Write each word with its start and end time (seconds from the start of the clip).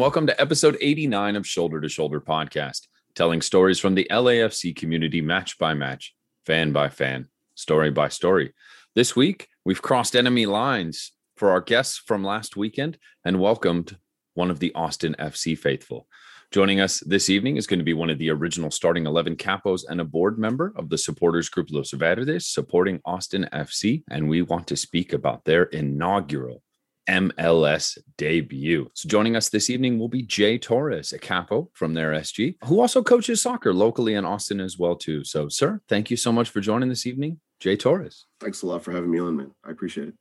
welcome 0.00 0.26
to 0.26 0.40
episode 0.40 0.78
89 0.80 1.36
of 1.36 1.46
Shoulder 1.46 1.78
to 1.78 1.88
Shoulder 1.90 2.22
Podcast, 2.22 2.88
telling 3.14 3.42
stories 3.42 3.78
from 3.78 3.94
the 3.94 4.06
LAFC 4.10 4.74
community 4.74 5.20
match 5.20 5.58
by 5.58 5.74
match, 5.74 6.14
fan 6.46 6.72
by 6.72 6.88
fan, 6.88 7.28
story 7.54 7.90
by 7.90 8.08
story. 8.08 8.54
This 8.94 9.14
week, 9.14 9.48
we've 9.62 9.82
crossed 9.82 10.16
enemy 10.16 10.46
lines 10.46 11.12
for 11.36 11.50
our 11.50 11.60
guests 11.60 11.98
from 11.98 12.24
last 12.24 12.56
weekend 12.56 12.96
and 13.26 13.40
welcomed 13.40 13.98
one 14.32 14.50
of 14.50 14.58
the 14.58 14.72
Austin 14.74 15.14
FC 15.18 15.56
faithful. 15.56 16.08
Joining 16.50 16.80
us 16.80 17.00
this 17.00 17.28
evening 17.28 17.58
is 17.58 17.66
going 17.66 17.80
to 17.80 17.84
be 17.84 17.92
one 17.92 18.08
of 18.08 18.16
the 18.16 18.30
original 18.30 18.70
starting 18.70 19.04
11 19.04 19.36
capos 19.36 19.82
and 19.86 20.00
a 20.00 20.04
board 20.04 20.38
member 20.38 20.72
of 20.76 20.88
the 20.88 20.96
supporters 20.96 21.50
group 21.50 21.68
Los 21.70 21.90
Verdes 21.90 22.46
supporting 22.46 23.02
Austin 23.04 23.46
FC. 23.52 24.02
And 24.10 24.30
we 24.30 24.40
want 24.40 24.66
to 24.68 24.78
speak 24.78 25.12
about 25.12 25.44
their 25.44 25.64
inaugural 25.64 26.62
MLS 27.10 27.98
debut. 28.16 28.88
So 28.94 29.08
joining 29.08 29.34
us 29.34 29.48
this 29.48 29.68
evening 29.68 29.98
will 29.98 30.08
be 30.08 30.22
Jay 30.22 30.58
Torres, 30.58 31.12
a 31.12 31.18
capo 31.18 31.68
from 31.74 31.94
their 31.94 32.12
SG, 32.12 32.56
who 32.64 32.80
also 32.80 33.02
coaches 33.02 33.42
soccer 33.42 33.74
locally 33.74 34.14
in 34.14 34.24
Austin 34.24 34.60
as 34.60 34.78
well 34.78 34.94
too. 34.94 35.24
So, 35.24 35.48
sir, 35.48 35.80
thank 35.88 36.10
you 36.10 36.16
so 36.16 36.30
much 36.30 36.50
for 36.50 36.60
joining 36.60 36.88
this 36.88 37.06
evening, 37.06 37.40
Jay 37.58 37.76
Torres. 37.76 38.26
Thanks 38.40 38.62
a 38.62 38.66
lot 38.66 38.84
for 38.84 38.92
having 38.92 39.10
me 39.10 39.18
on, 39.18 39.36
man. 39.36 39.50
I 39.64 39.70
appreciate 39.72 40.08
it. 40.08 40.14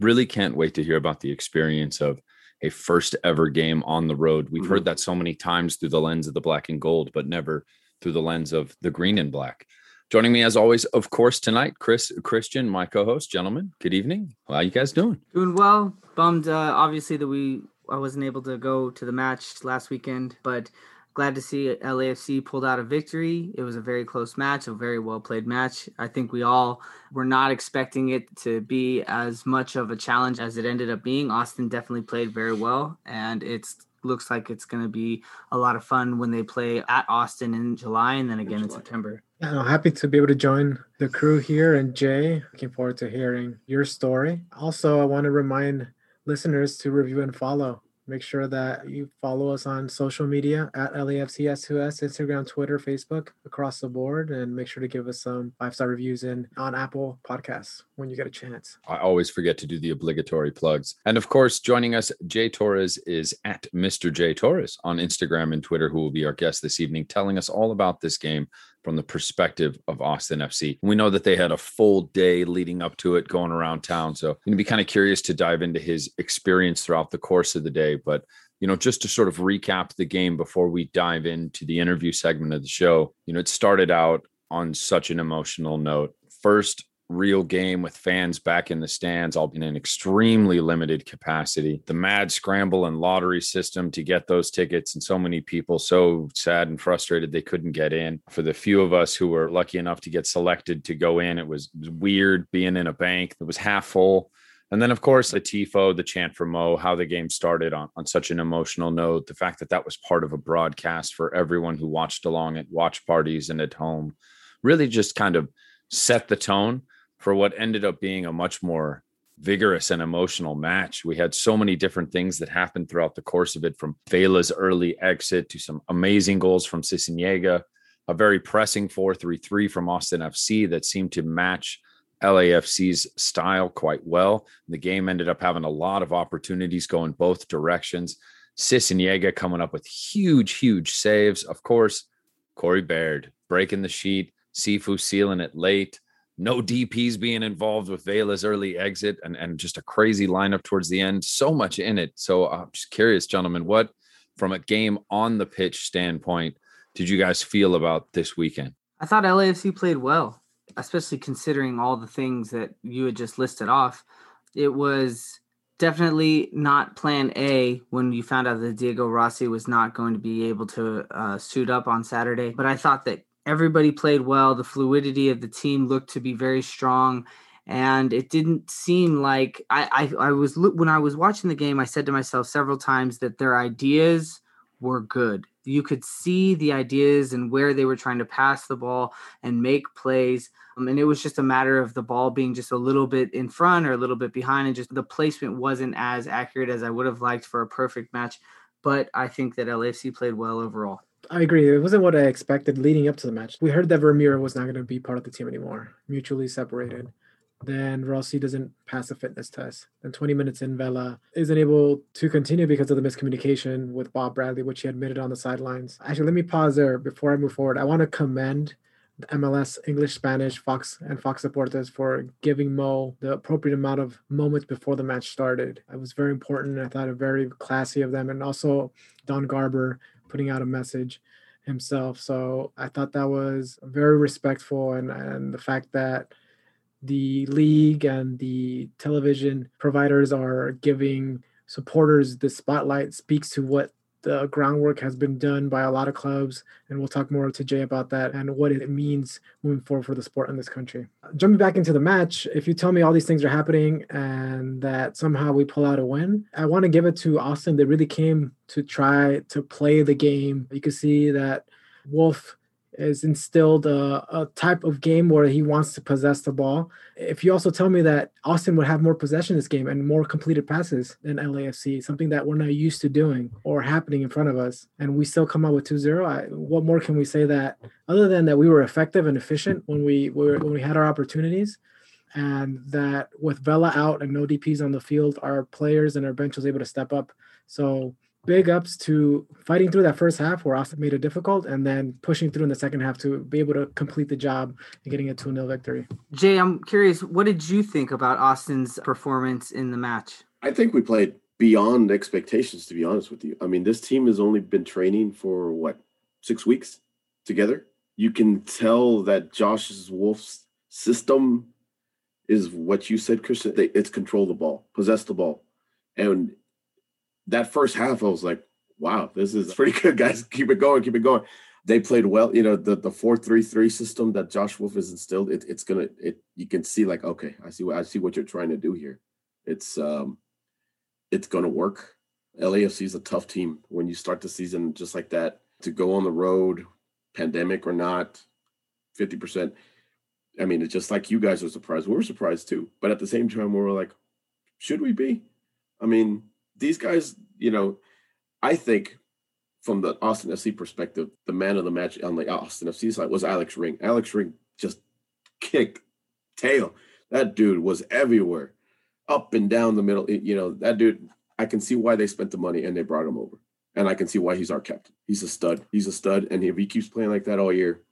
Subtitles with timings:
[0.00, 2.20] Really can't wait to hear about the experience of
[2.62, 4.48] a first ever game on the road.
[4.48, 4.72] We've mm-hmm.
[4.72, 7.66] heard that so many times through the lens of the black and gold, but never
[8.00, 9.66] through the lens of the green and black.
[10.14, 13.32] Joining me as always, of course, tonight, Chris Christian, my co-host.
[13.32, 14.36] Gentlemen, good evening.
[14.46, 15.20] How are you guys doing?
[15.34, 15.92] Doing well.
[16.14, 20.36] Bummed, uh, obviously, that we I wasn't able to go to the match last weekend,
[20.44, 20.70] but
[21.14, 23.50] glad to see LAFC pulled out a victory.
[23.58, 25.88] It was a very close match, a very well played match.
[25.98, 30.38] I think we all were not expecting it to be as much of a challenge
[30.38, 31.32] as it ended up being.
[31.32, 33.66] Austin definitely played very well, and it
[34.04, 37.54] looks like it's going to be a lot of fun when they play at Austin
[37.54, 39.22] in July and then again in, in September.
[39.40, 42.42] Yeah, I'm happy to be able to join the crew here and Jay.
[42.52, 44.42] Looking forward to hearing your story.
[44.58, 45.88] Also, I want to remind
[46.26, 50.92] listeners to review and follow Make sure that you follow us on social media at
[50.92, 55.74] LAFCS2S, Instagram, Twitter, Facebook, across the board, and make sure to give us some five
[55.74, 58.76] star reviews in on Apple Podcasts when you get a chance.
[58.86, 60.96] I always forget to do the obligatory plugs.
[61.06, 64.12] And of course, joining us, Jay Torres is at Mr.
[64.12, 67.48] Jay Torres on Instagram and Twitter, who will be our guest this evening, telling us
[67.48, 68.48] all about this game
[68.84, 70.78] from the perspective of Austin FC.
[70.82, 74.14] We know that they had a full day leading up to it going around town.
[74.14, 77.18] So I'm going to be kind of curious to dive into his experience throughout the
[77.18, 77.96] course of the day.
[77.96, 78.24] But,
[78.60, 82.12] you know, just to sort of recap the game before we dive into the interview
[82.12, 86.14] segment of the show, you know, it started out on such an emotional note.
[86.42, 91.82] First, real game with fans back in the stands, all in an extremely limited capacity.
[91.86, 96.28] The mad scramble and lottery system to get those tickets, and so many people so
[96.34, 98.20] sad and frustrated they couldn't get in.
[98.30, 101.38] For the few of us who were lucky enough to get selected to go in,
[101.38, 104.30] it was, weird being in a bank that was half full.
[104.70, 107.88] And then, of course, the TIFO, the chant for Mo, how the game started on,
[107.96, 111.34] on such an emotional note, the fact that that was part of a broadcast for
[111.34, 114.16] everyone who watched along at watch parties and at home
[114.62, 115.48] really just kind of
[115.90, 116.82] set the tone
[117.24, 119.02] for what ended up being a much more
[119.38, 121.06] vigorous and emotional match.
[121.06, 124.52] We had so many different things that happened throughout the course of it, from Vela's
[124.52, 127.62] early exit to some amazing goals from Sisniega,
[128.08, 131.80] a very pressing 4-3-3 from Austin FC that seemed to match
[132.22, 134.46] LAFC's style quite well.
[134.68, 138.18] The game ended up having a lot of opportunities going both directions.
[138.58, 141.42] Sisniega coming up with huge, huge saves.
[141.42, 142.04] Of course,
[142.54, 146.00] Corey Baird breaking the sheet, Cifu sealing it late
[146.36, 150.88] no DPs being involved with Vela's early exit and, and just a crazy lineup towards
[150.88, 151.24] the end.
[151.24, 152.12] So much in it.
[152.16, 153.90] So I'm just curious, gentlemen, what
[154.36, 156.56] from a game on the pitch standpoint
[156.94, 158.74] did you guys feel about this weekend?
[159.00, 160.42] I thought LAFC played well,
[160.76, 164.04] especially considering all the things that you had just listed off.
[164.54, 165.40] It was
[165.78, 170.20] definitely not plan A when you found out that Diego Rossi was not going to
[170.20, 172.50] be able to uh, suit up on Saturday.
[172.50, 174.54] But I thought that everybody played well.
[174.54, 177.26] The fluidity of the team looked to be very strong.
[177.66, 181.80] And it didn't seem like I, I, I was when I was watching the game,
[181.80, 184.40] I said to myself several times that their ideas
[184.80, 185.46] were good.
[185.64, 189.62] You could see the ideas and where they were trying to pass the ball and
[189.62, 190.50] make plays.
[190.76, 193.32] Um, and it was just a matter of the ball being just a little bit
[193.32, 196.82] in front or a little bit behind, and just the placement wasn't as accurate as
[196.82, 198.40] I would have liked for a perfect match.
[198.82, 201.00] But I think that LAFC played well overall.
[201.30, 201.74] I agree.
[201.74, 203.56] It wasn't what I expected leading up to the match.
[203.60, 206.48] We heard that Vermeer was not going to be part of the team anymore, mutually
[206.48, 207.08] separated.
[207.62, 209.86] Then Rossi doesn't pass the fitness test.
[210.02, 214.34] Then 20 minutes in, Vela isn't able to continue because of the miscommunication with Bob
[214.34, 215.98] Bradley, which he admitted on the sidelines.
[216.04, 217.78] Actually, let me pause there before I move forward.
[217.78, 218.74] I want to commend
[219.18, 224.20] the MLS, English, Spanish, Fox, and Fox supporters for giving Mo the appropriate amount of
[224.28, 225.82] moments before the match started.
[225.92, 226.80] It was very important.
[226.80, 228.28] I thought it very classy of them.
[228.28, 228.92] And also
[229.24, 231.20] Don Garber putting out a message
[231.64, 232.20] himself.
[232.20, 236.32] So I thought that was very respectful, and and the fact that
[237.02, 243.90] the league and the television providers are giving supporters the spotlight speaks to what
[244.24, 247.64] the groundwork has been done by a lot of clubs, and we'll talk more to
[247.64, 251.06] Jay about that and what it means moving forward for the sport in this country.
[251.36, 254.82] Jumping back into the match, if you tell me all these things are happening and
[254.82, 257.76] that somehow we pull out a win, I want to give it to Austin.
[257.76, 260.66] They really came to try to play the game.
[260.72, 261.66] You can see that
[262.10, 262.56] Wolff
[262.98, 266.90] is instilled a, a, type of game where he wants to possess the ball.
[267.16, 270.24] If you also tell me that Austin would have more possession this game and more
[270.24, 274.48] completed passes than LAFC, something that we're not used to doing or happening in front
[274.48, 277.78] of us, and we still come out with 2-0, what more can we say that
[278.08, 281.06] other than that we were effective and efficient when we were, when we had our
[281.06, 281.78] opportunities?
[282.34, 286.32] And that with Vela out and no DPs on the field, our players and our
[286.32, 287.32] bench was able to step up.
[287.66, 288.14] So
[288.46, 292.14] big ups to fighting through that first half where Austin made it difficult and then
[292.22, 295.30] pushing through in the second half to be able to complete the job and getting
[295.30, 296.06] a 2 0 victory.
[296.32, 300.44] Jay, I'm curious, what did you think about Austin's performance in the match?
[300.62, 303.56] I think we played beyond expectations, to be honest with you.
[303.60, 305.98] I mean, this team has only been training for what,
[306.40, 307.00] six weeks
[307.44, 307.86] together?
[308.16, 311.66] You can tell that Josh's Wolff's system
[312.48, 313.74] is what you said, Christian.
[313.76, 315.64] It's control the ball, possess the ball.
[316.16, 316.52] And
[317.48, 318.62] that first half, I was like,
[318.98, 320.42] wow, this is pretty good, guys.
[320.42, 321.42] Keep it going, keep it going.
[321.86, 322.54] They played well.
[322.54, 325.50] You know, the the four three three system that Josh Wolff has instilled.
[325.50, 326.08] It, it's gonna.
[326.22, 328.78] It you can see like, okay, I see what I see what you're trying to
[328.78, 329.20] do here.
[329.66, 330.38] It's um,
[331.30, 332.16] it's gonna work.
[332.58, 335.60] LAFC is a tough team when you start the season just like that.
[335.82, 336.86] To go on the road,
[337.36, 338.40] pandemic or not,
[339.14, 339.74] fifty percent.
[340.58, 342.06] I mean, it's just like you guys are surprised.
[342.06, 344.12] We were surprised too, but at the same time, we were like,
[344.78, 345.42] should we be?
[346.00, 346.44] I mean,
[346.76, 347.98] these guys, you know,
[348.62, 349.18] I think
[349.82, 353.30] from the Austin FC perspective, the man of the match on the Austin FC side
[353.30, 353.98] was Alex Ring.
[354.00, 355.00] Alex Ring just
[355.60, 356.00] kicked
[356.56, 356.94] tail.
[357.30, 358.72] That dude was everywhere,
[359.28, 360.30] up and down the middle.
[360.30, 361.28] You know, that dude,
[361.58, 363.58] I can see why they spent the money and they brought him over.
[363.96, 365.14] And I can see why he's our captain.
[365.26, 365.84] He's a stud.
[365.92, 366.48] He's a stud.
[366.50, 368.02] And if he keeps playing like that all year,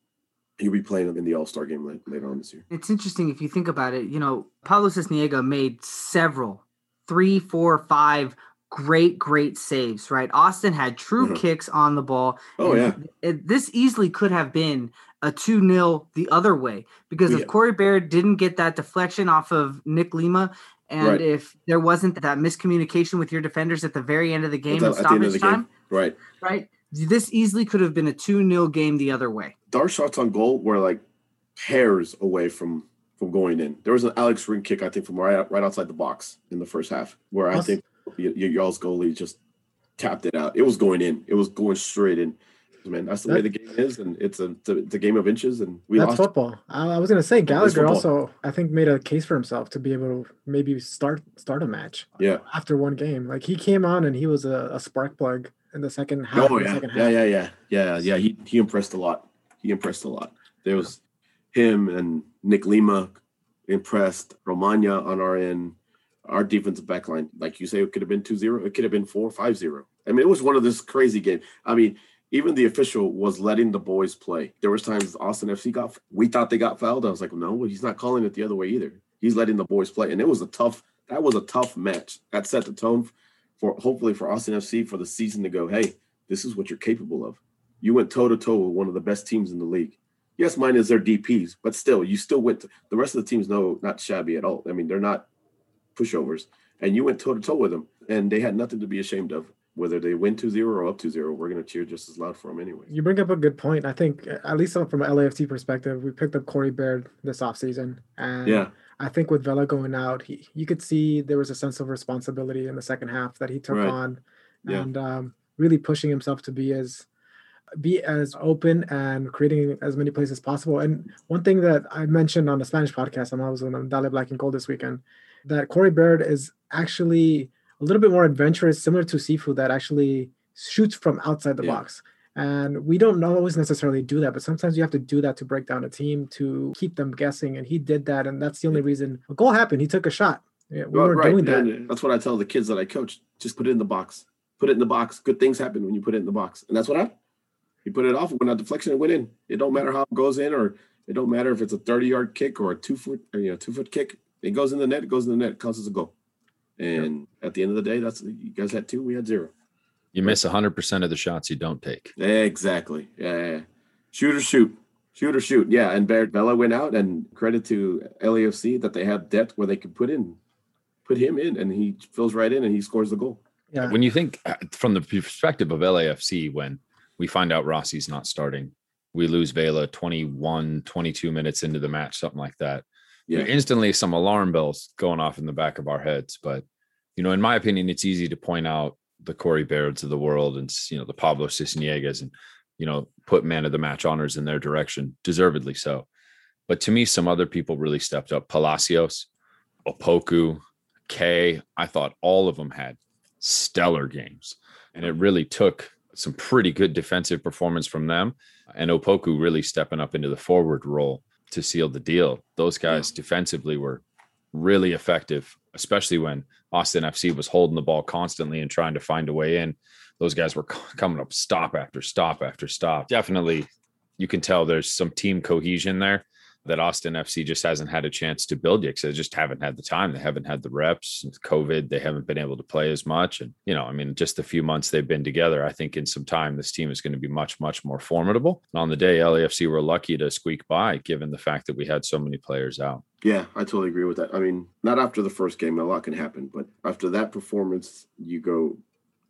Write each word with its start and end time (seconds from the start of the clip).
he'll 0.58 0.72
be 0.72 0.82
playing 0.82 1.16
in 1.16 1.24
the 1.24 1.34
All 1.34 1.46
Star 1.46 1.66
game 1.66 2.00
later 2.06 2.30
on 2.30 2.38
this 2.38 2.52
year. 2.52 2.64
It's 2.70 2.90
interesting 2.90 3.30
if 3.30 3.40
you 3.40 3.48
think 3.48 3.68
about 3.68 3.94
it. 3.94 4.06
You 4.06 4.20
know, 4.20 4.46
Pablo 4.64 4.88
Sisniega 4.88 5.44
made 5.44 5.84
several, 5.84 6.64
three, 7.08 7.38
four, 7.38 7.78
five 7.78 8.36
great, 8.72 9.18
great 9.18 9.58
saves, 9.58 10.10
right? 10.10 10.30
Austin 10.32 10.72
had 10.72 10.96
true 10.96 11.26
mm-hmm. 11.26 11.34
kicks 11.34 11.68
on 11.68 11.94
the 11.94 12.02
ball. 12.02 12.38
Oh, 12.58 12.74
yeah. 12.74 12.94
It, 13.20 13.46
this 13.46 13.70
easily 13.74 14.08
could 14.08 14.30
have 14.30 14.50
been 14.50 14.92
a 15.20 15.30
2 15.30 15.60
0 15.68 16.08
the 16.14 16.26
other 16.30 16.56
way 16.56 16.86
because 17.10 17.32
yeah. 17.32 17.38
if 17.38 17.46
Corey 17.46 17.72
Baird 17.72 18.08
didn't 18.08 18.36
get 18.36 18.56
that 18.56 18.74
deflection 18.74 19.28
off 19.28 19.52
of 19.52 19.82
Nick 19.84 20.14
Lima, 20.14 20.52
and 20.88 21.06
right. 21.06 21.20
if 21.20 21.54
there 21.66 21.78
wasn't 21.78 22.20
that 22.22 22.38
miscommunication 22.38 23.18
with 23.18 23.30
your 23.30 23.42
defenders 23.42 23.84
at 23.84 23.92
the 23.92 24.00
very 24.00 24.32
end 24.32 24.46
of 24.46 24.50
the 24.50 24.58
game 24.58 24.82
at 24.82 24.94
stoppage 24.94 25.38
time, 25.38 25.62
game. 25.62 25.68
right, 25.90 26.16
right, 26.40 26.68
this 26.90 27.30
easily 27.30 27.66
could 27.66 27.82
have 27.82 27.92
been 27.92 28.06
a 28.08 28.12
2 28.14 28.48
0 28.48 28.68
game 28.68 28.96
the 28.96 29.10
other 29.10 29.30
way. 29.30 29.54
Our 29.74 29.88
shots 29.88 30.16
on 30.16 30.30
goal 30.30 30.58
were 30.58 30.78
like 30.78 31.00
hairs 31.58 32.16
away 32.22 32.48
from 32.48 32.88
from 33.18 33.30
going 33.32 33.60
in. 33.60 33.76
There 33.84 33.92
was 33.92 34.04
an 34.04 34.12
Alex 34.16 34.48
Ring 34.48 34.62
kick, 34.62 34.82
I 34.82 34.88
think, 34.88 35.04
from 35.04 35.16
right 35.16 35.48
right 35.50 35.62
outside 35.62 35.88
the 35.88 35.94
box 35.94 36.38
in 36.50 36.58
the 36.58 36.66
first 36.66 36.88
half, 36.88 37.18
where 37.30 37.48
I 37.48 37.60
think 37.60 37.84
y'all's 38.16 38.78
goalie 38.78 39.16
just 39.16 39.38
tapped 39.96 40.26
it 40.26 40.34
out. 40.34 40.56
It 40.56 40.62
was 40.62 40.76
going 40.76 41.00
in. 41.00 41.24
It 41.26 41.34
was 41.34 41.48
going 41.48 41.76
straight 41.76 42.18
in. 42.18 42.36
Man, 42.84 43.06
that's 43.06 43.22
the 43.22 43.28
that, 43.28 43.34
way 43.34 43.40
the 43.42 43.48
game 43.50 43.74
is, 43.78 44.00
and 44.00 44.20
it's 44.20 44.40
a 44.40 44.56
it's 44.66 44.94
a 44.94 44.98
game 44.98 45.16
of 45.16 45.28
inches, 45.28 45.60
and 45.60 45.80
we 45.86 45.98
that's 45.98 46.08
lost. 46.08 46.16
football. 46.16 46.58
I, 46.68 46.98
was 46.98 47.08
gonna 47.08 47.22
say 47.22 47.40
Gallagher 47.40 47.86
also, 47.86 48.30
I 48.42 48.50
think, 48.50 48.72
made 48.72 48.88
a 48.88 48.98
case 48.98 49.24
for 49.24 49.34
himself 49.34 49.70
to 49.70 49.78
be 49.78 49.92
able 49.92 50.24
to 50.24 50.30
maybe 50.46 50.80
start 50.80 51.22
start 51.36 51.62
a 51.62 51.66
match. 51.66 52.08
Yeah. 52.18 52.38
After 52.52 52.76
one 52.76 52.96
game, 52.96 53.28
like 53.28 53.44
he 53.44 53.54
came 53.54 53.84
on 53.84 54.04
and 54.04 54.16
he 54.16 54.26
was 54.26 54.44
a, 54.44 54.70
a 54.72 54.80
spark 54.80 55.16
plug 55.16 55.52
in 55.74 55.80
the 55.80 55.90
second 55.90 56.24
half. 56.24 56.50
Oh 56.50 56.58
yeah, 56.58 56.80
yeah, 56.96 57.08
yeah, 57.08 57.24
yeah, 57.24 57.48
yeah, 57.68 57.98
yeah. 57.98 58.16
He 58.16 58.36
he 58.44 58.58
impressed 58.58 58.94
a 58.94 58.98
lot. 58.98 59.28
He 59.62 59.70
impressed 59.70 60.04
a 60.04 60.08
lot. 60.08 60.32
There 60.64 60.76
was 60.76 61.00
him 61.52 61.88
and 61.88 62.24
Nick 62.42 62.66
Lima 62.66 63.10
impressed. 63.68 64.34
Romaña 64.44 65.06
on 65.06 65.20
our 65.20 65.36
end 65.36 65.74
our 66.24 66.44
defensive 66.44 66.86
back 66.86 67.08
line, 67.08 67.28
like 67.38 67.60
you 67.60 67.66
say, 67.66 67.82
it 67.82 67.92
could 67.92 68.02
have 68.02 68.08
been 68.08 68.22
2-0. 68.22 68.64
It 68.64 68.74
could 68.74 68.84
have 68.84 68.90
been 68.90 69.06
4-5-0. 69.06 69.84
I 70.06 70.10
mean, 70.10 70.20
it 70.20 70.28
was 70.28 70.42
one 70.42 70.56
of 70.56 70.62
this 70.62 70.80
crazy 70.80 71.20
game. 71.20 71.40
I 71.64 71.74
mean, 71.74 71.98
even 72.30 72.54
the 72.54 72.64
official 72.64 73.12
was 73.12 73.40
letting 73.40 73.72
the 73.72 73.78
boys 73.78 74.14
play. 74.14 74.52
There 74.60 74.70
was 74.70 74.82
times 74.82 75.16
Austin 75.20 75.50
FC 75.50 75.70
got 75.70 75.98
we 76.10 76.28
thought 76.28 76.50
they 76.50 76.58
got 76.58 76.80
fouled. 76.80 77.04
I 77.04 77.10
was 77.10 77.20
like, 77.20 77.32
no, 77.32 77.64
he's 77.64 77.82
not 77.82 77.98
calling 77.98 78.24
it 78.24 78.34
the 78.34 78.42
other 78.42 78.54
way 78.54 78.68
either. 78.68 78.94
He's 79.20 79.36
letting 79.36 79.56
the 79.56 79.64
boys 79.64 79.90
play. 79.90 80.10
And 80.10 80.20
it 80.20 80.28
was 80.28 80.40
a 80.40 80.46
tough, 80.46 80.82
that 81.08 81.22
was 81.22 81.34
a 81.34 81.42
tough 81.42 81.76
match. 81.76 82.20
That 82.30 82.46
set 82.46 82.64
the 82.64 82.72
tone 82.72 83.10
for 83.58 83.74
hopefully 83.78 84.14
for 84.14 84.30
Austin 84.30 84.54
FC 84.54 84.88
for 84.88 84.96
the 84.96 85.06
season 85.06 85.42
to 85.42 85.50
go, 85.50 85.68
hey, 85.68 85.94
this 86.28 86.44
is 86.44 86.56
what 86.56 86.70
you're 86.70 86.78
capable 86.78 87.24
of. 87.26 87.38
You 87.80 87.94
went 87.94 88.10
toe 88.10 88.28
to 88.28 88.36
toe 88.36 88.56
with 88.56 88.74
one 88.74 88.88
of 88.88 88.94
the 88.94 89.00
best 89.00 89.26
teams 89.26 89.52
in 89.52 89.58
the 89.58 89.64
league. 89.64 89.98
Yes, 90.38 90.56
mine 90.56 90.76
is 90.76 90.88
their 90.88 90.98
DPs, 90.98 91.56
but 91.62 91.74
still, 91.74 92.02
you 92.02 92.16
still 92.16 92.40
went 92.40 92.60
to, 92.60 92.68
the 92.90 92.96
rest 92.96 93.14
of 93.14 93.22
the 93.22 93.28
teams 93.28 93.48
no 93.48 93.78
not 93.82 94.00
shabby 94.00 94.36
at 94.36 94.44
all. 94.44 94.64
I 94.68 94.72
mean, 94.72 94.88
they're 94.88 94.98
not 94.98 95.26
pushovers, 95.94 96.46
and 96.80 96.94
you 96.94 97.04
went 97.04 97.20
toe 97.20 97.34
to 97.34 97.40
toe 97.40 97.54
with 97.54 97.70
them, 97.70 97.86
and 98.08 98.30
they 98.30 98.40
had 98.40 98.56
nothing 98.56 98.80
to 98.80 98.86
be 98.86 98.98
ashamed 98.98 99.32
of. 99.32 99.46
Whether 99.74 99.98
they 99.98 100.12
win 100.12 100.36
2-0 100.36 100.66
or 100.66 100.86
up 100.86 100.98
2-0, 100.98 101.34
we're 101.34 101.48
going 101.48 101.62
to 101.62 101.66
cheer 101.66 101.86
just 101.86 102.10
as 102.10 102.18
loud 102.18 102.36
for 102.36 102.48
them 102.48 102.60
anyway. 102.60 102.84
You 102.90 103.00
bring 103.00 103.18
up 103.18 103.30
a 103.30 103.36
good 103.36 103.56
point. 103.56 103.86
I 103.86 103.92
think, 103.94 104.26
at 104.26 104.56
least 104.58 104.74
from 104.74 105.00
an 105.00 105.10
LAFC 105.10 105.48
perspective, 105.48 106.04
we 106.04 106.10
picked 106.10 106.36
up 106.36 106.44
Corey 106.44 106.70
Baird 106.70 107.08
this 107.24 107.40
offseason. 107.40 107.96
And 108.18 108.48
yeah. 108.48 108.68
I 109.00 109.08
think 109.08 109.30
with 109.30 109.42
Vela 109.42 109.64
going 109.66 109.94
out, 109.94 110.24
he, 110.24 110.46
you 110.54 110.66
could 110.66 110.82
see 110.82 111.22
there 111.22 111.38
was 111.38 111.48
a 111.48 111.54
sense 111.54 111.80
of 111.80 111.88
responsibility 111.88 112.68
in 112.68 112.76
the 112.76 112.82
second 112.82 113.08
half 113.08 113.38
that 113.38 113.48
he 113.48 113.58
took 113.58 113.76
right. 113.76 113.88
on 113.88 114.20
yeah. 114.64 114.82
and 114.82 114.96
um, 114.98 115.34
really 115.56 115.78
pushing 115.78 116.10
himself 116.10 116.42
to 116.42 116.52
be 116.52 116.72
as 116.72 117.06
be 117.80 118.02
as 118.02 118.36
open 118.38 118.84
and 118.90 119.32
creating 119.32 119.78
as 119.80 119.96
many 119.96 120.10
plays 120.10 120.30
as 120.30 120.40
possible. 120.40 120.80
And 120.80 121.10
one 121.28 121.42
thing 121.42 121.62
that 121.62 121.84
I 121.90 122.04
mentioned 122.04 122.50
on 122.50 122.58
the 122.58 122.66
Spanish 122.66 122.92
podcast, 122.92 123.32
and 123.32 123.40
I 123.40 123.48
was 123.48 123.62
on 123.62 123.88
Dale 123.88 124.10
Black 124.10 124.28
and 124.28 124.38
Gold 124.38 124.52
this 124.52 124.68
weekend, 124.68 125.00
that 125.46 125.68
Corey 125.68 125.90
Baird 125.90 126.22
is 126.22 126.52
actually 126.72 127.50
a 127.80 127.84
little 127.84 128.00
bit 128.00 128.10
more 128.10 128.24
adventurous, 128.24 128.82
similar 128.82 129.04
to 129.04 129.16
Cifu, 129.16 129.54
that 129.56 129.70
actually 129.70 130.30
shoots 130.54 130.94
from 130.94 131.20
outside 131.24 131.56
the 131.56 131.64
yeah. 131.64 131.72
box. 131.72 132.02
And 132.34 132.86
we 132.86 132.96
don't 132.96 133.22
always 133.22 133.58
necessarily 133.58 134.00
do 134.00 134.20
that, 134.20 134.32
but 134.32 134.42
sometimes 134.42 134.76
you 134.76 134.82
have 134.82 134.92
to 134.92 134.98
do 134.98 135.20
that 135.20 135.36
to 135.38 135.44
break 135.44 135.66
down 135.66 135.84
a 135.84 135.88
team 135.90 136.28
to 136.28 136.72
keep 136.76 136.96
them 136.96 137.12
guessing. 137.12 137.58
And 137.58 137.66
he 137.66 137.78
did 137.78 138.06
that, 138.06 138.26
and 138.26 138.40
that's 138.40 138.60
the 138.60 138.68
only 138.68 138.80
reason 138.80 139.20
a 139.28 139.34
goal 139.34 139.52
happened. 139.52 139.82
He 139.82 139.86
took 139.86 140.06
a 140.06 140.10
shot. 140.10 140.42
Yeah, 140.70 140.84
we 140.84 140.98
well, 140.98 141.08
were 141.08 141.16
right. 141.16 141.30
doing 141.30 141.44
that. 141.44 141.58
And 141.58 141.90
that's 141.90 142.02
what 142.02 142.12
I 142.12 142.16
tell 142.16 142.38
the 142.38 142.46
kids 142.46 142.68
that 142.68 142.78
I 142.78 142.86
coach: 142.86 143.20
just 143.38 143.58
put 143.58 143.66
it 143.66 143.70
in 143.70 143.78
the 143.78 143.84
box. 143.84 144.24
Put 144.58 144.70
it 144.70 144.72
in 144.72 144.78
the 144.78 144.86
box. 144.86 145.18
Good 145.18 145.38
things 145.38 145.58
happen 145.58 145.84
when 145.84 145.94
you 145.94 146.00
put 146.00 146.14
it 146.14 146.18
in 146.18 146.24
the 146.24 146.32
box, 146.32 146.64
and 146.68 146.76
that's 146.76 146.88
what 146.88 146.96
happened. 146.96 147.18
He 147.84 147.90
put 147.90 148.06
it 148.06 148.14
off, 148.14 148.30
went 148.30 148.48
out 148.48 148.56
deflection, 148.56 148.92
and 148.92 149.00
went 149.00 149.12
in. 149.12 149.28
It 149.50 149.58
don't 149.58 149.74
matter 149.74 149.92
how 149.92 150.02
it 150.02 150.14
goes 150.14 150.38
in, 150.38 150.54
or 150.54 150.76
it 151.06 151.12
don't 151.12 151.28
matter 151.28 151.52
if 151.52 151.60
it's 151.60 151.74
a 151.74 151.78
thirty-yard 151.78 152.34
kick 152.34 152.60
or 152.60 152.70
a 152.70 152.76
two 152.76 152.96
foot, 152.96 153.20
you 153.34 153.50
know, 153.50 153.56
two 153.56 153.72
foot 153.72 153.92
kick. 153.92 154.16
It 154.42 154.50
goes 154.50 154.72
in 154.72 154.78
the 154.78 154.86
net. 154.86 155.04
It 155.04 155.08
goes 155.08 155.26
in 155.26 155.30
the 155.30 155.36
net. 155.36 155.52
It 155.52 155.60
counts 155.60 155.78
as 155.78 155.86
a 155.86 155.90
goal. 155.90 156.12
And 156.78 157.28
at 157.42 157.54
the 157.54 157.62
end 157.62 157.70
of 157.70 157.76
the 157.76 157.82
day, 157.82 158.00
that's 158.00 158.22
you 158.22 158.50
guys 158.50 158.72
had 158.72 158.88
two. 158.88 159.02
We 159.02 159.14
had 159.14 159.26
zero. 159.26 159.50
You 160.12 160.22
miss 160.22 160.42
hundred 160.42 160.74
percent 160.74 161.04
of 161.04 161.10
the 161.10 161.16
shots 161.16 161.48
you 161.48 161.56
don't 161.56 161.80
take. 161.80 162.12
Exactly. 162.16 163.08
Yeah, 163.16 163.36
yeah. 163.36 163.60
Shoot 164.10 164.34
or 164.34 164.40
shoot. 164.40 164.76
Shoot 165.14 165.36
or 165.36 165.40
shoot. 165.40 165.70
Yeah. 165.70 165.90
And 165.90 166.06
Baird 166.06 166.32
Vela 166.32 166.56
went 166.56 166.72
out, 166.72 166.94
and 166.94 167.26
credit 167.34 167.64
to 167.66 168.08
LAFC 168.20 168.80
that 168.80 168.92
they 168.92 169.04
have 169.04 169.30
depth 169.30 169.52
where 169.56 169.66
they 169.66 169.76
could 169.76 169.94
put 169.94 170.10
in, 170.10 170.36
put 171.06 171.18
him 171.18 171.38
in, 171.38 171.56
and 171.56 171.72
he 171.72 171.96
fills 172.12 172.34
right 172.34 172.52
in, 172.52 172.64
and 172.64 172.74
he 172.74 172.80
scores 172.80 173.10
the 173.10 173.16
goal. 173.16 173.40
Yeah. 173.70 173.90
When 173.90 174.02
you 174.02 174.10
think 174.10 174.40
uh, 174.44 174.56
from 174.72 174.94
the 174.94 175.00
perspective 175.00 175.70
of 175.70 175.80
LAFC, 175.80 176.52
when 176.52 176.78
we 177.18 177.26
find 177.26 177.52
out 177.52 177.64
Rossi's 177.64 178.08
not 178.08 178.26
starting, 178.26 178.72
we 179.14 179.26
lose 179.26 179.50
Vela 179.50 179.86
21, 179.86 180.82
22 180.84 181.32
minutes 181.32 181.62
into 181.62 181.78
the 181.78 181.88
match, 181.88 182.18
something 182.18 182.38
like 182.38 182.56
that. 182.58 182.84
Yeah. 183.26 183.40
Instantly, 183.40 183.92
some 183.92 184.12
alarm 184.12 184.52
bells 184.52 184.92
going 184.98 185.20
off 185.20 185.38
in 185.38 185.46
the 185.46 185.52
back 185.52 185.78
of 185.78 185.88
our 185.88 186.00
heads. 186.00 186.38
But, 186.42 186.64
you 187.16 187.22
know, 187.22 187.32
in 187.32 187.40
my 187.40 187.56
opinion, 187.56 187.88
it's 187.88 188.04
easy 188.04 188.28
to 188.28 188.36
point 188.36 188.66
out 188.66 188.96
the 189.22 189.34
Corey 189.34 189.64
Bairds 189.64 190.02
of 190.02 190.10
the 190.10 190.18
world 190.18 190.58
and, 190.58 190.74
you 190.90 190.98
know, 190.98 191.04
the 191.04 191.14
Pablo 191.14 191.46
Sisniegas 191.46 192.22
and, 192.22 192.30
you 192.78 192.86
know, 192.86 193.08
put 193.26 193.44
man 193.44 193.64
of 193.64 193.72
the 193.72 193.78
match 193.78 194.04
honors 194.04 194.36
in 194.36 194.44
their 194.44 194.58
direction, 194.58 195.16
deservedly 195.22 195.74
so. 195.74 196.08
But 196.68 196.80
to 196.82 196.90
me, 196.90 197.04
some 197.04 197.28
other 197.28 197.46
people 197.46 197.76
really 197.76 197.98
stepped 197.98 198.32
up. 198.32 198.48
Palacios, 198.48 199.26
Opoku, 199.86 200.60
Kaye, 201.08 201.62
I 201.76 201.86
thought 201.86 202.14
all 202.20 202.48
of 202.48 202.56
them 202.56 202.70
had 202.70 202.96
stellar 203.38 204.06
games. 204.06 204.56
And 204.94 205.04
it 205.04 205.12
really 205.12 205.44
took 205.44 205.90
some 206.14 206.32
pretty 206.34 206.72
good 206.72 206.92
defensive 206.92 207.42
performance 207.42 207.86
from 207.86 208.06
them. 208.06 208.34
And 208.74 208.90
Opoku 208.90 209.40
really 209.40 209.62
stepping 209.62 210.00
up 210.00 210.14
into 210.14 210.28
the 210.28 210.36
forward 210.36 210.84
role 210.84 211.22
to 211.52 211.62
seal 211.62 211.88
the 211.88 212.00
deal. 212.00 212.40
Those 212.56 212.78
guys 212.78 213.10
defensively 213.10 213.76
were 213.76 214.02
really 214.52 214.92
effective, 214.92 215.56
especially 215.74 216.18
when 216.18 216.44
Austin 216.72 217.04
FC 217.04 217.34
was 217.34 217.46
holding 217.46 217.76
the 217.76 217.82
ball 217.82 218.02
constantly 218.02 218.60
and 218.60 218.70
trying 218.70 218.94
to 218.94 219.00
find 219.00 219.28
a 219.28 219.32
way 219.32 219.58
in. 219.58 219.76
Those 220.18 220.34
guys 220.34 220.56
were 220.56 220.62
coming 220.96 221.20
up 221.20 221.32
stop 221.32 221.74
after 221.74 222.02
stop 222.02 222.42
after 222.42 222.68
stop. 222.68 223.08
Definitely, 223.08 223.66
you 224.18 224.28
can 224.28 224.40
tell 224.40 224.64
there's 224.64 224.90
some 224.90 225.10
team 225.10 225.40
cohesion 225.40 225.98
there 225.98 226.24
that 226.66 226.78
Austin 226.78 227.14
FC 227.14 227.44
just 227.44 227.62
hasn't 227.62 227.90
had 227.90 228.04
a 228.04 228.10
chance 228.10 228.46
to 228.46 228.56
build 228.56 228.84
yet 228.84 228.90
because 228.90 229.02
they 229.02 229.12
just 229.12 229.34
haven't 229.34 229.62
had 229.62 229.76
the 229.76 229.82
time. 229.82 230.12
They 230.12 230.18
haven't 230.18 230.46
had 230.46 230.62
the 230.62 230.70
reps. 230.70 231.24
COVID, 231.44 231.88
they 231.88 231.98
haven't 231.98 232.26
been 232.26 232.38
able 232.38 232.56
to 232.56 232.62
play 232.62 232.92
as 232.92 233.04
much. 233.04 233.40
And, 233.40 233.52
you 233.66 233.74
know, 233.74 233.84
I 233.84 233.92
mean, 233.92 234.14
just 234.14 234.36
the 234.36 234.42
few 234.42 234.62
months 234.62 234.90
they've 234.90 235.06
been 235.06 235.24
together, 235.24 235.64
I 235.64 235.72
think 235.72 235.96
in 235.96 236.06
some 236.06 236.24
time, 236.24 236.56
this 236.56 236.72
team 236.72 236.90
is 236.90 237.00
going 237.00 237.14
to 237.14 237.18
be 237.18 237.28
much, 237.28 237.58
much 237.58 237.84
more 237.84 237.98
formidable. 237.98 238.62
And 238.72 238.80
on 238.80 238.88
the 238.88 238.96
day, 238.96 239.18
LAFC 239.18 239.68
were 239.68 239.82
lucky 239.82 240.16
to 240.18 240.30
squeak 240.30 240.66
by 240.68 240.98
given 240.98 241.30
the 241.30 241.38
fact 241.38 241.66
that 241.66 241.76
we 241.76 241.86
had 241.86 242.04
so 242.04 242.18
many 242.18 242.36
players 242.36 242.78
out. 242.78 243.02
Yeah, 243.24 243.46
I 243.54 243.60
totally 243.60 243.88
agree 243.88 244.04
with 244.04 244.16
that. 244.18 244.34
I 244.34 244.38
mean, 244.38 244.66
not 244.82 244.98
after 244.98 245.22
the 245.22 245.30
first 245.30 245.58
game, 245.58 245.78
a 245.78 245.84
lot 245.84 246.04
can 246.04 246.12
happen, 246.12 246.50
but 246.52 246.66
after 246.84 247.08
that 247.10 247.32
performance, 247.32 248.06
you 248.18 248.40
go, 248.40 248.78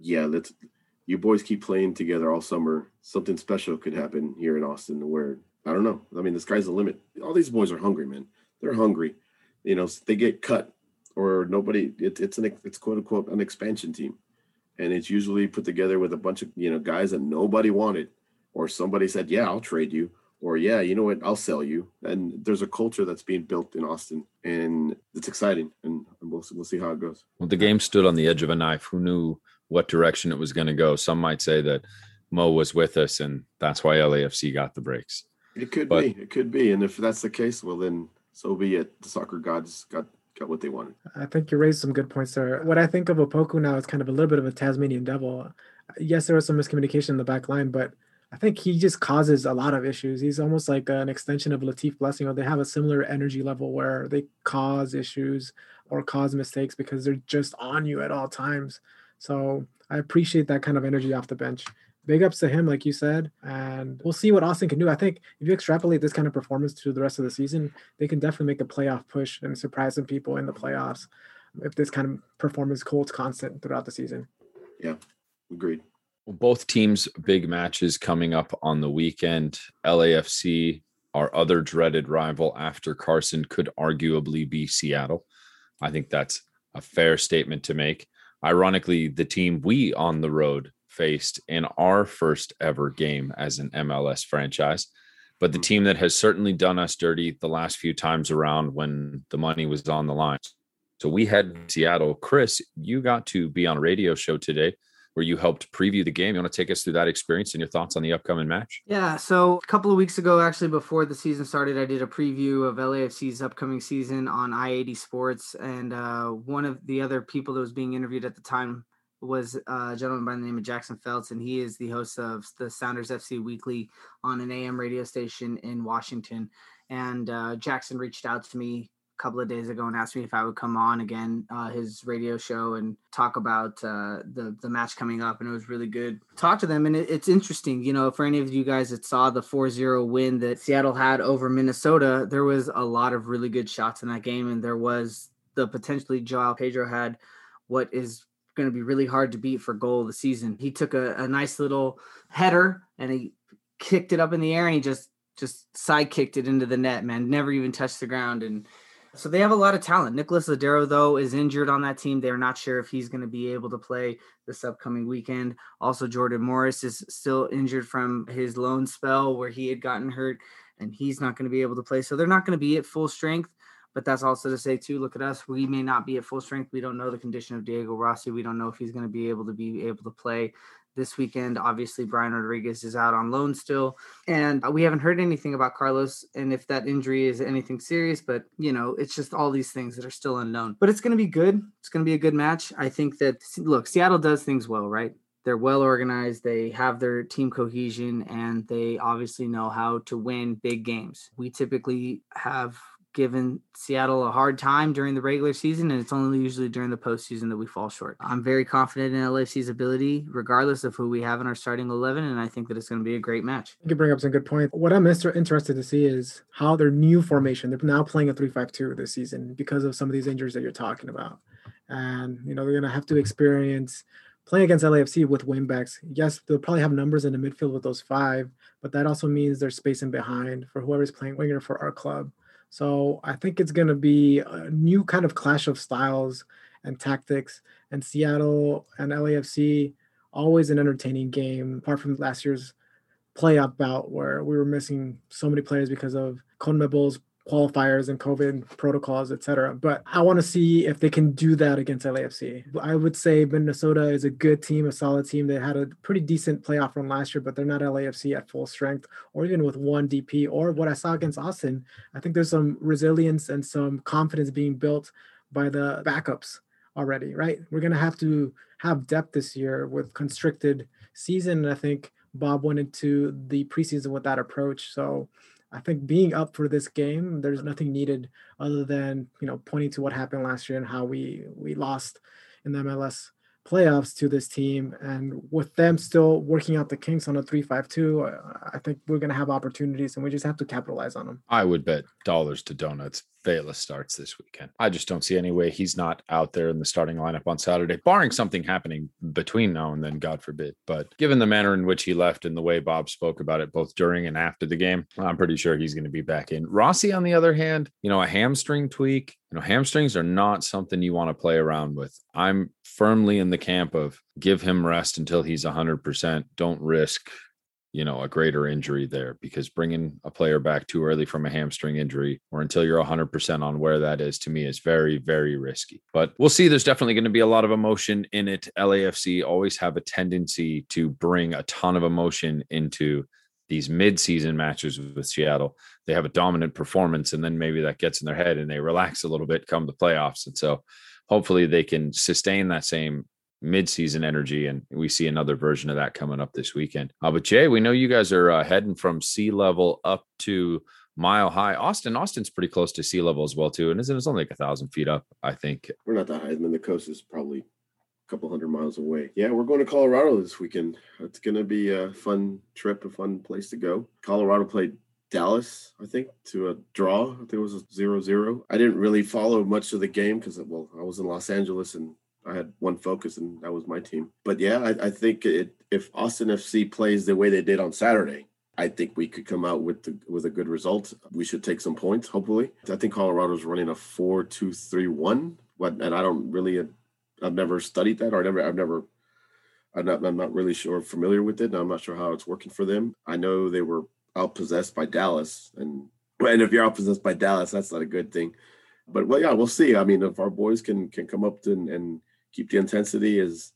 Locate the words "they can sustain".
341.64-342.68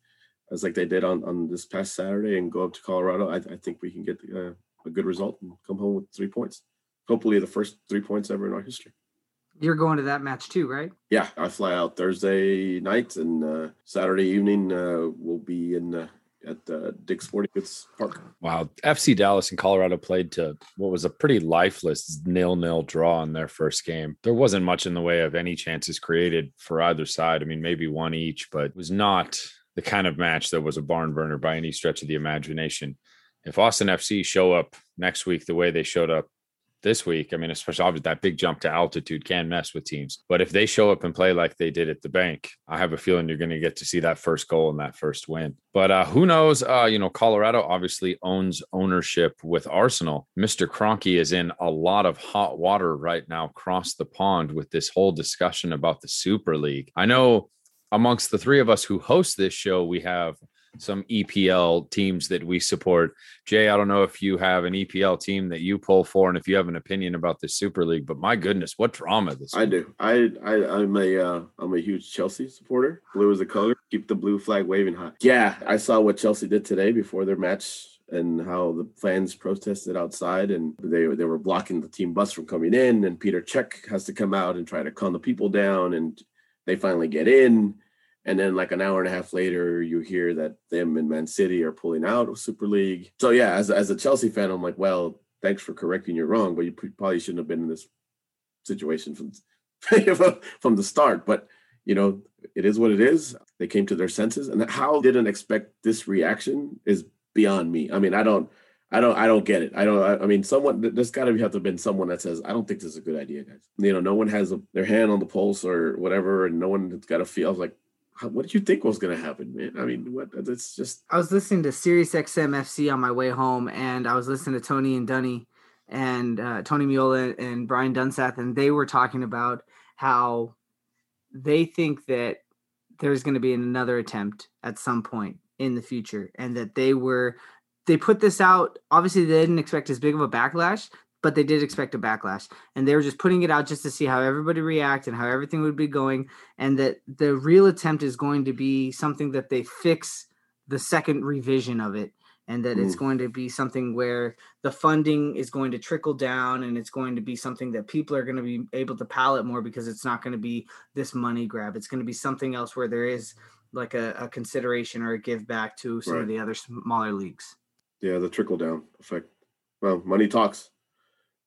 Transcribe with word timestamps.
as 0.50 0.62
like 0.62 0.74
they 0.74 0.86
did 0.86 1.04
on 1.04 1.24
on 1.24 1.48
this 1.48 1.66
past 1.66 1.94
Saturday 1.94 2.38
and 2.38 2.52
go 2.52 2.64
up 2.64 2.74
to 2.74 2.82
Colorado, 2.82 3.28
I, 3.28 3.36
I 3.36 3.56
think 3.62 3.82
we 3.82 3.90
can 3.90 4.04
get 4.04 4.18
a, 4.34 4.54
a 4.86 4.90
good 4.90 5.04
result 5.04 5.38
and 5.42 5.52
come 5.66 5.78
home 5.78 5.96
with 5.96 6.10
three 6.14 6.28
points. 6.28 6.62
Hopefully, 7.08 7.38
the 7.38 7.46
first 7.46 7.76
three 7.88 8.00
points 8.00 8.30
ever 8.30 8.46
in 8.46 8.52
our 8.52 8.62
history. 8.62 8.92
You're 9.60 9.74
going 9.74 9.98
to 9.98 10.04
that 10.04 10.22
match 10.22 10.48
too, 10.48 10.68
right? 10.68 10.92
Yeah, 11.10 11.28
I 11.36 11.48
fly 11.48 11.74
out 11.74 11.96
Thursday 11.96 12.80
night 12.80 13.16
and 13.16 13.44
uh, 13.44 13.68
Saturday 13.84 14.24
evening. 14.24 14.72
Uh, 14.72 15.08
we'll 15.18 15.38
be 15.38 15.74
in 15.74 15.94
uh, 15.94 16.08
at 16.46 16.58
uh, 16.70 16.92
Dick's 17.04 17.26
Sporting 17.26 17.50
Goods 17.54 17.86
Park. 17.98 18.22
Wow. 18.40 18.70
FC 18.84 19.16
Dallas 19.16 19.50
and 19.50 19.58
Colorado 19.58 19.96
played 19.96 20.32
to 20.32 20.56
what 20.76 20.92
was 20.92 21.04
a 21.04 21.10
pretty 21.10 21.40
lifeless 21.40 22.20
nil 22.24 22.56
nil 22.56 22.82
draw 22.82 23.22
in 23.22 23.32
their 23.32 23.48
first 23.48 23.84
game. 23.84 24.16
There 24.22 24.34
wasn't 24.34 24.64
much 24.64 24.86
in 24.86 24.94
the 24.94 25.00
way 25.00 25.20
of 25.20 25.34
any 25.34 25.56
chances 25.56 25.98
created 25.98 26.52
for 26.56 26.80
either 26.82 27.06
side. 27.06 27.42
I 27.42 27.46
mean, 27.46 27.62
maybe 27.62 27.86
one 27.88 28.14
each, 28.14 28.48
but 28.50 28.64
it 28.66 28.76
was 28.76 28.90
not 28.90 29.38
the 29.74 29.82
kind 29.82 30.06
of 30.06 30.18
match 30.18 30.50
that 30.50 30.62
was 30.62 30.76
a 30.76 30.82
barn 30.82 31.12
burner 31.12 31.38
by 31.38 31.56
any 31.56 31.72
stretch 31.72 32.02
of 32.02 32.08
the 32.08 32.14
imagination. 32.14 32.96
If 33.44 33.58
Austin 33.58 33.88
FC 33.88 34.24
show 34.24 34.52
up 34.52 34.74
next 34.98 35.26
week 35.26 35.46
the 35.46 35.54
way 35.54 35.70
they 35.70 35.82
showed 35.82 36.10
up 36.10 36.26
this 36.86 37.04
week, 37.04 37.34
I 37.34 37.36
mean, 37.36 37.50
especially 37.50 37.84
obviously 37.84 38.04
that 38.04 38.22
big 38.22 38.38
jump 38.38 38.60
to 38.60 38.70
altitude 38.70 39.24
can 39.24 39.48
mess 39.48 39.74
with 39.74 39.84
teams. 39.84 40.22
But 40.28 40.40
if 40.40 40.50
they 40.50 40.66
show 40.66 40.92
up 40.92 41.02
and 41.02 41.12
play 41.12 41.32
like 41.32 41.56
they 41.56 41.72
did 41.72 41.88
at 41.88 42.00
the 42.00 42.08
bank, 42.08 42.48
I 42.68 42.78
have 42.78 42.92
a 42.92 42.96
feeling 42.96 43.28
you're 43.28 43.38
going 43.38 43.50
to 43.50 43.58
get 43.58 43.74
to 43.76 43.84
see 43.84 43.98
that 44.00 44.18
first 44.18 44.46
goal 44.46 44.70
and 44.70 44.78
that 44.78 44.96
first 44.96 45.28
win. 45.28 45.56
But 45.74 45.90
uh, 45.90 46.04
who 46.04 46.26
knows? 46.26 46.62
Uh, 46.62 46.86
you 46.88 47.00
know, 47.00 47.10
Colorado 47.10 47.60
obviously 47.60 48.18
owns 48.22 48.62
ownership 48.72 49.34
with 49.42 49.66
Arsenal. 49.66 50.28
Mr. 50.38 50.68
Kroenke 50.68 51.18
is 51.18 51.32
in 51.32 51.50
a 51.60 51.68
lot 51.68 52.06
of 52.06 52.18
hot 52.18 52.56
water 52.56 52.96
right 52.96 53.28
now 53.28 53.46
across 53.46 53.94
the 53.94 54.04
pond 54.06 54.52
with 54.52 54.70
this 54.70 54.88
whole 54.88 55.10
discussion 55.10 55.72
about 55.72 56.00
the 56.00 56.08
Super 56.08 56.56
League. 56.56 56.92
I 56.94 57.06
know 57.06 57.50
amongst 57.90 58.30
the 58.30 58.38
three 58.38 58.60
of 58.60 58.70
us 58.70 58.84
who 58.84 59.00
host 59.00 59.36
this 59.36 59.54
show, 59.54 59.84
we 59.84 60.02
have 60.02 60.36
some 60.78 61.02
EPL 61.04 61.90
teams 61.90 62.28
that 62.28 62.44
we 62.44 62.60
support. 62.60 63.14
Jay, 63.44 63.68
I 63.68 63.76
don't 63.76 63.88
know 63.88 64.02
if 64.02 64.22
you 64.22 64.38
have 64.38 64.64
an 64.64 64.74
EPL 64.74 65.20
team 65.20 65.48
that 65.50 65.60
you 65.60 65.78
pull 65.78 66.04
for, 66.04 66.28
and 66.28 66.38
if 66.38 66.48
you 66.48 66.56
have 66.56 66.68
an 66.68 66.76
opinion 66.76 67.14
about 67.14 67.40
the 67.40 67.48
Super 67.48 67.84
League. 67.84 68.06
But 68.06 68.18
my 68.18 68.36
goodness, 68.36 68.74
what 68.76 68.92
drama 68.92 69.34
this! 69.34 69.54
I 69.54 69.66
do. 69.66 69.94
I, 69.98 70.30
I 70.44 70.80
I'm 70.80 70.96
a 70.96 71.18
uh, 71.18 71.40
I'm 71.58 71.74
a 71.74 71.80
huge 71.80 72.12
Chelsea 72.12 72.48
supporter. 72.48 73.02
Blue 73.14 73.30
is 73.30 73.38
the 73.38 73.46
color. 73.46 73.74
Keep 73.90 74.08
the 74.08 74.14
blue 74.14 74.38
flag 74.38 74.66
waving 74.66 74.94
high. 74.94 75.12
Yeah, 75.20 75.56
I 75.66 75.76
saw 75.76 76.00
what 76.00 76.18
Chelsea 76.18 76.48
did 76.48 76.64
today 76.64 76.92
before 76.92 77.24
their 77.24 77.36
match 77.36 77.86
and 78.10 78.40
how 78.40 78.72
the 78.72 78.88
fans 78.96 79.34
protested 79.34 79.96
outside 79.96 80.50
and 80.50 80.74
they 80.80 81.06
they 81.06 81.24
were 81.24 81.38
blocking 81.38 81.80
the 81.80 81.88
team 81.88 82.12
bus 82.12 82.32
from 82.32 82.46
coming 82.46 82.72
in 82.72 83.04
and 83.04 83.18
Peter 83.18 83.42
Cech 83.42 83.88
has 83.88 84.04
to 84.04 84.12
come 84.12 84.32
out 84.32 84.56
and 84.56 84.66
try 84.66 84.82
to 84.82 84.92
calm 84.92 85.12
the 85.12 85.18
people 85.18 85.48
down 85.48 85.94
and 85.94 86.22
they 86.66 86.76
finally 86.76 87.08
get 87.08 87.26
in 87.26 87.74
and 88.26 88.36
then 88.38 88.56
like 88.56 88.72
an 88.72 88.82
hour 88.82 89.00
and 89.00 89.08
a 89.08 89.16
half 89.16 89.32
later, 89.32 89.80
you 89.80 90.00
hear 90.00 90.34
that 90.34 90.56
them 90.68 90.96
and 90.96 91.08
Man 91.08 91.28
City 91.28 91.62
are 91.62 91.72
pulling 91.72 92.04
out 92.04 92.28
of 92.28 92.38
Super 92.38 92.66
League. 92.66 93.12
So 93.20 93.30
yeah, 93.30 93.54
as, 93.54 93.70
as 93.70 93.88
a 93.88 93.96
Chelsea 93.96 94.28
fan, 94.28 94.50
I'm 94.50 94.62
like, 94.62 94.76
well, 94.76 95.20
thanks 95.42 95.62
for 95.62 95.72
correcting 95.72 96.16
you 96.16 96.24
wrong, 96.24 96.56
but 96.56 96.64
you 96.64 96.72
probably 96.72 97.20
shouldn't 97.20 97.38
have 97.38 97.46
been 97.46 97.62
in 97.62 97.68
this 97.68 97.86
situation 98.64 99.14
from 99.14 99.30
from 100.60 100.74
the 100.74 100.82
start. 100.82 101.24
But 101.24 101.46
you 101.84 101.94
know, 101.94 102.20
it 102.56 102.64
is 102.64 102.80
what 102.80 102.90
it 102.90 103.00
is. 103.00 103.36
They 103.60 103.68
came 103.68 103.86
to 103.86 103.94
their 103.94 104.08
senses, 104.08 104.48
and 104.48 104.68
how 104.68 105.00
didn't 105.00 105.28
expect 105.28 105.72
this 105.84 106.08
reaction 106.08 106.80
is 106.84 107.04
beyond 107.32 107.70
me. 107.70 107.92
I 107.92 108.00
mean, 108.00 108.12
I 108.12 108.24
don't. 108.24 108.50
I 108.90 109.00
don't 109.00 109.16
I 109.16 109.26
don't 109.26 109.44
get 109.44 109.62
it. 109.62 109.72
I 109.74 109.84
don't 109.84 110.00
I, 110.00 110.22
I 110.22 110.26
mean 110.26 110.44
someone 110.44 110.80
there's 110.80 111.10
got 111.10 111.24
to 111.24 111.36
have 111.38 111.50
to 111.52 111.60
been 111.60 111.76
someone 111.76 112.06
that 112.06 112.22
says 112.22 112.40
I 112.44 112.50
don't 112.50 112.68
think 112.68 112.78
this 112.78 112.90
is 112.90 112.96
a 112.96 113.00
good 113.00 113.20
idea 113.20 113.42
guys. 113.42 113.68
You 113.78 113.92
know, 113.92 113.98
no 113.98 114.14
one 114.14 114.28
has 114.28 114.52
a, 114.52 114.60
their 114.74 114.84
hand 114.84 115.10
on 115.10 115.18
the 115.18 115.26
pulse 115.26 115.64
or 115.64 115.96
whatever 115.96 116.46
and 116.46 116.60
no 116.60 116.68
one 116.68 116.90
has 116.92 117.04
got 117.04 117.20
a 117.20 117.24
feel 117.24 117.48
I 117.48 117.50
was 117.50 117.58
like 117.58 117.76
what 118.22 118.42
did 118.42 118.54
you 118.54 118.60
think 118.60 118.84
was 118.84 118.98
going 118.98 119.16
to 119.16 119.22
happen, 119.22 119.54
man? 119.54 119.74
I 119.78 119.84
mean, 119.84 120.12
what? 120.12 120.28
It's 120.34 120.74
just 120.74 121.04
I 121.10 121.16
was 121.16 121.30
listening 121.30 121.62
to 121.64 121.72
Sirius 121.72 122.12
XM 122.12 122.56
FC 122.56 122.92
on 122.92 123.00
my 123.00 123.10
way 123.10 123.30
home, 123.30 123.68
and 123.68 124.06
I 124.06 124.14
was 124.14 124.28
listening 124.28 124.60
to 124.60 124.66
Tony 124.66 124.96
and 124.96 125.06
Dunny 125.06 125.46
and 125.88 126.40
uh, 126.40 126.62
Tony 126.62 126.86
Meola 126.86 127.38
and 127.38 127.68
Brian 127.68 127.94
Dunseth, 127.94 128.38
and 128.38 128.56
they 128.56 128.70
were 128.70 128.86
talking 128.86 129.22
about 129.22 129.62
how 129.96 130.54
they 131.32 131.64
think 131.64 132.06
that 132.06 132.38
there's 133.00 133.22
going 133.22 133.34
to 133.34 133.40
be 133.40 133.52
another 133.52 133.98
attempt 133.98 134.48
at 134.62 134.78
some 134.78 135.02
point 135.02 135.36
in 135.58 135.74
the 135.74 135.82
future, 135.82 136.30
and 136.36 136.56
that 136.56 136.74
they 136.74 136.94
were 136.94 137.36
they 137.86 137.96
put 137.96 138.20
this 138.20 138.40
out. 138.40 138.78
Obviously, 138.90 139.24
they 139.24 139.40
didn't 139.40 139.58
expect 139.58 139.90
as 139.90 140.00
big 140.00 140.14
of 140.14 140.20
a 140.20 140.28
backlash, 140.28 140.90
but 141.22 141.34
they 141.34 141.44
did 141.44 141.62
expect 141.62 141.94
a 141.94 141.98
backlash, 141.98 142.48
and 142.74 142.86
they 142.86 142.94
were 142.94 143.02
just 143.02 143.18
putting 143.18 143.42
it 143.42 143.50
out 143.50 143.66
just 143.66 143.82
to 143.82 143.90
see 143.90 144.04
how 144.04 144.20
everybody 144.20 144.60
react 144.60 145.06
and 145.06 145.16
how 145.16 145.26
everything 145.26 145.62
would 145.62 145.76
be 145.76 145.86
going, 145.86 146.28
and 146.58 146.78
that 146.78 146.98
the 147.06 147.34
real 147.34 147.66
attempt 147.66 148.02
is 148.02 148.16
going 148.16 148.44
to 148.44 148.52
be 148.52 148.92
something 148.92 149.32
that 149.32 149.48
they 149.48 149.62
fix 149.62 150.26
the 150.68 150.78
second 150.78 151.24
revision 151.24 151.80
of 151.80 151.94
it 151.94 152.12
and 152.48 152.64
that 152.64 152.78
it's 152.78 152.94
Mm. 152.94 152.98
going 152.98 153.18
to 153.18 153.28
be 153.28 153.48
something 153.48 153.94
where 153.94 154.36
the 154.62 154.70
funding 154.70 155.34
is 155.34 155.50
going 155.50 155.72
to 155.72 155.78
trickle 155.78 156.14
down 156.14 156.62
and 156.62 156.78
it's 156.78 156.90
going 156.90 157.16
to 157.16 157.22
be 157.22 157.34
something 157.34 157.72
that 157.72 157.88
people 157.88 158.16
are 158.16 158.22
going 158.22 158.36
to 158.36 158.42
be 158.42 158.64
able 158.72 158.96
to 158.96 159.04
palate 159.04 159.44
more 159.44 159.62
because 159.62 159.88
it's 159.88 160.04
not 160.04 160.22
going 160.22 160.32
to 160.32 160.38
be 160.38 160.68
this 160.94 161.14
money 161.14 161.46
grab 161.46 161.76
it's 161.76 161.88
going 161.88 162.00
to 162.00 162.04
be 162.04 162.12
something 162.12 162.54
else 162.54 162.76
where 162.76 162.88
there 162.88 163.04
is 163.04 163.34
like 163.72 163.94
a, 163.94 164.12
a 164.18 164.28
consideration 164.28 165.02
or 165.02 165.12
a 165.12 165.18
give 165.18 165.46
back 165.46 165.76
to 165.76 166.00
some 166.00 166.18
of 166.18 166.28
the 166.28 166.38
other 166.38 166.54
smaller 166.54 167.12
leagues 167.12 167.56
yeah, 168.00 168.18
the 168.18 168.28
trickle 168.28 168.56
down 168.56 168.84
effect. 169.00 169.26
Well, 169.80 170.02
money 170.04 170.28
talks, 170.28 170.70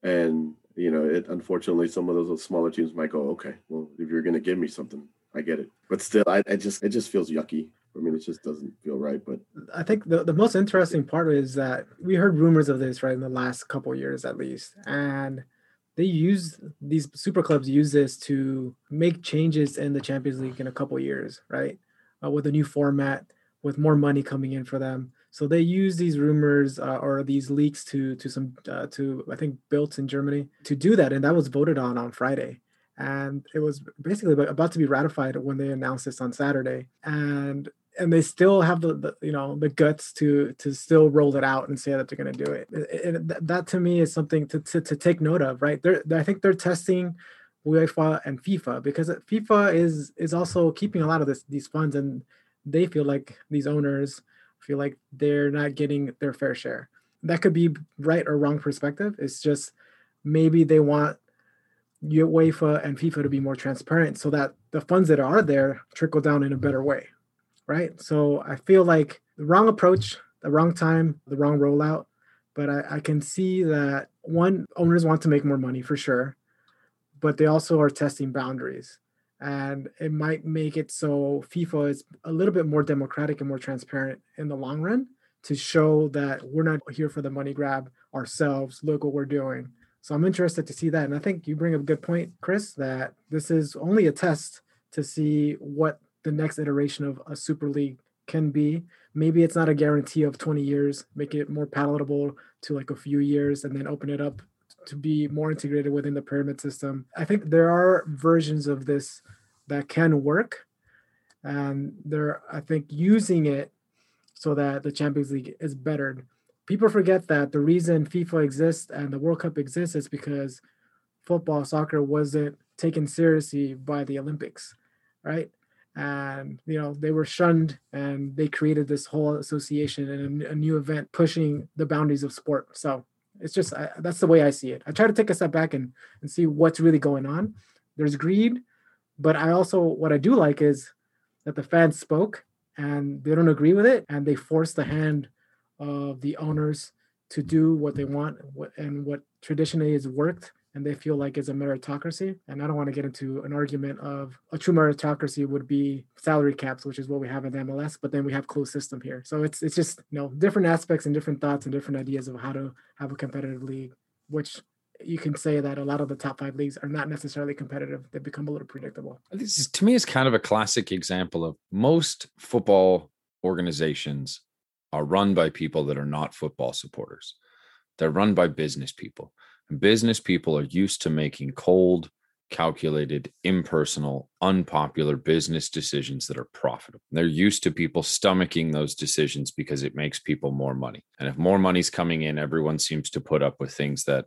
and 0.04 0.54
you 0.76 0.92
know, 0.92 1.04
it 1.04 1.28
unfortunately 1.28 1.88
some 1.88 2.10
of 2.10 2.16
those 2.16 2.44
smaller 2.44 2.72
teams 2.72 2.94
might 2.94 3.12
go, 3.12 3.30
okay, 3.32 3.56
well, 3.68 3.90
if 3.98 4.10
you're 4.10 4.22
going 4.22 4.34
to 4.34 4.40
give 4.40 4.58
me 4.58 4.68
something, 4.68 5.04
I 5.36 5.42
get 5.42 5.60
it. 5.60 5.70
But 5.90 6.02
still, 6.02 6.24
I, 6.28 6.42
I 6.48 6.56
just 6.56 6.84
it 6.84 6.90
just 6.90 7.10
feels 7.10 7.30
yucky. 7.30 7.68
I 7.96 8.00
mean, 8.00 8.16
it 8.16 8.20
just 8.20 8.44
doesn't 8.44 8.74
feel 8.84 8.98
right. 8.98 9.22
But 9.26 9.40
I 9.76 9.84
think 9.84 10.08
the, 10.08 10.24
the 10.24 10.34
most 10.34 10.56
interesting 10.56 11.04
part 11.04 11.34
is 11.34 11.54
that 11.56 11.86
we 12.02 12.16
heard 12.16 12.38
rumors 12.38 12.70
of 12.70 12.80
this 12.80 13.04
right 13.04 13.14
in 13.14 13.20
the 13.20 13.30
last 13.30 13.68
couple 13.68 13.94
years 13.96 14.26
at 14.26 14.38
least, 14.38 14.76
and 14.86 15.44
they 15.98 16.06
use 16.06 16.58
these 16.82 17.10
super 17.14 17.44
clubs 17.44 17.70
use 17.70 17.92
this 17.92 18.16
to 18.18 18.74
make 18.90 19.22
changes 19.22 19.78
in 19.78 19.92
the 19.92 20.00
Champions 20.00 20.40
League 20.40 20.60
in 20.62 20.68
a 20.68 20.72
couple 20.72 20.98
years, 20.98 21.42
right? 21.50 21.78
Uh, 22.24 22.30
with 22.30 22.48
a 22.48 22.52
new 22.52 22.64
format, 22.64 23.26
with 23.64 23.78
more 23.78 23.98
money 23.98 24.24
coming 24.24 24.54
in 24.54 24.64
for 24.64 24.80
them. 24.80 25.12
So 25.32 25.48
they 25.48 25.62
use 25.62 25.96
these 25.98 26.18
rumors 26.18 26.80
uh, 26.80 26.98
or 26.98 27.24
these 27.24 27.50
leaks 27.52 27.84
to 27.86 28.16
to 28.16 28.30
some 28.30 28.56
uh, 28.68 28.88
to 28.92 29.24
I 29.32 29.36
think 29.36 29.58
built 29.70 30.00
in 30.00 30.08
Germany 30.08 30.48
to 30.64 30.76
do 30.76 30.96
that, 30.96 31.14
and 31.14 31.24
that 31.24 31.36
was 31.36 31.48
voted 31.48 31.78
on 31.78 31.98
on 31.98 32.12
Friday, 32.12 32.62
and 32.98 33.46
it 33.54 33.60
was 33.60 33.82
basically 34.02 34.34
about- 34.34 34.72
to 34.72 34.80
be 34.80 34.86
ratified 34.86 35.36
when 35.36 35.58
they 35.58 35.70
announced 35.70 36.06
this 36.06 36.20
on 36.22 36.34
Saturday, 36.34 36.88
and 37.04 37.70
and 38.00 38.14
they 38.14 38.22
still 38.22 38.62
have 38.62 38.82
the, 38.82 38.94
the 38.96 39.16
you 39.22 39.32
know 39.32 39.56
the 39.56 39.70
guts 39.70 40.14
to 40.14 40.54
to 40.54 40.74
still 40.74 41.10
roll 41.10 41.36
it 41.36 41.44
out 41.44 41.68
and 41.70 41.80
say 41.80 41.92
that 41.92 42.08
they're 42.08 42.24
going 42.24 42.34
to 42.34 42.44
do 42.46 42.52
it. 42.52 42.70
And- 43.06 43.30
that 43.30 43.68
to 43.68 43.80
me 43.80 44.00
is 44.00 44.12
something 44.14 44.48
to, 44.48 44.60
to 44.62 44.82
to 44.82 44.96
take 44.96 45.22
note 45.22 45.42
of, 45.42 45.62
right? 45.62 45.82
They're 45.84 46.02
I 46.12 46.24
think 46.24 46.42
they're 46.42 46.54
testing 46.54 47.16
UEFA 47.68 48.22
and 48.26 48.42
FIFA 48.42 48.82
because 48.82 49.10
FIFA 49.30 49.74
is 49.76 50.12
is 50.18 50.34
also 50.34 50.72
keeping 50.72 51.02
a 51.02 51.08
lot 51.08 51.22
of 51.22 51.28
this 51.28 51.44
these 51.50 51.68
funds 51.68 51.96
and 51.96 52.24
they 52.66 52.86
feel 52.88 53.06
like 53.06 53.38
these 53.50 53.68
owners 53.68 54.22
feel 54.60 54.78
like 54.78 54.98
they're 55.12 55.52
not 55.52 55.76
getting 55.76 56.14
their 56.20 56.34
fair 56.34 56.56
share. 56.56 56.90
That 57.24 57.42
could 57.42 57.54
be 57.54 57.76
right 57.98 58.28
or 58.28 58.38
wrong 58.38 58.60
perspective. 58.60 59.16
It's 59.20 59.42
just 59.42 59.72
maybe 60.24 60.64
they 60.64 60.80
want 60.80 61.18
UEFA 62.04 62.84
and 62.84 62.98
FIFA 62.98 63.24
to 63.24 63.30
be 63.30 63.40
more 63.40 63.56
transparent 63.56 64.18
so 64.18 64.30
that 64.30 64.54
the 64.72 64.82
funds 64.82 65.10
that 65.10 65.20
are 65.20 65.42
there 65.42 65.82
trickle 65.96 66.22
down 66.22 66.44
in 66.44 66.54
a 66.54 66.58
better 66.58 66.84
way. 66.84 67.08
Right. 67.68 68.00
So 68.02 68.42
I 68.42 68.56
feel 68.56 68.84
like 68.84 69.22
the 69.38 69.46
wrong 69.46 69.68
approach, 69.68 70.18
the 70.42 70.50
wrong 70.50 70.74
time, 70.74 71.20
the 71.28 71.36
wrong 71.36 71.60
rollout. 71.60 72.06
But 72.56 72.70
I, 72.70 72.84
I 72.96 73.00
can 73.00 73.22
see 73.22 73.64
that 73.64 74.10
one, 74.22 74.66
owners 74.76 75.06
want 75.06 75.22
to 75.22 75.30
make 75.30 75.46
more 75.46 75.58
money 75.58 75.82
for 75.82 75.96
sure, 75.96 76.36
but 77.20 77.38
they 77.38 77.46
also 77.46 77.80
are 77.80 77.90
testing 77.90 78.32
boundaries. 78.32 78.98
And 79.42 79.90
it 80.00 80.12
might 80.12 80.46
make 80.46 80.76
it 80.76 80.92
so 80.92 81.44
FIFA 81.54 81.90
is 81.90 82.04
a 82.26 82.32
little 82.32 82.54
bit 82.54 82.66
more 82.66 82.84
democratic 82.84 83.40
and 83.40 83.48
more 83.48 83.60
transparent 83.60 84.20
in 84.38 84.48
the 84.48 84.56
long 84.56 84.82
run 84.82 85.08
to 85.44 85.56
show 85.56 86.10
that 86.10 86.44
we're 86.44 86.64
not 86.64 86.82
here 86.92 87.10
for 87.10 87.22
the 87.22 87.30
money 87.30 87.54
grab 87.54 87.90
ourselves. 88.14 88.82
Look 88.84 89.04
what 89.04 89.14
we're 89.14 89.26
doing. 89.26 89.70
So 90.02 90.16
I'm 90.16 90.26
interested 90.26 90.68
to 90.68 90.74
see 90.74 90.90
that. 90.90 91.06
And 91.06 91.16
I 91.16 91.20
think 91.20 91.48
you 91.48 91.56
bring 91.56 91.76
up 91.76 91.82
a 91.82 91.86
good 91.86 92.02
point, 92.02 92.34
Chris, 92.42 92.74
that 92.74 93.14
this 93.30 93.52
is 93.52 93.76
only 93.76 94.08
a 94.08 94.12
test 94.12 94.62
to 94.92 95.04
see 95.04 95.54
what 95.54 96.00
the 96.24 96.32
next 96.32 96.60
iteration 96.60 97.06
of 97.06 97.22
a 97.28 97.36
Super 97.36 97.70
League 97.70 98.00
can 98.28 98.52
be. 98.52 98.84
Maybe 99.14 99.44
it's 99.44 99.56
not 99.56 99.70
a 99.70 99.74
guarantee 99.74 100.24
of 100.24 100.38
20 100.38 100.62
years, 100.62 101.06
make 101.16 101.34
it 101.34 101.50
more 101.50 101.66
palatable 101.66 102.36
to 102.64 102.74
like 102.74 102.90
a 102.90 102.96
few 102.96 103.20
years 103.20 103.64
and 103.64 103.76
then 103.76 103.88
open 103.88 104.10
it 104.10 104.22
up 104.22 104.42
to 104.86 104.96
be 104.96 105.28
more 105.28 105.52
integrated 105.52 105.92
within 105.92 106.14
the 106.14 106.22
pyramid 106.22 106.60
system. 106.60 107.06
I 107.18 107.26
think 107.26 107.50
there 107.50 107.70
are 107.70 108.06
versions 108.08 108.68
of 108.68 108.86
this 108.86 109.22
that 109.68 109.88
can 109.88 110.24
work. 110.24 110.66
And 111.44 111.94
they're, 112.04 112.42
I 112.52 112.60
think, 112.60 112.86
using 112.90 113.46
it 113.46 113.72
so 114.34 114.54
that 114.56 114.84
the 114.84 114.92
Champions 114.92 115.32
League 115.32 115.56
is 115.60 115.76
bettered. 115.76 116.26
People 116.66 116.90
forget 116.90 117.28
that 117.28 117.52
the 117.52 117.60
reason 117.60 118.06
FIFA 118.06 118.44
exists 118.44 118.90
and 118.90 119.12
the 119.12 119.20
World 119.20 119.40
Cup 119.40 119.58
exists 119.58 119.96
is 119.96 120.08
because 120.08 120.62
football, 121.22 121.64
soccer 121.66 122.02
wasn't 122.02 122.58
taken 122.78 123.08
seriously 123.08 123.74
by 123.74 124.04
the 124.04 124.18
Olympics, 124.20 124.76
right? 125.24 125.50
And 125.96 126.62
you 126.66 126.80
know 126.80 126.94
they 126.94 127.12
were 127.12 127.26
shunned, 127.26 127.80
and 127.92 128.36
they 128.36 128.48
created 128.48 128.88
this 128.88 129.08
whole 129.08 129.36
association 129.36 130.10
and 130.10 130.42
a, 130.44 130.52
a 130.52 130.56
new 130.56 130.78
event 130.78 131.12
pushing 131.12 131.68
the 131.76 131.86
boundaries 131.86 132.24
of 132.24 132.32
sport. 132.32 132.78
So 132.78 133.06
it's 133.40 133.54
just 133.54 133.74
I, 133.74 133.90
that's 134.00 134.20
the 134.20 134.28
way 134.28 134.44
I 134.44 134.50
see 134.50 134.72
it. 134.72 134.84
I 134.86 134.92
try 134.92 135.08
to 135.08 135.14
take 135.14 135.30
a 135.30 135.36
step 135.36 135.52
back 135.52 135.74
and 135.74 135.94
and 136.22 136.30
see 136.30 136.46
what's 136.46 136.80
really 136.80 137.00
going 137.00 137.26
on. 137.26 137.56
There's 137.98 138.16
greed, 138.16 138.62
but 139.18 139.36
I 139.36 139.52
also 139.52 139.82
what 139.82 140.14
I 140.14 140.18
do 140.18 140.36
like 140.36 140.62
is 140.62 140.92
that 141.46 141.56
the 141.56 141.64
fans 141.64 142.00
spoke 142.00 142.46
and 142.78 143.24
they 143.24 143.36
don't 143.36 143.50
agree 143.50 143.74
with 143.74 143.86
it, 143.86 144.06
and 144.10 144.26
they 144.26 144.36
force 144.36 144.74
the 144.74 144.86
hand 144.86 145.30
of 145.80 146.22
the 146.22 146.38
owners 146.38 146.92
to 147.32 147.44
do 147.44 147.76
what 147.76 147.96
they 147.96 148.06
want 148.06 148.38
and 148.78 149.06
what 149.06 149.22
traditionally 149.42 149.94
has 149.94 150.08
worked 150.08 150.52
and 150.76 150.86
they 150.86 150.94
feel 150.94 151.16
like 151.16 151.38
it's 151.38 151.50
a 151.50 151.54
meritocracy 151.54 152.38
and 152.48 152.62
i 152.62 152.68
don't 152.68 152.76
want 152.76 152.88
to 152.88 152.94
get 152.94 153.06
into 153.06 153.42
an 153.44 153.54
argument 153.54 154.00
of 154.00 154.38
a 154.52 154.58
true 154.58 154.74
meritocracy 154.74 155.48
would 155.48 155.68
be 155.68 156.06
salary 156.18 156.54
caps 156.54 156.86
which 156.86 157.00
is 157.00 157.08
what 157.08 157.20
we 157.20 157.28
have 157.28 157.46
in 157.46 157.54
mls 157.54 157.98
but 158.02 158.12
then 158.12 158.24
we 158.24 158.34
have 158.34 158.48
closed 158.48 158.72
system 158.72 159.02
here 159.02 159.24
so 159.26 159.44
it's 159.44 159.62
it's 159.62 159.76
just 159.76 160.00
you 160.12 160.20
know 160.20 160.30
different 160.38 160.68
aspects 160.68 161.06
and 161.06 161.14
different 161.14 161.42
thoughts 161.42 161.66
and 161.66 161.74
different 161.74 162.00
ideas 162.00 162.28
of 162.28 162.40
how 162.40 162.52
to 162.52 162.74
have 162.98 163.12
a 163.12 163.16
competitive 163.16 163.64
league 163.64 163.94
which 164.30 164.60
you 165.02 165.18
can 165.18 165.36
say 165.36 165.62
that 165.62 165.78
a 165.78 165.84
lot 165.84 166.02
of 166.02 166.10
the 166.10 166.16
top 166.16 166.40
five 166.40 166.56
leagues 166.56 166.78
are 166.78 166.90
not 166.90 167.10
necessarily 167.10 167.54
competitive 167.54 168.06
they 168.12 168.20
become 168.20 168.48
a 168.48 168.52
little 168.52 168.68
predictable 168.68 169.20
This 169.32 169.60
is 169.60 169.68
to 169.68 169.86
me 169.86 169.94
is 169.94 170.06
kind 170.06 170.28
of 170.28 170.34
a 170.34 170.40
classic 170.40 170.92
example 170.92 171.46
of 171.46 171.56
most 171.72 172.28
football 172.38 173.10
organizations 173.44 174.42
are 174.92 175.04
run 175.04 175.34
by 175.34 175.50
people 175.50 175.86
that 175.86 175.98
are 175.98 176.06
not 176.06 176.34
football 176.34 176.74
supporters. 176.74 177.36
They're 177.98 178.12
run 178.12 178.34
by 178.34 178.48
business 178.48 178.92
people. 178.92 179.34
Business 179.78 180.20
people 180.20 180.58
are 180.58 180.64
used 180.64 181.02
to 181.04 181.10
making 181.10 181.52
cold, 181.52 182.10
calculated, 182.50 183.32
impersonal, 183.44 184.30
unpopular 184.42 185.16
business 185.16 185.70
decisions 185.70 186.28
that 186.28 186.38
are 186.38 186.48
profitable. 186.54 187.02
They're 187.12 187.26
used 187.26 187.64
to 187.64 187.72
people 187.72 188.02
stomaching 188.02 188.72
those 188.72 188.96
decisions 188.96 189.52
because 189.52 189.84
it 189.84 189.96
makes 189.96 190.20
people 190.20 190.52
more 190.52 190.74
money. 190.74 191.04
And 191.20 191.30
if 191.30 191.38
more 191.38 191.60
money's 191.60 191.90
coming 191.90 192.24
in, 192.24 192.40
everyone 192.40 192.80
seems 192.80 193.10
to 193.12 193.22
put 193.22 193.44
up 193.44 193.58
with 193.60 193.72
things 193.72 194.06
that 194.06 194.26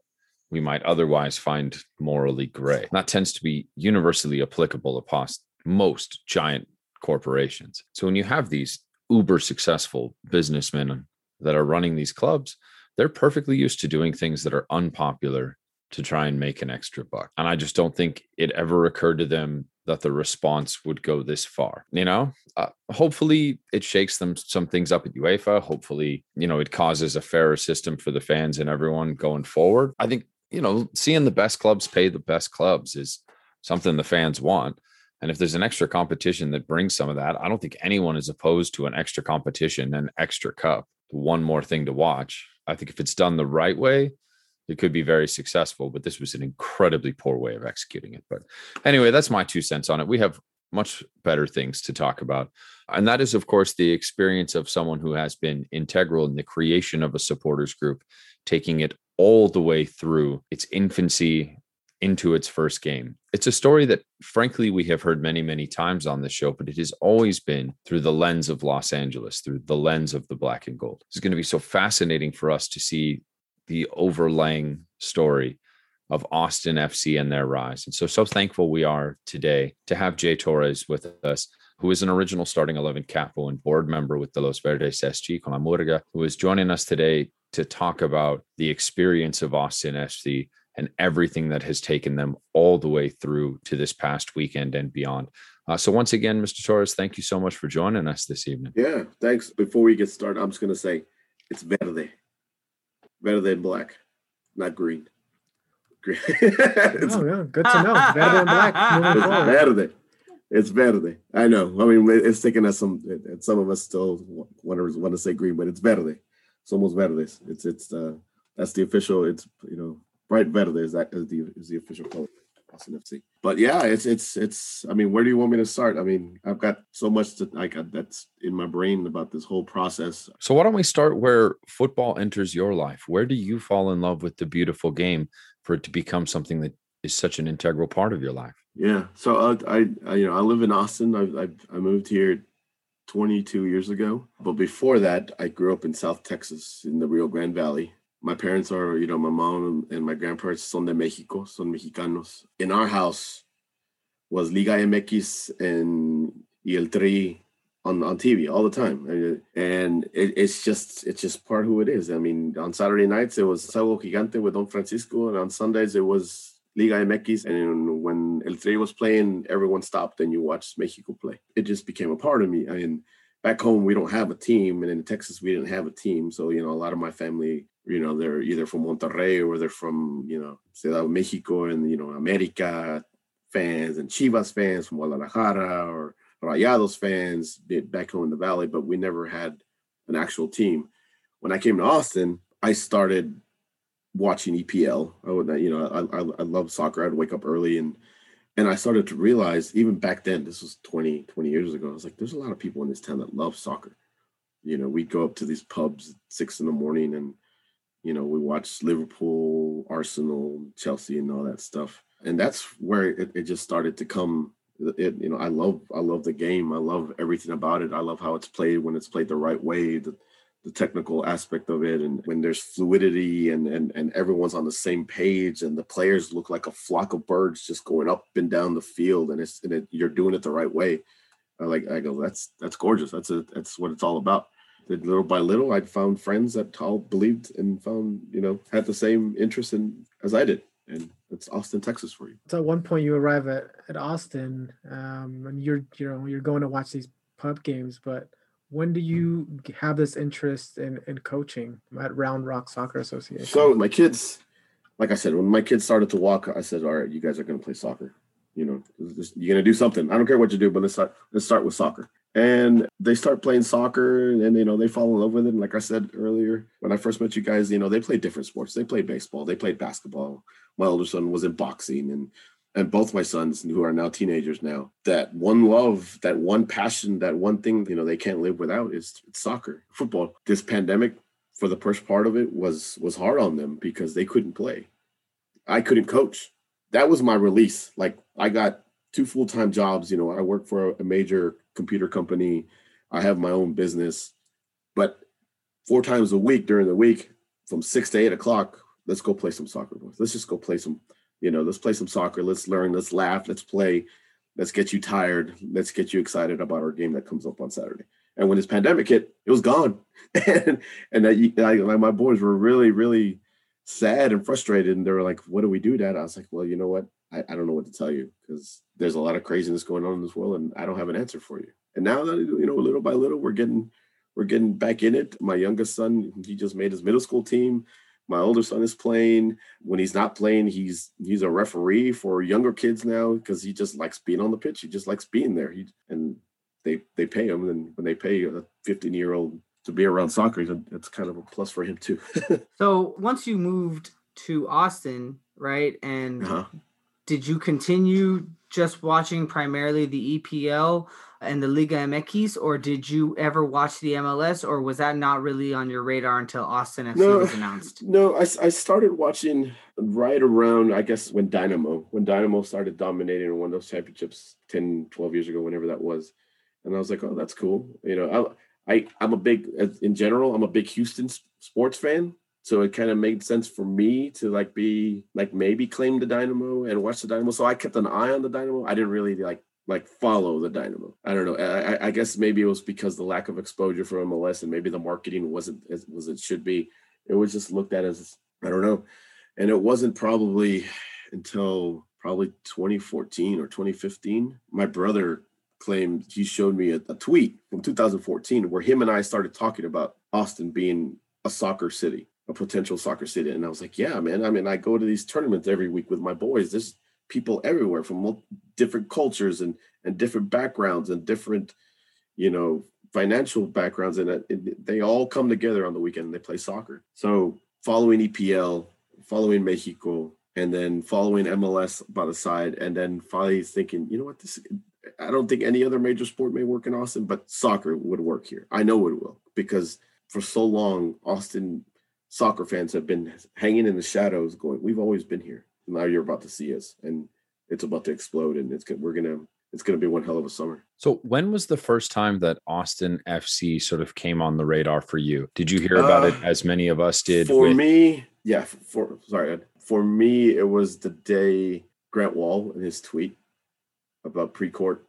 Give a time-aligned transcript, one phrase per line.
[0.51, 2.87] we might otherwise find morally gray.
[2.93, 6.69] That tends to be universally applicable across most giant
[7.01, 7.83] corporations.
[7.95, 11.07] So when you have these uber successful businessmen
[11.41, 12.57] that are running these clubs,
[12.97, 15.59] they're perfectly used to doing things that are unpopular
[15.93, 17.31] to try and make an extra buck.
[17.37, 21.23] And I just don't think it ever occurred to them that the response would go
[21.23, 21.87] this far.
[21.91, 25.61] You know, uh, hopefully it shakes them some things up at UEFA.
[25.61, 29.95] Hopefully, you know, it causes a fairer system for the fans and everyone going forward.
[29.99, 33.21] I think, you know, seeing the best clubs pay the best clubs is
[33.63, 34.79] something the fans want.
[35.21, 38.17] And if there's an extra competition that brings some of that, I don't think anyone
[38.17, 42.49] is opposed to an extra competition and extra cup, one more thing to watch.
[42.67, 44.13] I think if it's done the right way,
[44.69, 45.91] it could be very successful.
[45.91, 48.25] But this was an incredibly poor way of executing it.
[48.31, 48.43] But
[48.85, 50.09] anyway, that's my two cents on it.
[50.09, 50.41] We have
[50.73, 52.51] much better things to talk about.
[52.89, 56.43] And that is, of course, the experience of someone who has been integral in the
[56.43, 58.03] creation of a supporters group,
[58.47, 61.59] taking it all the way through its infancy
[62.03, 63.17] into its first game.
[63.33, 66.69] It's a story that, frankly, we have heard many, many times on this show, but
[66.69, 70.35] it has always been through the lens of Los Angeles, through the lens of the
[70.35, 71.05] black and gold.
[71.09, 73.23] It's going to be so fascinating for us to see
[73.69, 75.61] the overlaying story
[76.11, 77.87] of Austin FC and their rise.
[77.87, 82.03] And so, so thankful we are today to have Jay Torres with us, who is
[82.03, 86.03] an original starting 11 capo and board member with the Los Verdes SG con Murga,
[86.13, 91.51] who is joining us today to talk about the experience of Austin FC and everything
[91.51, 95.29] that has taken them all the way through to this past weekend and beyond.
[95.69, 96.65] Uh, so, once again, Mr.
[96.65, 98.73] Torres, thank you so much for joining us this evening.
[98.75, 99.51] Yeah, thanks.
[99.51, 101.05] Before we get started, I'm just going to say
[101.51, 102.11] it's verde,
[103.21, 103.97] verde and black,
[104.57, 105.09] not green.
[106.03, 106.19] green.
[106.29, 107.95] it's, Oh, yeah, good to know.
[108.15, 108.75] Verde and black.
[109.03, 109.45] moving it's forward.
[109.77, 109.95] verde.
[110.51, 111.17] It's verde.
[111.33, 111.67] I know.
[111.81, 113.01] I mean, it's taking us some.
[113.07, 114.21] and Some of us still
[114.63, 116.17] want to want to say green, but it's verde.
[116.63, 117.41] It's almost verdes.
[117.49, 118.15] It's it's uh
[118.57, 119.25] that's the official.
[119.25, 120.01] It's you know
[120.33, 122.25] bright verde is that is the is the official color.
[122.25, 123.21] of Austin FC.
[123.43, 124.87] But yeah, it's it's it's.
[124.89, 125.99] I mean, where do you want me to start?
[125.99, 129.63] I mean, I've got so much to like that's in my brain about this whole
[129.63, 130.31] process.
[130.41, 133.03] So, why don't we start where football enters your life?
[133.09, 135.29] Where do you fall in love with the beautiful game
[135.65, 138.55] for it to become something that is such an integral part of your life?
[138.75, 139.09] Yeah.
[139.15, 141.15] So uh, I, I, you know, I live in Austin.
[141.15, 142.47] I, I, I moved here
[143.09, 144.29] 22 years ago.
[144.41, 147.93] But before that, I grew up in South Texas in the Rio Grande Valley.
[148.23, 152.45] My parents are, you know, my mom and my grandparents son de Mexico, son mexicanos.
[152.59, 153.45] In our house
[154.31, 156.33] was Liga MX and
[156.67, 157.43] el Tri
[157.85, 159.43] on, on TV all the time.
[159.57, 162.11] And it, it's just it's just part who it is.
[162.11, 165.97] I mean, on Saturday nights it was Sábado Gigante with Don Francisco, and on Sundays
[165.97, 167.45] it was Liga MX.
[167.47, 171.41] And when El Tri was playing, everyone stopped and you watched Mexico play.
[171.57, 172.69] It just became a part of me.
[172.69, 173.03] I mean,
[173.43, 176.31] back home we don't have a team, and in Texas we didn't have a team.
[176.31, 179.59] So you know, a lot of my family, you know, they're either from Monterrey or
[179.59, 183.05] they're from you know Ciudad Mexico and you know America
[183.53, 188.87] fans and Chivas fans from Guadalajara or Rayados fans back home in the valley, but
[188.87, 189.63] we never had
[190.09, 190.89] an actual team.
[191.41, 193.41] When I came to Austin, I started
[194.15, 195.13] watching EPL.
[195.27, 197.05] I would, you know, I, I, I love soccer.
[197.05, 197.97] I'd wake up early and
[198.57, 201.93] and I started to realize even back then, this was 20, 20 years ago, I
[201.93, 203.97] was like, there's a lot of people in this town that love soccer.
[204.63, 207.35] You know, we'd go up to these pubs at six in the morning and,
[208.03, 212.03] you know, we watch Liverpool, Arsenal, Chelsea, and all that stuff.
[212.25, 214.53] And that's where it, it just started to come.
[214.99, 216.73] It, you know, I love, I love the game.
[216.73, 217.93] I love everything about it.
[217.93, 219.99] I love how it's played when it's played the right way.
[219.99, 220.15] The,
[220.65, 224.73] the technical aspect of it and when there's fluidity and, and and everyone's on the
[224.73, 228.51] same page and the players look like a flock of birds just going up and
[228.51, 231.01] down the field and it's and it, you're doing it the right way.
[231.61, 233.11] I like I go that's that's gorgeous.
[233.11, 234.47] That's a that's what it's all about.
[234.89, 238.95] Little by little I'd found friends that all believed and found you know had the
[238.95, 240.63] same interest in as I did.
[240.87, 242.37] And it's Austin Texas for you.
[242.49, 246.41] So at one point you arrive at, at Austin um, and you're you know you're
[246.41, 248.29] going to watch these pub games, but
[248.73, 249.47] when do you
[249.81, 253.45] have this interest in, in coaching at Round Rock Soccer Association?
[253.45, 254.39] So my kids,
[254.99, 257.39] like I said, when my kids started to walk, I said, "All right, you guys
[257.39, 258.15] are going to play soccer.
[258.55, 260.11] You know, you're going to do something.
[260.11, 261.15] I don't care what you do, but let's start.
[261.33, 265.21] Let's start with soccer." And they start playing soccer, and you know they fall in
[265.21, 265.51] love with it.
[265.51, 268.23] And like I said earlier, when I first met you guys, you know they played
[268.23, 268.73] different sports.
[268.73, 269.45] They played baseball.
[269.45, 270.45] They played basketball.
[270.79, 272.31] My older son was in boxing, and
[272.75, 277.19] and both my sons who are now teenagers now that one love that one passion
[277.19, 280.35] that one thing you know they can't live without is soccer football.
[280.47, 281.15] This pandemic
[281.55, 284.89] for the first part of it was was hard on them because they couldn't play.
[285.67, 286.53] I couldn't coach.
[286.93, 287.91] That was my release.
[287.97, 288.81] Like i got
[289.13, 292.67] two full-time jobs you know i work for a major computer company.
[293.11, 294.33] I have my own business.
[294.95, 295.21] But
[295.87, 297.31] four times a week during the week
[297.67, 300.15] from six to eight o'clock let's go play some soccer boys.
[300.19, 301.01] Let's just go play some
[301.43, 304.07] you know let's play some soccer let's learn let's laugh let's play
[304.57, 307.71] let's get you tired let's get you excited about our game that comes up on
[307.71, 308.05] saturday.
[308.35, 309.99] And when this pandemic hit it was gone.
[310.47, 310.79] And
[311.11, 313.41] and that I, like my boys were really really
[313.85, 314.97] sad and frustrated.
[314.97, 316.17] And they were like what do we do dad?
[316.17, 317.07] I was like well you know what?
[317.33, 320.07] I, I don't know what to tell you because there's a lot of craziness going
[320.07, 321.69] on in this world and i don't have an answer for you.
[321.97, 323.91] And now that you know little by little we're getting
[324.35, 325.37] we're getting back in it.
[325.41, 327.85] My youngest son he just made his middle school team
[328.29, 332.73] my older son is playing when he's not playing he's he's a referee for younger
[332.73, 335.73] kids now because he just likes being on the pitch he just likes being there
[335.73, 336.37] he and
[336.85, 340.29] they they pay him and when they pay a 15 year old to be around
[340.29, 342.19] soccer it's kind of a plus for him too
[342.79, 344.11] So once you moved
[344.47, 345.97] to Austin, right?
[346.03, 346.65] And uh-huh.
[347.27, 351.07] did you continue just watching primarily the EPL
[351.43, 355.43] and the Liga MX, or did you ever watch the MLS, or was that not
[355.43, 357.39] really on your radar until Austin FC No.
[357.39, 358.03] was announced?
[358.07, 363.49] No, I, I started watching right around, I guess, when Dynamo, when Dynamo started dominating
[363.49, 366.33] and won those championships 10, 12 years ago, whenever that was.
[366.85, 367.89] And I was like, oh, that's cool.
[368.03, 368.55] You know,
[368.89, 369.67] I, I I'm a big,
[370.01, 371.29] in general, I'm a big Houston
[371.61, 372.35] sports fan.
[372.65, 376.27] So it kind of made sense for me to like be like maybe claim the
[376.27, 377.51] Dynamo and watch the Dynamo.
[377.51, 378.85] So I kept an eye on the Dynamo.
[378.85, 381.15] I didn't really like like follow the Dynamo.
[381.25, 381.57] I don't know.
[381.57, 384.91] I, I- guess maybe it was because the lack of exposure for MLS and maybe
[384.91, 386.91] the marketing wasn't as was it should be.
[387.27, 389.05] It was just looked at as I don't know,
[389.59, 390.85] and it wasn't probably
[391.33, 394.59] until probably 2014 or 2015.
[394.71, 395.43] My brother
[395.81, 399.85] claimed he showed me a, a tweet from 2014 where him and I started talking
[399.85, 404.21] about Austin being a soccer city, a potential soccer city, and I was like, yeah,
[404.21, 404.45] man.
[404.45, 406.71] I mean, I go to these tournaments every week with my boys.
[406.71, 406.95] There's
[407.33, 408.43] people everywhere from
[408.77, 411.75] different cultures and and different backgrounds and different,
[412.37, 414.45] you know, financial backgrounds, and
[414.83, 417.05] they all come together on the weekend and they play soccer.
[417.15, 418.87] So following EPL,
[419.25, 424.25] following Mexico, and then following MLS by the side, and then finally thinking, you know
[424.25, 424.59] what, this.
[425.19, 428.47] I don't think any other major sport may work in Austin, but soccer would work
[428.47, 428.67] here.
[428.71, 431.85] I know it will because for so long, Austin
[432.29, 436.23] soccer fans have been hanging in the shadows, going, "We've always been here." Now you're
[436.23, 437.29] about to see us, and
[437.69, 439.39] it's about to explode, and it's we're gonna
[439.73, 440.85] it's gonna be one hell of a summer.
[440.97, 445.01] So when was the first time that Austin FC sort of came on the radar
[445.01, 445.49] for you?
[445.55, 447.49] Did you hear about it Uh, as many of us did?
[447.49, 448.65] For with- me, yeah.
[448.65, 449.67] For sorry, Ed.
[449.81, 453.37] for me, it was the day Grant Wahl in his tweet
[454.25, 455.01] about Precourt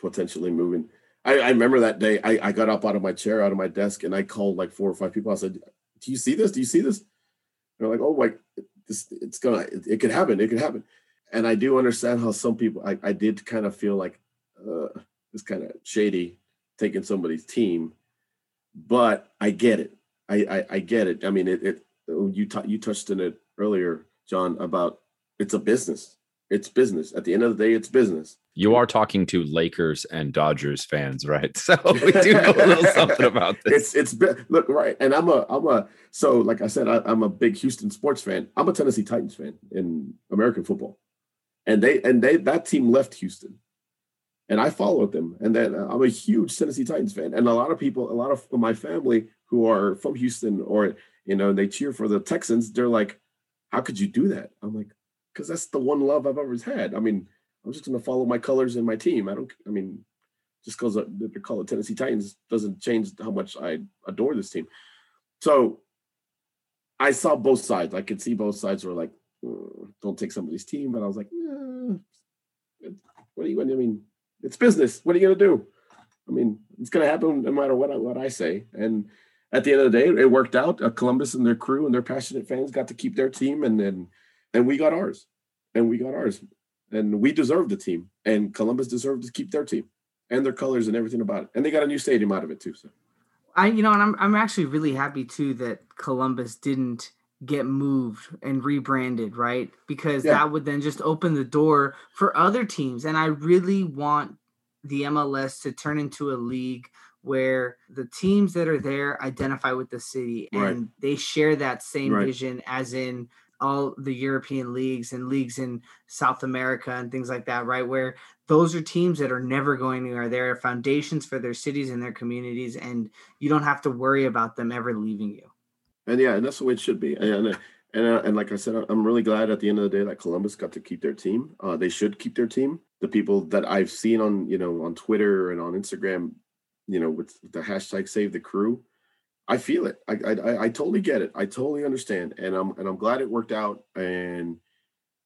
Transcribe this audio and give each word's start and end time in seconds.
potentially 0.00 0.50
moving. 0.50 0.88
I, 1.24 1.38
I 1.40 1.48
remember 1.50 1.80
that 1.80 1.98
day. 2.00 2.20
I, 2.22 2.48
I 2.48 2.52
got 2.52 2.68
up 2.68 2.84
out 2.84 2.96
of 2.96 3.02
my 3.02 3.12
chair, 3.12 3.42
out 3.42 3.52
of 3.52 3.56
my 3.58 3.68
desk, 3.68 4.02
and 4.02 4.14
I 4.14 4.22
called 4.24 4.56
like 4.56 4.72
four 4.72 4.90
or 4.90 4.94
five 4.94 5.12
people. 5.12 5.30
I 5.32 5.36
said, 5.36 5.54
"Do 6.00 6.10
you 6.10 6.16
see 6.16 6.34
this? 6.34 6.50
Do 6.52 6.60
you 6.60 6.66
see 6.66 6.80
this?" 6.80 7.02
They're 7.78 7.88
like, 7.88 8.00
"Oh, 8.00 8.10
like 8.10 8.38
this, 8.86 9.06
it's 9.10 9.38
gonna, 9.38 9.58
it, 9.58 9.86
it 9.86 10.00
could 10.00 10.10
happen. 10.10 10.40
It 10.40 10.48
could 10.48 10.60
happen." 10.60 10.84
And 11.32 11.46
I 11.46 11.54
do 11.54 11.78
understand 11.78 12.20
how 12.20 12.32
some 12.32 12.56
people. 12.56 12.82
I, 12.86 12.98
I 13.02 13.12
did 13.12 13.44
kind 13.44 13.66
of 13.66 13.76
feel 13.76 13.96
like 13.96 14.20
uh, 14.58 14.88
it's 15.32 15.42
kind 15.42 15.62
of 15.62 15.72
shady 15.82 16.38
taking 16.78 17.02
somebody's 17.02 17.44
team, 17.44 17.92
but 18.74 19.32
I 19.40 19.50
get 19.50 19.80
it. 19.80 19.96
I 20.28 20.36
I, 20.36 20.66
I 20.70 20.78
get 20.78 21.06
it. 21.06 21.24
I 21.24 21.30
mean, 21.30 21.48
it. 21.48 21.62
it 21.62 21.86
you 22.06 22.46
t- 22.46 22.60
you 22.66 22.78
touched 22.78 23.10
on 23.10 23.20
it 23.20 23.40
earlier, 23.56 24.06
John, 24.28 24.58
about 24.60 25.00
it's 25.38 25.54
a 25.54 25.58
business. 25.58 26.16
It's 26.54 26.68
business. 26.68 27.12
At 27.12 27.24
the 27.24 27.34
end 27.34 27.42
of 27.42 27.56
the 27.56 27.64
day, 27.64 27.72
it's 27.72 27.88
business. 27.88 28.36
you 28.54 28.76
are 28.76 28.86
talking 28.86 29.26
to 29.26 29.42
Lakers 29.42 30.04
and 30.04 30.32
Dodgers 30.32 30.84
fans, 30.84 31.26
right? 31.26 31.50
So 31.64 31.76
we 31.84 32.12
do 32.12 32.34
know 32.34 32.52
a 32.52 32.66
little 32.66 32.84
something 32.84 33.26
about 33.26 33.56
this. 33.64 33.94
It's 33.94 34.14
it's 34.14 34.46
look 34.48 34.68
right, 34.68 34.96
and 35.00 35.12
I'm 35.12 35.28
a 35.28 35.44
I'm 35.48 35.66
a 35.66 35.88
so 36.12 36.38
like 36.38 36.62
I 36.62 36.68
said, 36.68 36.86
I, 36.86 37.02
I'm 37.04 37.22
a 37.24 37.28
big 37.28 37.56
Houston 37.56 37.90
sports 37.90 38.22
fan. 38.22 38.48
I'm 38.56 38.68
a 38.68 38.72
Tennessee 38.72 39.02
Titans 39.02 39.34
fan 39.34 39.54
in 39.72 40.14
American 40.30 40.62
football, 40.62 40.98
and 41.66 41.82
they 41.82 42.00
and 42.02 42.22
they 42.22 42.36
that 42.36 42.66
team 42.66 42.92
left 42.92 43.14
Houston, 43.14 43.58
and 44.48 44.60
I 44.60 44.70
followed 44.70 45.10
them, 45.12 45.36
and 45.40 45.56
then 45.56 45.74
uh, 45.74 45.88
I'm 45.90 46.02
a 46.02 46.08
huge 46.08 46.56
Tennessee 46.56 46.84
Titans 46.84 47.14
fan, 47.14 47.34
and 47.34 47.48
a 47.48 47.54
lot 47.54 47.72
of 47.72 47.78
people, 47.80 48.12
a 48.12 48.14
lot 48.22 48.30
of 48.30 48.46
my 48.52 48.74
family 48.74 49.28
who 49.46 49.66
are 49.68 49.96
from 49.96 50.14
Houston 50.14 50.62
or 50.62 50.94
you 51.24 51.36
know 51.36 51.52
they 51.52 51.66
cheer 51.66 51.92
for 51.92 52.06
the 52.06 52.20
Texans. 52.20 52.72
They're 52.72 52.88
like, 53.00 53.18
how 53.72 53.80
could 53.80 53.98
you 53.98 54.06
do 54.06 54.28
that? 54.28 54.50
I'm 54.62 54.74
like, 54.74 54.92
because 55.34 55.48
that's 55.48 55.66
the 55.66 55.78
one 55.78 56.00
love 56.00 56.26
I've 56.26 56.38
always 56.38 56.62
had. 56.62 56.94
I 56.94 57.00
mean, 57.00 57.26
I'm 57.64 57.72
just 57.72 57.84
going 57.84 57.98
to 57.98 58.04
follow 58.04 58.24
my 58.24 58.38
colors 58.38 58.76
and 58.76 58.86
my 58.86 58.96
team. 58.96 59.28
I 59.28 59.34
don't. 59.34 59.52
I 59.66 59.70
mean, 59.70 60.04
just 60.64 60.78
because 60.78 60.94
they're 60.94 61.42
called 61.42 61.68
Tennessee 61.68 61.94
Titans 61.94 62.36
doesn't 62.48 62.80
change 62.80 63.10
how 63.20 63.30
much 63.30 63.56
I 63.60 63.78
adore 64.06 64.34
this 64.34 64.50
team. 64.50 64.66
So 65.42 65.80
I 66.98 67.10
saw 67.10 67.36
both 67.36 67.60
sides. 67.60 67.94
I 67.94 68.02
could 68.02 68.22
see 68.22 68.34
both 68.34 68.56
sides 68.56 68.84
were 68.84 68.92
like, 68.92 69.10
"Uh, 69.46 69.86
don't 70.02 70.18
take 70.18 70.32
somebody's 70.32 70.64
team. 70.64 70.92
But 70.92 71.02
I 71.02 71.06
was 71.06 71.16
like, 71.16 71.28
"Eh, 71.32 71.94
what 73.34 73.46
are 73.46 73.48
you 73.48 73.56
going 73.56 73.68
to, 73.68 73.74
I 73.74 73.76
mean, 73.76 74.02
it's 74.42 74.56
business. 74.56 75.00
What 75.02 75.16
are 75.16 75.18
you 75.18 75.26
going 75.26 75.38
to 75.38 75.44
do? 75.44 75.66
I 76.28 76.32
mean, 76.32 76.60
it's 76.80 76.90
going 76.90 77.04
to 77.04 77.10
happen 77.10 77.42
no 77.42 77.52
matter 77.52 77.74
what 77.74 77.90
I, 77.90 77.96
what 77.96 78.16
I 78.16 78.28
say. 78.28 78.66
And 78.72 79.08
at 79.52 79.64
the 79.64 79.72
end 79.72 79.80
of 79.82 79.92
the 79.92 79.98
day, 79.98 80.06
it 80.06 80.30
worked 80.30 80.56
out. 80.56 80.82
Uh, 80.82 80.90
Columbus 80.90 81.34
and 81.34 81.46
their 81.46 81.54
crew 81.54 81.84
and 81.84 81.94
their 81.94 82.02
passionate 82.02 82.48
fans 82.48 82.70
got 82.70 82.88
to 82.88 82.94
keep 82.94 83.16
their 83.16 83.28
team, 83.28 83.64
and 83.64 83.78
then 83.78 84.08
and 84.54 84.66
we 84.66 84.78
got 84.78 84.92
ours, 84.94 85.26
and 85.74 85.88
we 85.90 85.98
got 85.98 86.14
ours, 86.14 86.40
and 86.92 87.20
we 87.20 87.32
deserved 87.32 87.70
the 87.70 87.76
team, 87.76 88.08
and 88.24 88.54
Columbus 88.54 88.88
deserved 88.88 89.24
to 89.24 89.32
keep 89.32 89.50
their 89.50 89.64
team 89.64 89.84
and 90.30 90.46
their 90.46 90.52
colors 90.52 90.86
and 90.88 90.96
everything 90.96 91.20
about 91.20 91.42
it, 91.44 91.48
and 91.54 91.64
they 91.66 91.70
got 91.70 91.82
a 91.82 91.86
new 91.86 91.98
stadium 91.98 92.32
out 92.32 92.44
of 92.44 92.50
it 92.50 92.60
too. 92.60 92.74
So 92.74 92.88
I, 93.56 93.66
you 93.68 93.82
know, 93.82 93.92
and 93.92 94.02
I'm 94.02 94.16
I'm 94.18 94.34
actually 94.34 94.66
really 94.66 94.94
happy 94.94 95.24
too 95.24 95.54
that 95.54 95.80
Columbus 95.96 96.56
didn't 96.56 97.12
get 97.44 97.66
moved 97.66 98.34
and 98.42 98.64
rebranded, 98.64 99.36
right? 99.36 99.70
Because 99.86 100.24
Yeah. 100.24 100.32
that 100.38 100.50
would 100.52 100.64
then 100.64 100.80
just 100.80 101.02
open 101.02 101.34
the 101.34 101.44
door 101.44 101.94
for 102.14 102.36
other 102.36 102.64
teams. 102.64 103.04
And 103.04 103.16
I 103.18 103.26
really 103.26 103.84
want 103.84 104.36
the 104.82 105.02
MLS 105.02 105.60
to 105.62 105.72
turn 105.72 105.98
into 105.98 106.32
a 106.32 106.36
league 106.36 106.88
where 107.22 107.76
the 107.88 108.06
teams 108.06 108.52
that 108.54 108.68
are 108.68 108.78
there 108.78 109.22
identify 109.22 109.72
with 109.72 109.90
the 109.90 110.00
city 110.00 110.48
and 110.52 110.60
Right. 110.62 110.88
they 111.00 111.16
share 111.16 111.56
that 111.56 111.82
same 111.82 112.12
Right. 112.12 112.26
vision 112.26 112.62
as 112.66 112.92
in 112.94 113.28
all 113.64 113.94
the 113.96 114.14
European 114.14 114.72
leagues 114.72 115.12
and 115.12 115.28
leagues 115.28 115.58
in 115.58 115.82
South 116.06 116.42
America 116.42 116.92
and 116.92 117.10
things 117.10 117.28
like 117.28 117.46
that, 117.46 117.66
right? 117.66 117.86
Where 117.86 118.16
those 118.46 118.74
are 118.74 118.82
teams 118.82 119.18
that 119.18 119.32
are 119.32 119.40
never 119.40 119.76
going 119.76 120.04
anywhere. 120.04 120.28
They're 120.28 120.56
foundations 120.56 121.24
for 121.24 121.38
their 121.38 121.54
cities 121.54 121.90
and 121.90 122.02
their 122.02 122.12
communities, 122.12 122.76
and 122.76 123.10
you 123.38 123.48
don't 123.48 123.62
have 123.62 123.80
to 123.82 123.90
worry 123.90 124.26
about 124.26 124.54
them 124.54 124.70
ever 124.70 124.94
leaving 124.94 125.30
you. 125.30 125.50
and 126.06 126.20
yeah, 126.20 126.34
and 126.34 126.44
that's 126.44 126.58
the 126.58 126.64
way 126.64 126.74
it 126.74 126.80
should 126.80 127.00
be. 127.00 127.14
And 127.14 127.56
and 127.94 128.06
uh, 128.06 128.22
and 128.24 128.36
like 128.36 128.52
I 128.52 128.56
said, 128.56 128.84
I'm 128.88 129.06
really 129.06 129.22
glad 129.22 129.50
at 129.50 129.60
the 129.60 129.68
end 129.68 129.78
of 129.78 129.84
the 129.84 129.96
day 129.98 130.04
that 130.04 130.18
Columbus 130.18 130.56
got 130.56 130.72
to 130.72 130.80
keep 130.80 131.00
their 131.00 131.14
team. 131.14 131.54
Uh, 131.60 131.76
they 131.76 131.88
should 131.88 132.18
keep 132.18 132.34
their 132.34 132.48
team. 132.48 132.80
The 133.00 133.08
people 133.08 133.42
that 133.46 133.68
I've 133.70 133.90
seen 133.90 134.20
on 134.20 134.48
you 134.48 134.58
know 134.58 134.84
on 134.84 134.94
Twitter 134.94 135.52
and 135.52 135.60
on 135.60 135.72
Instagram, 135.72 136.32
you 136.86 137.00
know, 137.00 137.10
with 137.10 137.32
the 137.48 137.60
hashtag 137.60 138.08
Save 138.08 138.32
the 138.32 138.40
Crew, 138.40 138.82
I 139.46 139.58
feel 139.58 139.86
it. 139.86 139.96
I 140.08 140.14
I, 140.26 140.64
I- 140.64 140.68
totally 140.68 141.00
get 141.00 141.22
it. 141.22 141.32
I 141.34 141.44
totally 141.46 141.84
understand, 141.84 142.34
and 142.38 142.54
I'm 142.54 142.70
and 142.78 142.88
I'm 142.88 142.96
glad 142.96 143.20
it 143.20 143.30
worked 143.30 143.52
out. 143.52 143.82
And 143.94 144.58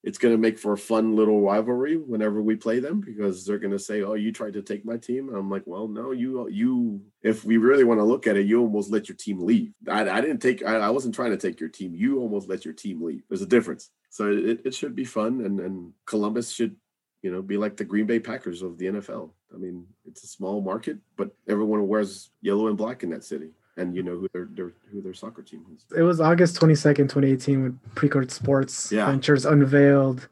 it's 0.04 0.18
going 0.18 0.32
to 0.32 0.38
make 0.38 0.58
for 0.58 0.72
a 0.72 0.78
fun 0.78 1.16
little 1.16 1.40
rivalry 1.42 1.96
whenever 1.96 2.40
we 2.40 2.54
play 2.54 2.78
them 2.78 3.00
because 3.00 3.44
they're 3.44 3.58
going 3.58 3.72
to 3.72 3.78
say, 3.78 4.02
"Oh, 4.02 4.14
you 4.14 4.32
tried 4.32 4.54
to 4.54 4.62
take 4.62 4.84
my 4.84 4.96
team." 4.96 5.28
And 5.28 5.36
I'm 5.36 5.50
like, 5.50 5.64
"Well, 5.66 5.88
no, 5.88 6.12
you 6.12 6.48
you. 6.48 7.00
If 7.22 7.44
we 7.44 7.56
really 7.56 7.84
want 7.84 8.00
to 8.00 8.04
look 8.04 8.26
at 8.26 8.36
it, 8.36 8.46
you 8.46 8.60
almost 8.60 8.90
let 8.90 9.08
your 9.08 9.16
team 9.16 9.40
leave. 9.40 9.72
I, 9.88 10.08
I 10.08 10.20
didn't 10.20 10.38
take. 10.40 10.64
I, 10.64 10.76
I 10.76 10.90
wasn't 10.90 11.14
trying 11.14 11.30
to 11.30 11.36
take 11.36 11.60
your 11.60 11.68
team. 11.68 11.94
You 11.94 12.20
almost 12.20 12.48
let 12.48 12.64
your 12.64 12.74
team 12.74 13.02
leave. 13.02 13.22
There's 13.28 13.42
a 13.42 13.46
difference. 13.46 13.90
So 14.10 14.30
it, 14.32 14.62
it 14.64 14.74
should 14.74 14.94
be 14.94 15.04
fun, 15.04 15.40
and 15.44 15.60
and 15.60 15.92
Columbus 16.06 16.50
should." 16.50 16.76
You 17.20 17.32
know, 17.32 17.42
be 17.42 17.56
like 17.56 17.76
the 17.76 17.84
Green 17.84 18.06
Bay 18.06 18.20
Packers 18.20 18.62
of 18.62 18.78
the 18.78 18.86
NFL. 18.86 19.32
I 19.52 19.58
mean, 19.58 19.86
it's 20.06 20.22
a 20.22 20.28
small 20.28 20.60
market, 20.60 20.98
but 21.16 21.34
everyone 21.48 21.88
wears 21.88 22.30
yellow 22.42 22.68
and 22.68 22.76
black 22.76 23.02
in 23.02 23.10
that 23.10 23.24
city, 23.24 23.50
and 23.78 23.94
you 23.96 24.02
know 24.02 24.16
who 24.18 24.28
their, 24.32 24.48
their 24.50 24.72
who 24.90 25.00
their 25.00 25.14
soccer 25.14 25.42
team 25.42 25.64
is. 25.74 25.84
It 25.96 26.02
was 26.02 26.20
August 26.20 26.60
22nd, 26.60 27.08
2018, 27.08 27.62
when 27.62 27.80
Precourt 27.94 28.30
Sports 28.30 28.92
Yeah. 28.92 29.06
Ventures 29.06 29.46
unveiled 29.46 30.28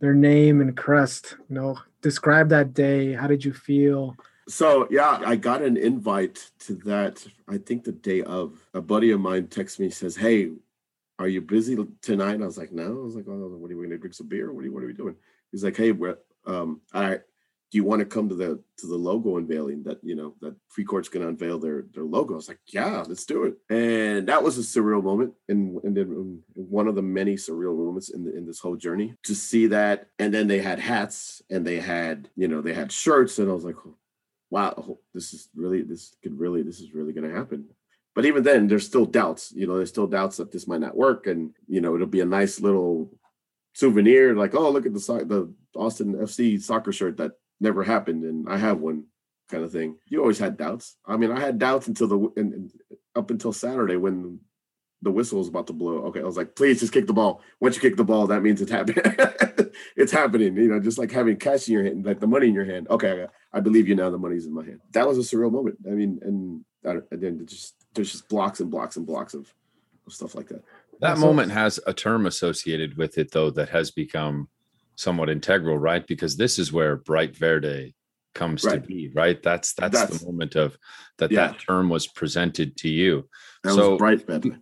their 0.00 0.14
name 0.14 0.60
and 0.60 0.76
crest. 0.76 1.36
You 1.48 1.54
know, 1.56 1.78
describe 2.02 2.48
that 2.50 2.74
day. 2.74 3.12
How 3.12 3.26
did 3.26 3.44
you 3.44 3.52
feel? 3.52 4.16
So 4.48 4.86
yeah, 4.90 5.20
I 5.24 5.36
got 5.36 5.62
an 5.62 5.76
invite 5.76 6.50
to 6.60 6.74
that. 6.84 7.24
I 7.48 7.58
think 7.58 7.84
the 7.84 7.92
day 7.92 8.22
of 8.22 8.60
a 8.74 8.80
buddy 8.80 9.10
of 9.12 9.20
mine 9.20 9.46
texts 9.48 9.78
me 9.78 9.88
says, 9.90 10.16
"Hey, 10.16 10.50
are 11.18 11.28
you 11.28 11.40
busy 11.40 11.76
tonight?" 12.02 12.42
I 12.42 12.46
was 12.46 12.58
like, 12.58 12.72
"No." 12.72 12.86
I 13.00 13.04
was 13.04 13.16
like, 13.16 13.24
"Oh, 13.28 13.48
what 13.56 13.70
are 13.70 13.76
we 13.76 13.84
gonna 13.86 13.98
drink 13.98 14.14
some 14.14 14.28
beer? 14.28 14.52
What 14.52 14.62
are 14.62 14.66
you, 14.66 14.72
what 14.72 14.82
are 14.82 14.86
we 14.88 14.92
doing?" 14.92 15.16
He's 15.50 15.64
like, 15.64 15.76
"Hey, 15.76 15.92
we're, 15.92 16.18
Um, 16.44 16.80
I 16.92 17.20
do 17.72 17.78
you 17.78 17.84
want 17.84 18.00
to 18.00 18.04
come 18.04 18.28
to 18.28 18.34
the 18.34 18.60
to 18.76 18.86
the 18.86 18.96
logo 18.96 19.38
unveiling 19.38 19.82
that 19.84 19.98
you 20.02 20.14
know 20.14 20.34
that 20.42 20.54
Precourt's 20.68 21.08
going 21.08 21.22
to 21.22 21.30
unveil 21.30 21.58
their 21.58 21.86
their 21.94 22.04
logo? 22.04 22.34
I 22.34 22.36
was 22.36 22.48
like, 22.48 22.60
yeah, 22.66 23.02
let's 23.08 23.24
do 23.24 23.44
it. 23.44 23.54
And 23.70 24.28
that 24.28 24.42
was 24.42 24.58
a 24.58 24.60
surreal 24.60 25.02
moment, 25.02 25.32
and 25.48 25.82
and 25.82 25.96
then 25.96 26.42
one 26.52 26.86
of 26.86 26.94
the 26.94 27.02
many 27.02 27.36
surreal 27.36 27.74
moments 27.74 28.10
in 28.10 28.24
the, 28.24 28.36
in 28.36 28.46
this 28.46 28.60
whole 28.60 28.76
journey 28.76 29.14
to 29.24 29.34
see 29.34 29.68
that. 29.68 30.08
And 30.18 30.34
then 30.34 30.48
they 30.48 30.58
had 30.58 30.80
hats, 30.80 31.40
and 31.48 31.66
they 31.66 31.80
had 31.80 32.28
you 32.36 32.46
know 32.46 32.60
they 32.60 32.74
had 32.74 32.92
shirts, 32.92 33.38
and 33.38 33.50
I 33.50 33.54
was 33.54 33.64
like, 33.64 33.76
oh, 33.86 33.96
wow, 34.50 34.74
oh, 34.76 34.98
this 35.14 35.32
is 35.32 35.48
really 35.56 35.80
this 35.80 36.14
could 36.22 36.38
really 36.38 36.62
this 36.62 36.78
is 36.78 36.92
really 36.92 37.14
going 37.14 37.28
to 37.28 37.34
happen. 37.34 37.70
But 38.14 38.26
even 38.26 38.42
then, 38.42 38.68
there's 38.68 38.86
still 38.86 39.06
doubts. 39.06 39.50
You 39.56 39.66
know, 39.66 39.76
there's 39.76 39.88
still 39.88 40.06
doubts 40.06 40.36
that 40.36 40.52
this 40.52 40.68
might 40.68 40.82
not 40.82 40.94
work, 40.94 41.26
and 41.26 41.54
you 41.66 41.80
know 41.80 41.94
it'll 41.94 42.06
be 42.06 42.20
a 42.20 42.26
nice 42.26 42.60
little 42.60 43.10
souvenir, 43.72 44.36
like 44.36 44.54
oh 44.54 44.68
look 44.68 44.84
at 44.84 44.92
the 44.92 45.00
the 45.24 45.54
Austin 45.74 46.12
FC 46.16 46.60
soccer 46.60 46.92
shirt 46.92 47.16
that 47.16 47.32
never 47.62 47.82
happened 47.82 48.24
and 48.24 48.48
I 48.48 48.58
have 48.58 48.80
one 48.80 49.04
kind 49.50 49.64
of 49.64 49.72
thing. 49.72 49.96
You 50.08 50.20
always 50.20 50.38
had 50.38 50.56
doubts. 50.56 50.96
I 51.06 51.16
mean, 51.16 51.30
I 51.30 51.40
had 51.40 51.58
doubts 51.58 51.88
until 51.88 52.08
the 52.08 52.32
and, 52.36 52.70
up 53.14 53.30
until 53.30 53.52
Saturday 53.52 53.96
when 53.96 54.40
the 55.02 55.10
whistle 55.10 55.38
was 55.38 55.48
about 55.48 55.66
to 55.66 55.72
blow. 55.72 55.98
Okay, 56.06 56.20
I 56.20 56.24
was 56.24 56.36
like, 56.36 56.54
please 56.54 56.80
just 56.80 56.92
kick 56.92 57.06
the 57.06 57.12
ball. 57.12 57.42
Once 57.60 57.74
you 57.74 57.82
kick 57.82 57.96
the 57.96 58.04
ball, 58.04 58.28
that 58.28 58.42
means 58.42 58.62
it's 58.62 58.70
happening. 58.70 59.02
it's 59.96 60.12
happening. 60.12 60.56
You 60.56 60.68
know, 60.68 60.80
just 60.80 60.98
like 60.98 61.10
having 61.10 61.36
cash 61.36 61.68
in 61.68 61.74
your 61.74 61.84
hand, 61.84 62.06
like 62.06 62.20
the 62.20 62.26
money 62.26 62.48
in 62.48 62.54
your 62.54 62.64
hand. 62.64 62.88
Okay, 62.88 63.26
I, 63.52 63.58
I 63.58 63.60
believe 63.60 63.88
you 63.88 63.96
now. 63.96 64.10
The 64.10 64.18
money's 64.18 64.46
in 64.46 64.54
my 64.54 64.64
hand. 64.64 64.80
That 64.92 65.06
was 65.06 65.18
a 65.18 65.22
surreal 65.22 65.52
moment. 65.52 65.78
I 65.86 65.90
mean, 65.90 66.20
and, 66.22 66.64
and 66.84 67.20
then 67.20 67.44
just 67.46 67.74
there's 67.94 68.12
just 68.12 68.28
blocks 68.28 68.60
and 68.60 68.70
blocks 68.70 68.96
and 68.96 69.06
blocks 69.06 69.34
of, 69.34 69.52
of 70.06 70.12
stuff 70.12 70.34
like 70.34 70.48
that. 70.48 70.62
That 71.00 71.18
moment 71.18 71.50
has 71.50 71.80
a 71.84 71.92
term 71.92 72.26
associated 72.26 72.96
with 72.96 73.18
it, 73.18 73.32
though, 73.32 73.50
that 73.50 73.70
has 73.70 73.90
become 73.90 74.48
somewhat 74.96 75.30
integral, 75.30 75.78
right? 75.78 76.06
Because 76.06 76.36
this 76.36 76.58
is 76.58 76.72
where 76.72 76.96
Bright 76.96 77.36
Verde 77.36 77.94
comes 78.34 78.64
right. 78.64 78.74
to 78.74 78.80
be, 78.80 79.10
right? 79.14 79.42
That's, 79.42 79.74
that's, 79.74 79.98
that's 79.98 80.18
the 80.18 80.26
moment 80.26 80.56
of 80.56 80.76
that 81.18 81.30
yeah. 81.30 81.48
that 81.48 81.60
term 81.60 81.88
was 81.88 82.06
presented 82.06 82.76
to 82.78 82.88
you. 82.88 83.28
That 83.62 83.74
so 83.74 83.96
Bright 83.96 84.26
Verde. 84.26 84.56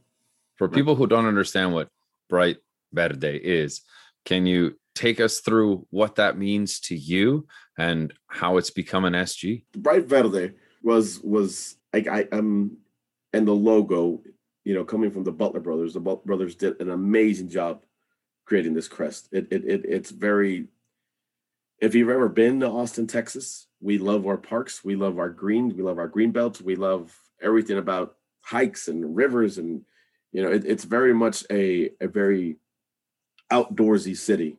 For 0.56 0.66
right. 0.66 0.74
people 0.74 0.94
who 0.94 1.06
don't 1.06 1.26
understand 1.26 1.72
what 1.72 1.88
Bright 2.28 2.58
Verde 2.92 3.36
is, 3.36 3.82
can 4.24 4.46
you 4.46 4.76
take 4.94 5.20
us 5.20 5.40
through 5.40 5.86
what 5.90 6.16
that 6.16 6.36
means 6.36 6.80
to 6.80 6.96
you 6.96 7.46
and 7.78 8.12
how 8.26 8.58
it's 8.58 8.70
become 8.70 9.04
an 9.04 9.14
SG? 9.14 9.64
Bright 9.76 10.06
Verde 10.06 10.52
was 10.82 11.20
was 11.20 11.76
like 11.92 12.08
I 12.08 12.26
am 12.32 12.76
and 13.32 13.46
the 13.46 13.54
logo, 13.54 14.22
you 14.64 14.74
know, 14.74 14.84
coming 14.84 15.10
from 15.10 15.24
the 15.24 15.32
Butler 15.32 15.60
brothers. 15.60 15.94
The 15.94 16.00
Butler 16.00 16.24
brothers 16.24 16.54
did 16.54 16.80
an 16.80 16.90
amazing 16.90 17.48
job 17.48 17.82
creating 18.51 18.74
this 18.74 18.88
crest. 18.88 19.28
It, 19.30 19.46
it, 19.53 19.64
it 19.64 19.84
it's 19.84 20.11
very. 20.11 20.66
If 21.78 21.94
you've 21.94 22.11
ever 22.11 22.28
been 22.28 22.59
to 22.61 22.68
Austin, 22.68 23.07
Texas, 23.07 23.68
we 23.80 23.96
love 23.96 24.26
our 24.26 24.36
parks, 24.36 24.84
we 24.84 24.96
love 24.96 25.20
our 25.20 25.30
greens, 25.30 25.72
we 25.72 25.84
love 25.84 25.98
our 25.98 26.09
green 26.09 26.32
belts, 26.32 26.61
we 26.61 26.74
love 26.74 27.16
everything 27.40 27.78
about 27.78 28.16
hikes 28.42 28.88
and 28.88 29.14
rivers, 29.14 29.57
and 29.57 29.82
you 30.32 30.42
know, 30.42 30.51
it, 30.51 30.64
it's 30.66 30.82
very 30.82 31.14
much 31.14 31.44
a 31.48 31.90
a 32.01 32.09
very 32.09 32.57
outdoorsy 33.53 34.16
city. 34.16 34.59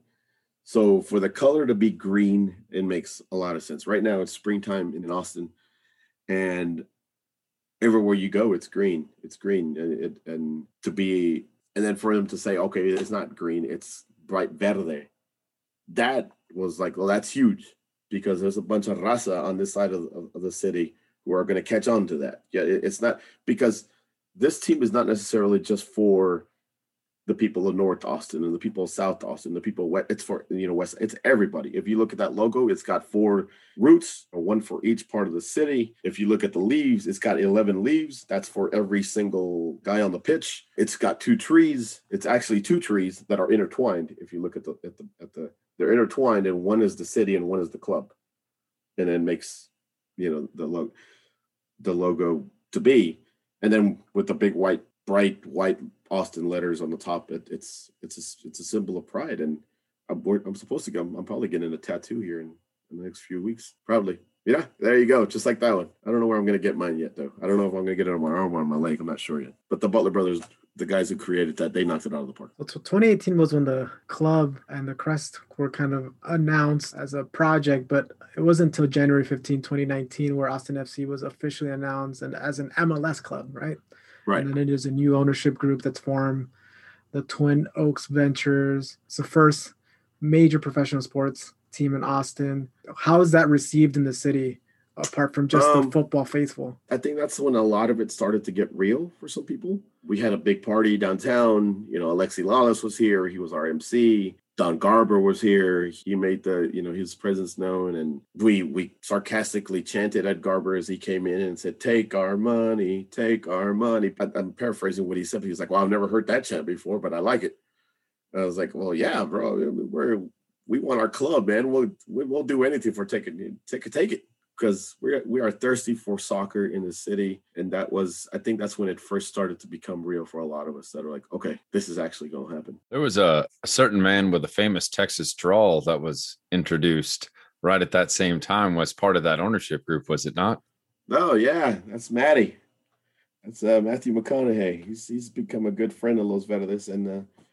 So 0.64 1.02
for 1.02 1.20
the 1.20 1.30
color 1.30 1.68
to 1.68 1.76
be 1.76 1.92
green, 1.92 2.56
it 2.72 2.86
makes 2.86 3.22
a 3.30 3.36
lot 3.36 3.58
of 3.58 3.64
sense. 3.64 3.88
Right 3.88 4.04
now 4.04 4.22
it's 4.22 4.32
springtime 4.32 4.96
in 4.96 5.12
Austin, 5.12 5.50
and 6.30 6.86
everywhere 7.82 8.16
you 8.16 8.30
go, 8.30 8.54
it's 8.54 8.70
green. 8.70 9.10
It's 9.22 9.36
green, 9.36 9.78
and, 9.78 10.18
and 10.26 10.64
to 10.84 10.92
be 10.92 11.48
and 11.76 11.86
then 11.86 11.96
for 11.96 12.16
them 12.16 12.28
to 12.28 12.38
say, 12.38 12.58
okay, 12.58 12.82
it's 12.82 13.12
not 13.12 13.36
green, 13.36 13.66
it's 13.66 14.06
bright 14.26 14.52
verde. 14.52 15.08
That 15.90 16.32
was 16.54 16.80
like, 16.80 16.98
well, 16.98 17.08
that's 17.08 17.30
huge 17.30 17.76
because 18.10 18.42
there's 18.42 18.58
a 18.58 18.62
bunch 18.62 18.88
of 18.88 19.00
raza 19.00 19.44
on 19.44 19.58
this 19.58 19.74
side 19.74 19.94
of, 19.94 20.04
of, 20.14 20.30
of 20.36 20.42
the 20.42 20.52
city 20.52 20.96
who 21.26 21.34
are 21.34 21.46
going 21.46 21.56
to 21.56 21.62
catch 21.62 21.88
on 21.88 22.08
to 22.08 22.18
that. 22.20 22.44
Yeah, 22.52 22.62
it, 22.62 22.84
it's 22.84 23.02
not 23.02 23.22
because 23.46 23.88
this 24.36 24.60
team 24.60 24.84
is 24.84 24.92
not 24.92 25.08
necessarily 25.08 25.60
just 25.60 25.86
for 25.86 26.48
the 27.32 27.36
people 27.36 27.70
of 27.70 27.76
North 27.76 28.04
Austin 28.04 28.44
and 28.44 28.54
the 28.54 28.60
people 28.60 28.84
of 28.84 28.90
South 28.90 29.24
Austin, 29.24 29.54
the 29.54 29.62
people 29.62 29.90
west. 29.90 30.08
It's 30.10 30.22
for 30.22 30.46
you 30.50 30.68
know 30.68 30.74
West. 30.74 30.96
It's 31.00 31.16
everybody. 31.24 31.70
If 31.70 31.88
you 31.88 31.98
look 31.98 32.12
at 32.12 32.18
that 32.18 32.36
logo, 32.36 32.68
it's 32.68 32.84
got 32.84 33.10
four 33.10 33.48
roots, 33.78 34.28
or 34.34 34.42
one 34.42 34.60
for 34.60 34.84
each 34.84 35.08
part 35.08 35.30
of 35.30 35.34
the 35.34 35.40
city. 35.40 35.96
If 36.04 36.20
you 36.20 36.28
look 36.28 36.44
at 36.44 36.52
the 36.52 36.60
leaves, 36.60 37.08
it's 37.08 37.20
got 37.20 37.40
eleven 37.40 37.84
leaves. 37.84 38.26
That's 38.28 38.50
for 38.50 38.74
every 38.76 39.02
single 39.02 39.80
guy 39.84 40.02
on 40.02 40.12
the 40.12 40.20
pitch. 40.20 40.66
It's 40.76 40.98
got 40.98 41.22
two 41.22 41.38
trees. 41.38 42.02
It's 42.10 42.26
actually 42.26 42.60
two 42.60 42.82
trees 42.82 43.24
that 43.30 43.40
are 43.40 43.50
intertwined. 43.50 44.14
If 44.20 44.34
you 44.34 44.42
look 44.42 44.58
at 44.58 44.66
the 44.66 44.78
at 44.84 44.98
the 44.98 45.08
at 45.22 45.34
the 45.34 45.52
they're 45.78 45.94
intertwined, 45.94 46.48
and 46.48 46.64
one 46.64 46.82
is 46.82 46.98
the 46.98 47.06
city 47.06 47.38
and 47.38 47.48
one 47.48 47.62
is 47.62 47.70
the 47.70 47.78
club, 47.78 48.12
and 48.98 49.08
it 49.08 49.22
makes 49.22 49.70
you 50.18 50.30
know 50.30 50.50
the 50.54 50.66
logo 50.66 50.92
the 51.80 51.94
logo 51.94 52.46
to 52.74 52.82
be. 52.82 53.22
And 53.62 53.72
then 53.72 54.00
with 54.14 54.28
the 54.28 54.34
big 54.34 54.54
white 54.54 54.84
bright 55.08 55.46
white 55.46 55.80
Austin 56.12 56.50
letters 56.50 56.82
on 56.82 56.92
the 56.92 56.98
top. 56.98 57.32
It, 57.32 57.48
it's 57.50 57.90
it's 58.02 58.18
a, 58.18 58.48
it's 58.48 58.60
a 58.60 58.64
symbol 58.64 58.98
of 58.98 59.08
pride, 59.08 59.40
and 59.40 59.58
I'm, 60.10 60.22
I'm 60.46 60.56
supposed 60.56 60.86
to 60.86 60.92
go. 60.92 61.02
I'm 61.02 61.24
probably 61.24 61.48
getting 61.48 61.74
a 61.74 61.78
tattoo 61.78 62.20
here 62.20 62.42
in, 62.42 62.54
in 62.92 62.98
the 62.98 63.04
next 63.04 63.22
few 63.22 63.42
weeks. 63.42 63.74
Probably. 63.86 64.20
Yeah, 64.46 64.66
there 64.80 64.98
you 64.98 65.06
go. 65.06 65.26
Just 65.26 65.46
like 65.46 65.60
that 65.60 65.76
one. 65.76 65.88
I 66.06 66.12
don't 66.12 66.20
know 66.20 66.28
where 66.28 66.38
I'm 66.38 66.46
gonna 66.46 66.60
get 66.60 66.76
mine 66.76 67.00
yet, 67.00 67.16
though. 67.16 67.32
I 67.42 67.48
don't 67.48 67.58
know 67.58 67.68
if 67.68 67.74
I'm 67.74 67.86
gonna 67.86 67.96
get 67.96 68.08
it 68.08 68.14
on 68.14 68.22
my 68.22 68.32
arm 68.32 68.54
or 68.54 68.60
on 68.60 68.68
my 68.68 68.76
leg. 68.76 69.00
I'm 69.00 69.08
not 69.08 69.20
sure 69.20 69.42
yet. 69.42 69.54
But 69.70 69.80
the 69.80 69.88
Butler 69.88 70.12
brothers, 70.12 70.42
the 70.76 70.86
guys 70.86 71.10
who 71.10 71.16
created 71.16 71.56
that, 71.58 71.74
they 71.74 71.86
knocked 71.86 72.08
it 72.08 72.14
out 72.14 72.22
of 72.22 72.28
the 72.28 72.34
park. 72.34 72.52
Well, 72.58 72.66
2018 72.66 73.38
was 73.38 73.54
when 73.54 73.66
the 73.66 73.90
club 74.08 74.60
and 74.68 74.88
the 74.88 74.96
crest 74.96 75.40
were 75.58 75.70
kind 75.70 75.94
of 75.94 76.14
announced 76.24 76.96
as 76.96 77.14
a 77.14 77.24
project, 77.24 77.88
but 77.88 78.12
it 78.36 78.42
wasn't 78.42 78.70
until 78.70 78.88
January 78.88 79.24
15, 79.24 79.62
2019, 79.62 80.36
where 80.36 80.50
Austin 80.50 80.76
FC 80.76 81.06
was 81.08 81.24
officially 81.24 81.70
announced 81.70 82.22
and 82.22 82.34
as 82.34 82.60
an 82.60 82.72
MLS 82.78 83.22
club, 83.22 83.50
right? 83.54 83.78
Right. 84.26 84.44
And 84.44 84.54
then 84.54 84.68
there's 84.68 84.86
a 84.86 84.92
new 84.92 85.16
ownership 85.16 85.56
group 85.56 85.82
that's 85.82 86.00
formed, 86.00 86.48
the 87.12 87.22
Twin 87.22 87.68
Oaks 87.76 88.08
Ventures. 88.08 88.98
It's 89.06 89.18
the 89.18 89.24
first 89.24 89.74
major 90.20 90.60
professional 90.60 91.02
sports 91.02 91.54
team 91.72 91.96
in 91.96 92.04
Austin. 92.04 92.70
How 92.96 93.22
is 93.22 93.32
that 93.32 93.50
received 93.50 93.98
in 93.98 94.04
the 94.04 94.14
city, 94.14 94.62
apart 94.98 95.34
from 95.34 95.48
just 95.48 95.68
um, 95.68 95.86
the 95.86 95.92
football 95.92 96.26
faithful? 96.26 96.80
I 96.90 96.98
think 96.98 97.18
that's 97.18 97.40
when 97.40 97.56
a 97.56 97.62
lot 97.62 97.90
of 97.90 98.00
it 98.00 98.12
started 98.12 98.44
to 98.46 98.52
get 98.52 98.70
real 98.74 99.12
for 99.20 99.28
some 99.28 99.44
people. 99.44 99.80
We 100.06 100.20
had 100.20 100.34
a 100.34 100.38
big 100.38 100.64
party 100.64 100.98
downtown. 100.98 101.86
You 101.90 102.00
know, 102.00 102.16
Alexi 102.16 102.44
Lalas 102.44 102.84
was 102.84 102.98
here. 102.98 103.28
He 103.28 103.40
was 103.40 103.54
our 103.54 103.68
MC. 103.68 104.36
Don 104.62 104.78
Garber 104.78 105.20
was 105.20 105.42
here. 105.42 105.88
He 105.88 106.14
made 106.14 106.44
the, 106.44 106.70
you 106.72 106.84
know, 106.84 106.94
his 106.94 107.16
presence 107.16 107.58
known. 107.58 107.96
And 107.96 108.22
we 108.36 108.62
we 108.62 108.94
sarcastically 109.02 109.82
chanted 109.82 110.28
at 110.28 110.44
Garber 110.44 110.76
as 110.76 110.88
he 110.88 111.00
came 111.00 111.26
in 111.26 111.42
and 111.42 111.58
said, 111.58 111.80
Take 111.80 112.14
our 112.14 112.38
money, 112.38 113.06
take 113.06 113.48
our 113.48 113.74
money. 113.74 114.14
I, 114.20 114.28
am 114.36 114.54
paraphrasing 114.54 115.08
what 115.08 115.18
he 115.18 115.24
said. 115.24 115.42
He 115.42 115.50
was 115.50 115.60
like, 115.60 115.72
Well, 115.72 115.82
I've 115.82 115.90
never 115.90 116.08
heard 116.08 116.28
that 116.28 116.44
chant 116.44 116.68
before, 116.68 117.00
but 117.00 117.12
I 117.12 117.18
like 117.18 117.42
it. 117.42 117.58
I 118.36 118.46
was 118.46 118.56
like, 118.56 118.76
Well, 118.76 118.94
yeah, 118.94 119.24
bro. 119.26 119.68
We're 119.72 120.22
we 120.68 120.78
want 120.78 121.02
our 121.02 121.10
club, 121.10 121.48
man. 121.48 121.72
We'll 121.72 121.90
we'll 122.08 122.44
do 122.44 122.64
anything 122.64 122.94
for 122.94 123.06
taking 123.06 123.58
take 123.66 123.92
take 123.92 124.12
it 124.12 124.26
because 124.62 124.96
we 125.02 125.14
are, 125.14 125.24
we 125.26 125.42
are 125.42 125.50
thirsty 125.50 125.96
for 125.96 126.20
soccer 126.20 126.68
in 126.68 126.86
the 126.86 126.94
city, 126.94 127.42
and 127.56 127.72
that 127.72 127.92
was 127.92 128.30
I 128.32 128.38
think 128.38 128.60
that's 128.60 128.78
when 128.78 128.90
it 128.90 129.00
first 129.00 129.28
started 129.28 129.60
to 129.62 129.68
become 129.68 130.04
real 130.04 130.24
for 130.24 130.40
a 130.40 130.46
lot 130.46 130.68
of 130.68 130.76
us 130.76 130.92
that 130.92 131.04
are 131.04 131.10
like, 131.10 131.24
okay, 131.34 131.60
this 131.72 131.90
is 131.90 131.98
actually 131.98 132.30
going 132.30 132.50
to 132.50 132.56
happen. 132.56 132.80
There 132.92 133.00
was 133.00 133.18
a, 133.18 133.48
a 133.64 133.68
certain 133.68 134.00
man 134.00 134.30
with 134.30 134.46
a 134.46 134.48
famous 134.48 134.88
Texas 134.88 135.34
drawl 135.34 135.82
that 135.82 136.00
was 136.00 136.38
introduced 136.52 137.32
right 137.64 137.82
at 137.82 137.92
that 137.92 138.12
same 138.12 138.40
time. 138.40 138.76
Was 138.76 138.94
part 138.94 139.18
of 139.18 139.24
that 139.24 139.40
ownership 139.40 139.84
group, 139.84 140.08
was 140.08 140.28
it 140.28 140.36
not? 140.36 140.62
Oh 141.10 141.34
yeah, 141.34 141.80
that's 141.88 142.12
Matty. 142.12 142.58
That's 143.44 143.64
uh, 143.64 143.82
Matthew 143.82 144.14
McConaughey. 144.14 144.86
He's 144.86 145.08
he's 145.08 145.32
become 145.32 145.66
a 145.66 145.72
good 145.72 145.92
friend 145.92 146.20
of 146.20 146.28
Los 146.28 146.46
Verdes, 146.46 146.88
and 146.88 147.08
uh, 147.08 147.44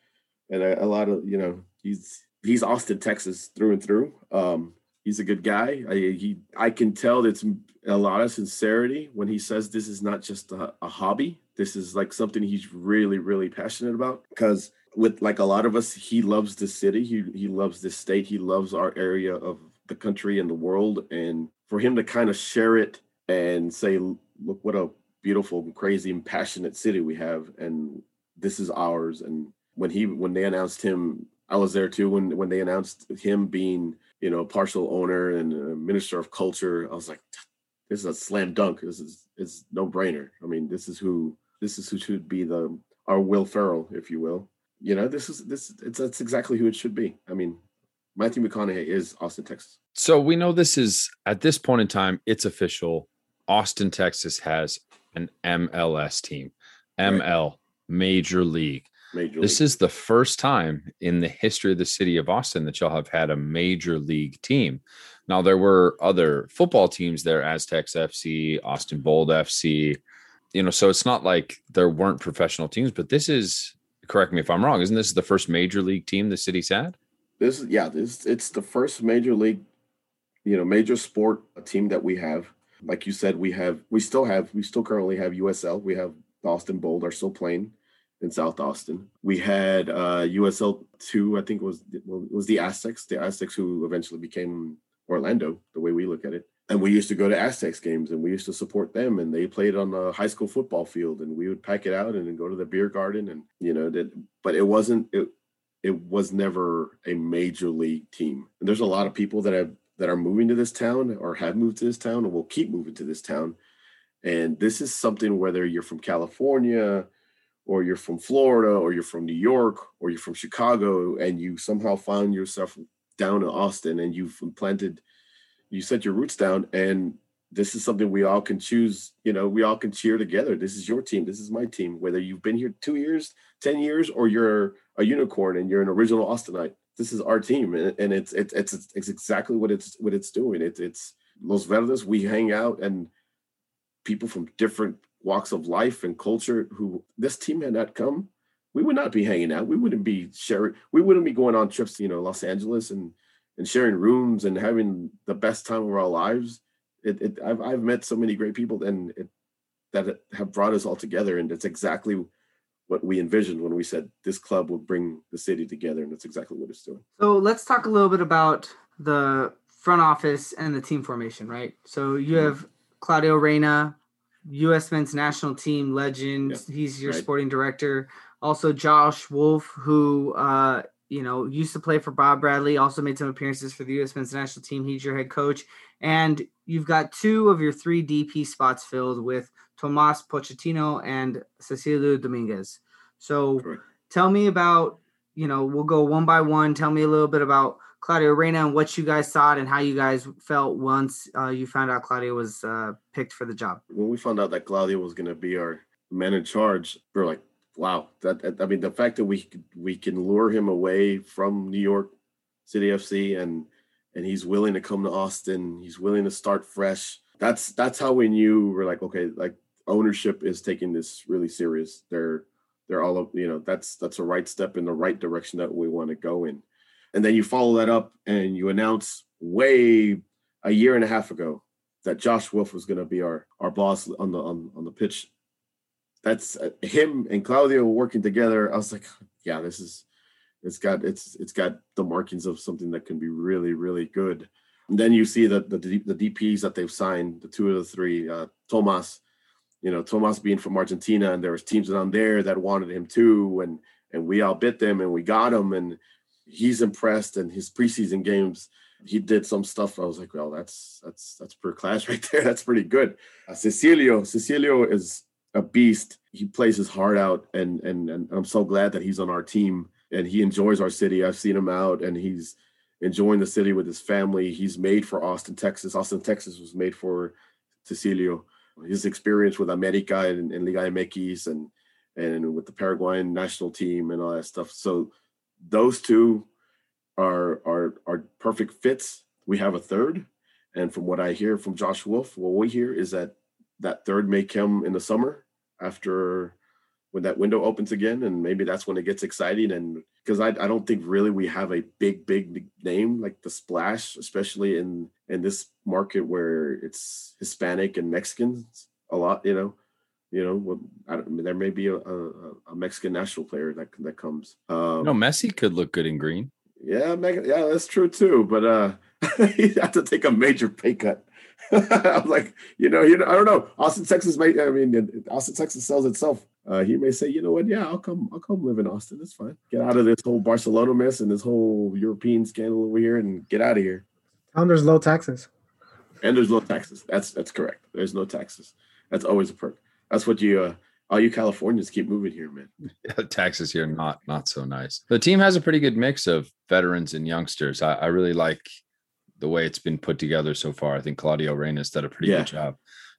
and 0.50 0.62
a, 0.62 0.84
a 0.84 0.86
lot 0.86 1.08
of 1.08 1.26
you 1.26 1.38
know 1.38 1.64
he's 1.82 2.22
he's 2.42 2.62
Austin, 2.62 2.98
Texas 2.98 3.46
through 3.46 3.72
and 3.72 3.82
through. 3.82 4.12
Um, 4.30 4.74
he's 5.08 5.20
a 5.20 5.24
good 5.24 5.42
guy. 5.42 5.84
I, 5.88 5.94
he 5.94 6.38
I 6.54 6.68
can 6.68 6.92
tell 6.92 7.24
it's 7.24 7.44
a 7.86 7.96
lot 7.96 8.20
of 8.20 8.30
sincerity 8.30 9.08
when 9.14 9.28
he 9.28 9.38
says 9.38 9.70
this 9.70 9.88
is 9.88 10.02
not 10.02 10.20
just 10.20 10.52
a, 10.52 10.74
a 10.82 10.88
hobby. 10.88 11.40
This 11.56 11.76
is 11.76 11.96
like 11.96 12.12
something 12.12 12.42
he's 12.42 12.74
really 12.74 13.18
really 13.18 13.48
passionate 13.48 13.94
about 13.94 14.24
because 14.28 14.70
with 14.94 15.22
like 15.22 15.38
a 15.38 15.44
lot 15.44 15.64
of 15.64 15.76
us, 15.76 15.94
he 15.94 16.20
loves 16.20 16.56
the 16.56 16.66
city. 16.66 17.04
He 17.04 17.24
he 17.34 17.48
loves 17.48 17.80
this 17.80 17.96
state. 17.96 18.26
He 18.26 18.36
loves 18.36 18.74
our 18.74 18.92
area 18.96 19.34
of 19.34 19.58
the 19.86 19.94
country 19.94 20.40
and 20.40 20.50
the 20.50 20.54
world. 20.54 21.06
And 21.10 21.48
for 21.68 21.78
him 21.78 21.96
to 21.96 22.04
kind 22.04 22.28
of 22.28 22.36
share 22.36 22.76
it 22.76 23.00
and 23.28 23.72
say, 23.72 23.98
look 23.98 24.58
what 24.62 24.76
a 24.76 24.90
beautiful, 25.22 25.70
crazy, 25.72 26.10
and 26.10 26.24
passionate 26.24 26.76
city 26.76 27.00
we 27.00 27.14
have, 27.14 27.50
and 27.58 28.02
this 28.36 28.60
is 28.60 28.70
ours. 28.70 29.22
And 29.22 29.48
when 29.74 29.90
he 29.90 30.04
when 30.04 30.34
they 30.34 30.44
announced 30.44 30.82
him, 30.82 31.26
I 31.48 31.56
was 31.56 31.72
there 31.72 31.88
too. 31.88 32.10
When 32.10 32.36
when 32.36 32.48
they 32.50 32.60
announced 32.60 33.10
him 33.20 33.46
being 33.46 33.96
you 34.20 34.30
know, 34.30 34.44
partial 34.44 34.88
owner 34.92 35.36
and 35.36 35.84
minister 35.84 36.18
of 36.18 36.30
culture. 36.30 36.88
I 36.90 36.94
was 36.94 37.08
like, 37.08 37.20
this 37.88 38.00
is 38.00 38.06
a 38.06 38.14
slam 38.14 38.54
dunk. 38.54 38.80
This 38.80 39.00
is 39.00 39.24
it's 39.36 39.64
no 39.72 39.86
brainer. 39.86 40.30
I 40.42 40.46
mean, 40.46 40.68
this 40.68 40.88
is 40.88 40.98
who 40.98 41.36
this 41.60 41.78
is 41.78 41.88
who 41.88 41.98
should 41.98 42.28
be 42.28 42.44
the 42.44 42.78
our 43.06 43.20
Will 43.20 43.44
Ferrell, 43.44 43.88
if 43.92 44.10
you 44.10 44.20
will. 44.20 44.48
You 44.80 44.94
know, 44.94 45.08
this 45.08 45.28
is 45.28 45.46
this 45.46 45.72
it's 45.82 45.98
that's 45.98 46.20
exactly 46.20 46.58
who 46.58 46.66
it 46.66 46.76
should 46.76 46.94
be. 46.94 47.16
I 47.28 47.34
mean, 47.34 47.56
Matthew 48.16 48.46
McConaughey 48.46 48.86
is 48.86 49.14
Austin, 49.20 49.44
Texas. 49.44 49.78
So 49.94 50.20
we 50.20 50.36
know 50.36 50.52
this 50.52 50.76
is 50.76 51.10
at 51.24 51.40
this 51.40 51.58
point 51.58 51.80
in 51.80 51.88
time, 51.88 52.20
it's 52.26 52.44
official. 52.44 53.08
Austin, 53.46 53.90
Texas 53.90 54.40
has 54.40 54.78
an 55.14 55.30
MLS 55.42 56.20
team, 56.20 56.52
ML, 56.98 57.54
Major 57.88 58.44
League. 58.44 58.84
Major 59.14 59.40
This 59.40 59.60
league. 59.60 59.64
is 59.66 59.76
the 59.76 59.88
first 59.88 60.38
time 60.38 60.92
in 61.00 61.20
the 61.20 61.28
history 61.28 61.72
of 61.72 61.78
the 61.78 61.84
city 61.84 62.16
of 62.16 62.28
Austin 62.28 62.64
that 62.64 62.80
y'all 62.80 62.94
have 62.94 63.08
had 63.08 63.30
a 63.30 63.36
major 63.36 63.98
league 63.98 64.40
team. 64.42 64.80
Now, 65.26 65.42
there 65.42 65.58
were 65.58 65.96
other 66.00 66.48
football 66.50 66.88
teams 66.88 67.22
there, 67.22 67.42
Aztecs 67.42 67.94
FC, 67.94 68.58
Austin 68.62 69.00
Bold 69.00 69.28
FC, 69.28 69.96
you 70.52 70.62
know, 70.62 70.70
so 70.70 70.88
it's 70.88 71.04
not 71.04 71.24
like 71.24 71.56
there 71.70 71.90
weren't 71.90 72.20
professional 72.20 72.68
teams, 72.68 72.90
but 72.90 73.08
this 73.08 73.28
is, 73.28 73.74
correct 74.06 74.32
me 74.32 74.40
if 74.40 74.48
I'm 74.50 74.64
wrong, 74.64 74.80
isn't 74.80 74.96
this 74.96 75.12
the 75.12 75.22
first 75.22 75.48
major 75.48 75.82
league 75.82 76.06
team 76.06 76.30
the 76.30 76.36
city's 76.36 76.68
had? 76.70 76.96
this 77.38 77.60
is 77.60 77.68
yeah 77.68 77.88
this 77.88 78.26
it's 78.26 78.50
the 78.50 78.62
first 78.62 79.02
major 79.02 79.34
league 79.34 79.60
you 80.44 80.56
know 80.56 80.64
major 80.64 80.96
sport 80.96 81.40
team 81.64 81.88
that 81.88 82.02
we 82.02 82.16
have 82.16 82.46
like 82.84 83.06
you 83.06 83.12
said 83.12 83.36
we 83.36 83.52
have 83.52 83.80
we 83.90 84.00
still 84.00 84.24
have 84.24 84.52
we 84.54 84.62
still 84.62 84.82
currently 84.82 85.16
have 85.16 85.32
usl 85.32 85.80
we 85.80 85.94
have 85.94 86.12
austin 86.44 86.78
bold 86.78 87.04
are 87.04 87.10
still 87.10 87.30
playing 87.30 87.70
in 88.20 88.30
south 88.30 88.60
austin 88.60 89.08
we 89.22 89.38
had 89.38 89.88
uh 89.88 90.26
usl 90.40 90.84
2 90.98 91.38
i 91.38 91.42
think 91.42 91.62
it 91.62 91.64
was 91.64 91.84
well, 92.04 92.22
it 92.22 92.32
was 92.32 92.46
the 92.46 92.58
aztecs 92.58 93.06
the 93.06 93.20
aztecs 93.20 93.54
who 93.54 93.84
eventually 93.84 94.20
became 94.20 94.76
orlando 95.08 95.58
the 95.74 95.80
way 95.80 95.92
we 95.92 96.06
look 96.06 96.24
at 96.24 96.34
it 96.34 96.46
and 96.70 96.80
we 96.82 96.90
used 96.90 97.08
to 97.08 97.14
go 97.14 97.28
to 97.28 97.38
aztecs 97.38 97.80
games 97.80 98.10
and 98.10 98.22
we 98.22 98.30
used 98.30 98.46
to 98.46 98.52
support 98.52 98.92
them 98.92 99.18
and 99.18 99.32
they 99.32 99.46
played 99.46 99.74
on 99.74 99.94
a 99.94 100.12
high 100.12 100.26
school 100.26 100.48
football 100.48 100.84
field 100.84 101.20
and 101.20 101.36
we 101.36 101.48
would 101.48 101.62
pack 101.62 101.86
it 101.86 101.94
out 101.94 102.14
and 102.14 102.36
go 102.36 102.48
to 102.48 102.56
the 102.56 102.66
beer 102.66 102.88
garden 102.88 103.28
and 103.28 103.42
you 103.60 103.72
know 103.72 103.88
that 103.88 104.10
but 104.42 104.54
it 104.54 104.66
wasn't 104.66 105.08
it 105.12 105.28
it 105.82 106.02
was 106.02 106.32
never 106.32 106.98
a 107.06 107.14
major 107.14 107.70
league 107.70 108.10
team. 108.10 108.46
And 108.60 108.68
there's 108.68 108.80
a 108.80 108.86
lot 108.86 109.06
of 109.06 109.14
people 109.14 109.42
that 109.42 109.52
have 109.52 109.70
that 109.98 110.08
are 110.08 110.16
moving 110.16 110.48
to 110.48 110.54
this 110.54 110.70
town 110.70 111.16
or 111.16 111.34
have 111.34 111.56
moved 111.56 111.78
to 111.78 111.84
this 111.84 111.98
town 111.98 112.24
and 112.24 112.32
will 112.32 112.44
keep 112.44 112.70
moving 112.70 112.94
to 112.94 113.04
this 113.04 113.20
town. 113.20 113.56
And 114.22 114.58
this 114.58 114.80
is 114.80 114.94
something 114.94 115.38
whether 115.38 115.66
you're 115.66 115.82
from 115.82 115.98
California 115.98 117.06
or 117.68 117.84
you're 117.84 117.96
from 117.96 118.18
Florida 118.18 118.72
or 118.72 118.92
you're 118.92 119.02
from 119.02 119.26
New 119.26 119.32
York 119.32 119.76
or 120.00 120.10
you're 120.10 120.18
from 120.18 120.34
Chicago 120.34 121.16
and 121.16 121.40
you 121.40 121.56
somehow 121.56 121.94
found 121.94 122.34
yourself 122.34 122.76
down 123.18 123.42
in 123.42 123.48
Austin 123.48 124.00
and 124.00 124.14
you've 124.14 124.38
implanted 124.42 125.00
you 125.70 125.82
set 125.82 126.04
your 126.04 126.14
roots 126.14 126.34
down 126.34 126.66
and 126.72 127.14
this 127.50 127.74
is 127.74 127.84
something 127.84 128.10
we 128.10 128.24
all 128.24 128.42
can 128.42 128.58
choose, 128.58 129.12
you 129.24 129.32
know, 129.32 129.48
we 129.48 129.62
all 129.62 129.76
can 129.76 129.90
cheer 129.90 130.18
together. 130.18 130.54
This 130.54 130.76
is 130.76 130.86
your 130.86 131.00
team, 131.00 131.24
this 131.24 131.40
is 131.40 131.50
my 131.50 131.64
team, 131.64 131.98
whether 132.00 132.18
you've 132.18 132.42
been 132.42 132.56
here 132.56 132.74
2 132.80 132.96
years, 132.96 133.34
10 133.62 133.78
years 133.78 134.10
or 134.10 134.28
you're 134.28 134.74
a 134.98 135.04
unicorn 135.04 135.56
and 135.56 135.70
you're 135.70 135.82
an 135.82 135.88
original 135.88 136.26
Austinite. 136.26 136.74
This 136.98 137.12
is 137.12 137.20
our 137.20 137.38
team, 137.38 137.74
and, 137.74 137.94
and 138.00 138.12
it's, 138.12 138.32
it's 138.32 138.52
it's 138.52 138.88
it's 138.92 139.08
exactly 139.08 139.54
what 139.54 139.70
it's 139.70 139.96
what 140.00 140.12
it's 140.12 140.32
doing. 140.32 140.60
It's 140.60 140.80
it's 140.80 141.14
Los 141.40 141.64
Verdes. 141.64 142.04
We 142.04 142.24
hang 142.24 142.50
out, 142.52 142.82
and 142.82 143.06
people 144.04 144.26
from 144.26 144.48
different 144.58 144.96
walks 145.28 145.52
of 145.52 145.66
life 145.68 146.02
and 146.04 146.18
culture. 146.18 146.68
Who 146.72 147.04
this 147.16 147.36
team 147.36 147.60
had 147.60 147.74
not 147.74 147.94
come, 147.94 148.28
we 148.74 148.82
would 148.82 148.96
not 148.96 149.12
be 149.12 149.24
hanging 149.24 149.52
out. 149.52 149.66
We 149.66 149.76
wouldn't 149.76 150.04
be 150.04 150.30
sharing. 150.32 150.74
We 150.90 151.02
wouldn't 151.02 151.24
be 151.24 151.32
going 151.32 151.54
on 151.54 151.68
trips, 151.68 151.94
to, 151.94 152.02
you 152.02 152.08
know, 152.08 152.22
Los 152.22 152.42
Angeles 152.42 152.90
and 152.90 153.12
and 153.58 153.68
sharing 153.68 153.96
rooms 153.96 154.44
and 154.44 154.56
having 154.56 155.10
the 155.26 155.34
best 155.34 155.66
time 155.66 155.82
of 155.82 155.90
our 155.90 156.06
lives. 156.06 156.60
It, 157.04 157.20
it 157.20 157.38
I've 157.44 157.60
I've 157.60 157.82
met 157.82 158.04
so 158.04 158.16
many 158.16 158.34
great 158.34 158.54
people, 158.54 158.82
and 158.84 159.10
it, 159.16 159.28
that 159.92 160.06
have 160.32 160.52
brought 160.52 160.74
us 160.74 160.86
all 160.86 160.96
together, 160.96 161.38
and 161.38 161.50
it's 161.52 161.64
exactly 161.64 162.16
what 162.88 163.04
we 163.04 163.20
envisioned 163.20 163.60
when 163.60 163.74
we 163.74 163.84
said 163.84 164.10
this 164.24 164.38
club 164.38 164.70
will 164.70 164.78
bring 164.78 165.20
the 165.30 165.38
city 165.38 165.66
together, 165.66 166.02
and 166.02 166.12
that's 166.12 166.24
exactly 166.24 166.56
what 166.58 166.70
it's 166.70 166.82
doing. 166.82 167.04
So 167.20 167.36
let's 167.36 167.64
talk 167.64 167.86
a 167.86 167.90
little 167.90 168.08
bit 168.08 168.20
about 168.20 168.68
the 168.98 169.52
front 169.68 170.00
office 170.02 170.52
and 170.54 170.74
the 170.74 170.80
team 170.80 171.02
formation, 171.02 171.48
right? 171.48 171.74
So 171.84 172.16
you 172.16 172.36
Mhm. 172.36 172.44
have 172.44 172.66
Claudio 173.00 173.34
Reyna, 173.36 173.96
U.S. 174.50 174.90
men's 174.92 175.14
national 175.14 175.54
team 175.54 175.94
legend. 175.94 176.52
Yeah, 176.52 176.74
He's 176.74 177.02
your 177.02 177.12
right. 177.12 177.20
sporting 177.20 177.48
director. 177.48 178.08
Also, 178.40 178.72
Josh 178.72 179.28
Wolff, 179.30 179.66
who 179.74 180.32
uh, 180.34 180.82
you 181.08 181.22
know 181.22 181.46
used 181.46 181.72
to 181.72 181.80
play 181.80 181.98
for 181.98 182.10
Bob 182.10 182.40
Bradley, 182.40 182.76
also 182.76 183.02
made 183.02 183.18
some 183.18 183.28
appearances 183.28 183.72
for 183.74 183.84
the 183.84 183.94
U.S. 183.94 184.14
men's 184.14 184.32
national 184.32 184.62
team. 184.64 184.84
He's 184.84 185.04
your 185.04 185.16
head 185.16 185.30
coach, 185.30 185.64
and 186.00 186.40
you've 186.66 186.86
got 186.86 187.12
two 187.12 187.48
of 187.48 187.60
your 187.60 187.72
three 187.72 188.04
DP 188.04 188.46
spots 188.46 188.84
filled 188.84 189.24
with 189.24 189.50
Tomas 189.80 190.22
Pochettino 190.22 191.04
and 191.04 191.42
Cecilio 191.60 192.20
Dominguez. 192.20 192.80
So 193.18 193.58
Correct. 193.60 193.82
tell 194.10 194.30
me 194.30 194.46
about 194.46 194.98
you 195.34 195.48
know 195.48 195.64
we'll 195.64 195.84
go 195.84 196.02
one 196.02 196.24
by 196.24 196.40
one 196.40 196.74
tell 196.74 196.90
me 196.90 197.02
a 197.02 197.08
little 197.08 197.28
bit 197.28 197.42
about 197.42 197.78
claudio 198.00 198.30
reyna 198.30 198.64
and 198.66 198.74
what 198.74 198.96
you 198.96 199.04
guys 199.04 199.30
thought 199.32 199.58
and 199.58 199.68
how 199.68 199.80
you 199.80 199.94
guys 199.94 200.26
felt 200.40 200.76
once 200.78 201.28
uh, 201.36 201.48
you 201.48 201.66
found 201.66 201.90
out 201.90 202.02
claudio 202.02 202.34
was 202.34 202.62
uh, 202.64 202.92
picked 203.12 203.32
for 203.32 203.44
the 203.44 203.54
job 203.54 203.80
When 203.88 204.08
we 204.08 204.16
found 204.16 204.38
out 204.40 204.50
that 204.50 204.64
Claudio 204.64 204.98
was 204.98 205.14
going 205.14 205.28
to 205.28 205.34
be 205.34 205.56
our 205.56 205.80
man 206.10 206.32
in 206.34 206.44
charge, 206.44 206.98
we 207.14 207.20
are 207.22 207.26
like, 207.26 207.40
wow. 207.76 208.08
That, 208.22 208.40
that- 208.42 208.60
I 208.60 208.66
mean, 208.66 208.80
the 208.80 208.90
fact 208.90 209.16
that 209.16 209.24
we 209.24 209.48
we 209.76 209.96
can 209.96 210.16
lure 210.26 210.50
him 210.50 210.68
away 210.68 211.18
from 211.18 211.68
New 211.70 211.80
York 211.80 212.10
City 212.64 212.88
FC 212.90 213.38
and 213.40 213.66
and 214.14 214.24
he's 214.24 214.46
willing 214.46 214.74
to 214.74 214.80
come 214.80 215.04
to 215.04 215.10
Austin. 215.10 215.80
He's 215.82 215.98
willing 216.00 216.24
to 216.24 216.30
start 216.30 216.64
fresh. 216.66 217.20
That's 217.38 217.72
that's 217.72 217.98
how 217.98 218.12
we 218.12 218.28
knew 218.28 218.72
we're 218.72 218.86
like, 218.86 219.02
okay, 219.02 219.26
like 219.36 219.54
ownership 219.86 220.42
is 220.42 220.62
taking 220.62 220.92
this 220.92 221.24
really 221.28 221.48
serious. 221.48 222.04
They're 222.10 222.44
they're 222.88 223.02
all 223.02 223.18
of 223.18 223.28
you 223.34 223.48
know 223.48 223.58
that's 223.58 223.96
that's 223.96 224.18
a 224.18 224.24
right 224.24 224.48
step 224.48 224.76
in 224.76 224.84
the 224.86 224.92
right 225.04 225.18
direction 225.18 225.58
that 225.58 225.74
we 225.74 225.88
want 225.88 226.08
to 226.10 226.14
go 226.16 226.44
in. 226.46 226.62
And 227.14 227.24
then 227.24 227.34
you 227.34 227.42
follow 227.42 227.78
that 227.78 227.88
up 227.88 228.12
and 228.26 228.56
you 228.56 228.68
announce 228.68 229.24
way 229.40 230.20
a 230.62 230.70
year 230.70 230.94
and 230.94 231.04
a 231.04 231.08
half 231.08 231.30
ago 231.30 231.62
that 232.04 232.18
Josh 232.18 232.52
Wolff 232.52 232.72
was 232.72 232.84
going 232.84 232.98
to 232.98 233.04
be 233.04 233.22
our 233.22 233.46
our 233.60 233.70
boss 233.70 234.08
on 234.18 234.32
the 234.32 234.38
on, 234.38 234.70
on 234.76 234.84
the 234.84 234.90
pitch. 234.90 235.30
That's 236.22 236.56
uh, 236.56 236.70
him 236.82 237.26
and 237.30 237.44
Claudio 237.44 237.84
working 237.84 238.22
together. 238.22 238.72
I 238.72 238.76
was 238.76 238.92
like, 238.92 239.04
yeah, 239.44 239.60
this 239.60 239.80
is 239.80 240.04
it's 240.62 240.78
got 240.78 241.04
it's 241.04 241.36
it's 241.36 241.52
got 241.52 241.78
the 241.96 242.04
markings 242.04 242.46
of 242.46 242.60
something 242.60 242.90
that 242.90 243.06
can 243.06 243.18
be 243.18 243.28
really 243.28 243.72
really 243.72 244.06
good. 244.06 244.48
And 244.88 244.98
then 244.98 245.12
you 245.12 245.24
see 245.24 245.46
the 245.46 245.60
the, 245.60 245.78
the 245.78 246.30
DPS 246.30 246.62
that 246.62 246.74
they've 246.74 246.90
signed, 246.90 247.42
the 247.42 247.48
two 247.48 247.70
of 247.70 247.76
the 247.76 247.84
three, 247.84 248.28
uh, 248.28 248.46
Tomas, 248.70 249.20
you 249.82 249.90
know, 249.90 250.02
Tomas 250.02 250.38
being 250.38 250.58
from 250.58 250.76
Argentina, 250.76 251.32
and 251.32 251.42
there 251.42 251.52
was 251.52 251.62
teams 251.62 251.88
down 251.88 252.10
there 252.10 252.42
that 252.42 252.58
wanted 252.58 252.90
him 252.90 253.06
too, 253.06 253.60
and 253.60 253.78
and 254.12 254.26
we 254.26 254.42
outbid 254.42 254.78
them 254.78 255.00
and 255.00 255.12
we 255.12 255.22
got 255.22 255.52
him, 255.52 255.72
and 255.72 255.98
he's 256.48 256.82
impressed. 256.82 257.36
And 257.36 257.52
his 257.52 257.70
preseason 257.70 258.22
games, 258.24 258.68
he 259.04 259.18
did 259.18 259.46
some 259.46 259.64
stuff. 259.64 259.98
I 259.98 260.02
was 260.02 260.18
like, 260.18 260.34
well, 260.34 260.50
that's 260.50 261.00
that's 261.04 261.36
that's 261.36 261.54
per 261.54 261.72
class 261.72 262.08
right 262.08 262.26
there. 262.32 262.42
That's 262.42 262.64
pretty 262.64 262.84
good. 262.84 263.16
Uh, 263.48 263.52
Cecilio, 263.52 264.22
Cecilio 264.22 264.90
is 264.90 265.22
a 265.54 265.62
beast. 265.62 266.18
He 266.32 266.44
plays 266.44 266.76
his 266.76 266.88
heart 266.88 267.18
out, 267.18 267.46
and 267.54 267.80
and 267.80 268.10
and 268.10 268.28
I'm 268.32 268.44
so 268.44 268.64
glad 268.64 268.92
that 268.92 269.02
he's 269.02 269.20
on 269.20 269.30
our 269.30 269.42
team 269.42 269.88
and 270.10 270.26
he 270.26 270.42
enjoys 270.42 270.80
our 270.80 270.90
city. 270.90 271.24
I've 271.24 271.36
seen 271.36 271.56
him 271.56 271.68
out, 271.68 272.02
and 272.02 272.16
he's 272.16 272.56
enjoying 273.00 273.40
the 273.40 273.46
city 273.46 273.72
with 273.72 273.86
his 273.86 274.00
family. 274.00 274.52
He's 274.52 274.78
made 274.78 275.06
for 275.06 275.22
Austin, 275.22 275.54
Texas. 275.54 275.94
Austin, 275.94 276.20
Texas 276.20 276.58
was 276.58 276.74
made 276.74 276.96
for 276.96 277.34
Cecilio. 277.86 278.44
His 278.86 279.04
experience 279.04 279.58
with 279.58 279.70
America 279.70 280.20
and, 280.20 280.52
and 280.52 280.64
Liga 280.64 280.90
MX 280.90 281.46
and 281.48 281.68
and 282.16 282.54
with 282.54 282.66
the 282.66 282.72
Paraguayan 282.72 283.32
national 283.32 283.70
team 283.70 284.10
and 284.10 284.20
all 284.20 284.32
that 284.32 284.44
stuff. 284.44 284.70
So 284.70 285.12
those 285.66 286.00
two 286.00 286.46
are 287.16 287.60
are 287.66 287.94
are 288.06 288.24
perfect 288.38 288.82
fits. 288.82 289.24
We 289.46 289.58
have 289.58 289.74
a 289.74 289.80
third, 289.80 290.26
and 290.74 290.92
from 290.92 291.04
what 291.04 291.20
I 291.20 291.32
hear 291.32 291.58
from 291.58 291.74
Josh 291.74 292.06
Wolff, 292.06 292.36
what 292.36 292.54
we 292.54 292.68
hear 292.68 292.92
is 292.92 293.10
that 293.10 293.36
that 293.80 294.04
third 294.04 294.28
may 294.28 294.44
come 294.44 294.84
in 294.84 294.92
the 294.92 295.00
summer 295.00 295.44
after 295.80 296.54
when 297.10 297.22
that 297.22 297.38
window 297.38 297.64
opens 297.64 297.92
again, 297.92 298.22
and 298.22 298.42
maybe 298.42 298.64
that's 298.64 298.86
when 298.86 298.96
it 298.96 299.04
gets 299.04 299.22
exciting. 299.22 299.72
And 299.72 300.02
because 300.24 300.40
I, 300.40 300.48
I 300.48 300.68
don't 300.68 300.86
think 300.86 301.02
really 301.04 301.30
we 301.30 301.46
have 301.48 301.72
a 301.72 301.84
big 301.98 302.26
big 302.26 302.66
name 302.82 303.20
like 303.20 303.42
the 303.42 303.50
Splash, 303.50 304.16
especially 304.16 304.78
in 304.78 305.08
in 305.28 305.42
this 305.42 305.66
market 305.86 306.20
where 306.20 306.72
it's 306.72 307.34
Hispanic 307.38 307.96
and 307.96 308.10
Mexicans 308.10 308.88
a 309.10 309.16
lot. 309.16 309.44
You 309.44 309.54
know, 309.54 309.74
you 310.30 310.44
know, 310.44 310.54
well, 310.56 310.80
I 311.08 311.16
don't, 311.16 311.42
there 311.42 311.54
may 311.54 311.70
be 311.70 311.86
a, 311.88 311.96
a, 311.96 312.30
a 312.72 312.76
Mexican 312.76 313.12
national 313.12 313.46
player 313.46 313.72
that 313.74 313.88
that 314.00 314.16
comes. 314.16 314.56
Um, 314.68 315.04
No, 315.04 315.14
Messi 315.14 315.54
could 315.54 315.72
look 315.72 315.92
good 315.92 316.06
in 316.06 316.18
green. 316.18 316.50
yeah, 316.84 317.14
Meg- 317.16 317.46
yeah, 317.46 317.64
that's 317.66 317.86
true 317.86 318.08
too. 318.08 318.44
But 318.44 318.64
uh 318.64 318.92
he 319.56 319.68
had 319.74 319.92
to 319.94 320.02
take 320.02 320.24
a 320.24 320.30
major 320.30 320.68
pay 320.68 320.94
cut. 320.94 321.24
I'm 321.72 322.28
like, 322.28 322.54
you 322.78 322.88
know, 322.88 323.02
you 323.02 323.16
know, 323.18 323.26
I 323.26 323.32
don't 323.32 323.44
know. 323.46 323.68
Austin, 323.78 324.04
Texas 324.04 324.36
may 324.36 324.50
I 324.60 324.70
mean 324.70 325.24
Austin, 325.30 325.54
Texas 325.54 325.84
sells 325.86 326.04
itself. 326.06 326.44
Uh 326.66 326.84
he 326.84 326.96
may 326.96 327.10
say, 327.10 327.28
you 327.28 327.42
know 327.42 327.52
what, 327.52 327.66
yeah, 327.66 327.84
I'll 327.86 327.98
come, 327.98 328.28
I'll 328.32 328.38
come 328.40 328.62
live 328.64 328.78
in 328.78 328.86
Austin. 328.86 329.18
It's 329.22 329.32
fine. 329.32 329.56
Get 329.70 329.80
out 329.80 329.96
of 329.96 330.04
this 330.04 330.20
whole 330.24 330.40
Barcelona 330.40 330.94
mess 330.94 331.20
and 331.20 331.30
this 331.30 331.42
whole 331.42 331.94
European 331.96 332.44
scandal 332.46 332.84
over 332.84 332.98
here 332.98 333.16
and 333.16 333.48
get 333.48 333.60
out 333.60 333.76
of 333.78 333.82
here. 333.82 334.04
And 334.54 334.68
there's 334.70 334.84
low 334.84 334.98
taxes. 334.98 335.48
And 336.22 336.36
there's 336.36 336.50
low 336.50 336.60
taxes. 336.60 337.04
That's 337.08 337.30
that's 337.32 337.50
correct. 337.52 337.84
There's 337.94 338.14
no 338.14 338.24
taxes. 338.24 338.74
That's 339.10 339.24
always 339.24 339.50
a 339.50 339.54
perk. 339.54 339.78
That's 340.10 340.26
what 340.26 340.40
you 340.40 340.62
uh 340.62 340.74
all 341.10 341.18
you 341.20 341.30
Californians 341.30 341.88
keep 341.90 342.06
moving 342.08 342.32
here, 342.32 342.50
man. 342.50 342.68
Texas 343.30 343.72
here 343.72 343.86
not 343.86 344.20
not 344.26 344.48
so 344.48 344.64
nice. 344.64 345.02
The 345.08 345.18
team 345.18 345.38
has 345.38 345.56
a 345.56 345.60
pretty 345.60 345.80
good 345.80 345.96
mix 345.96 346.26
of 346.26 346.50
veterans 346.68 347.14
and 347.14 347.26
youngsters. 347.26 347.80
I, 347.82 347.94
I 347.94 348.06
really 348.06 348.34
like 348.34 348.60
the 349.38 349.48
way 349.48 349.64
it's 349.64 349.78
been 349.78 349.98
put 349.98 350.18
together 350.18 350.52
so 350.54 350.72
far. 350.72 350.96
I 350.96 351.00
think 351.00 351.16
Claudio 351.18 351.54
Reyna's 351.54 351.90
done 351.90 352.04
a 352.04 352.08
pretty 352.08 352.32
Yeah. 352.32 352.38
good 352.38 352.46
job. 352.48 352.74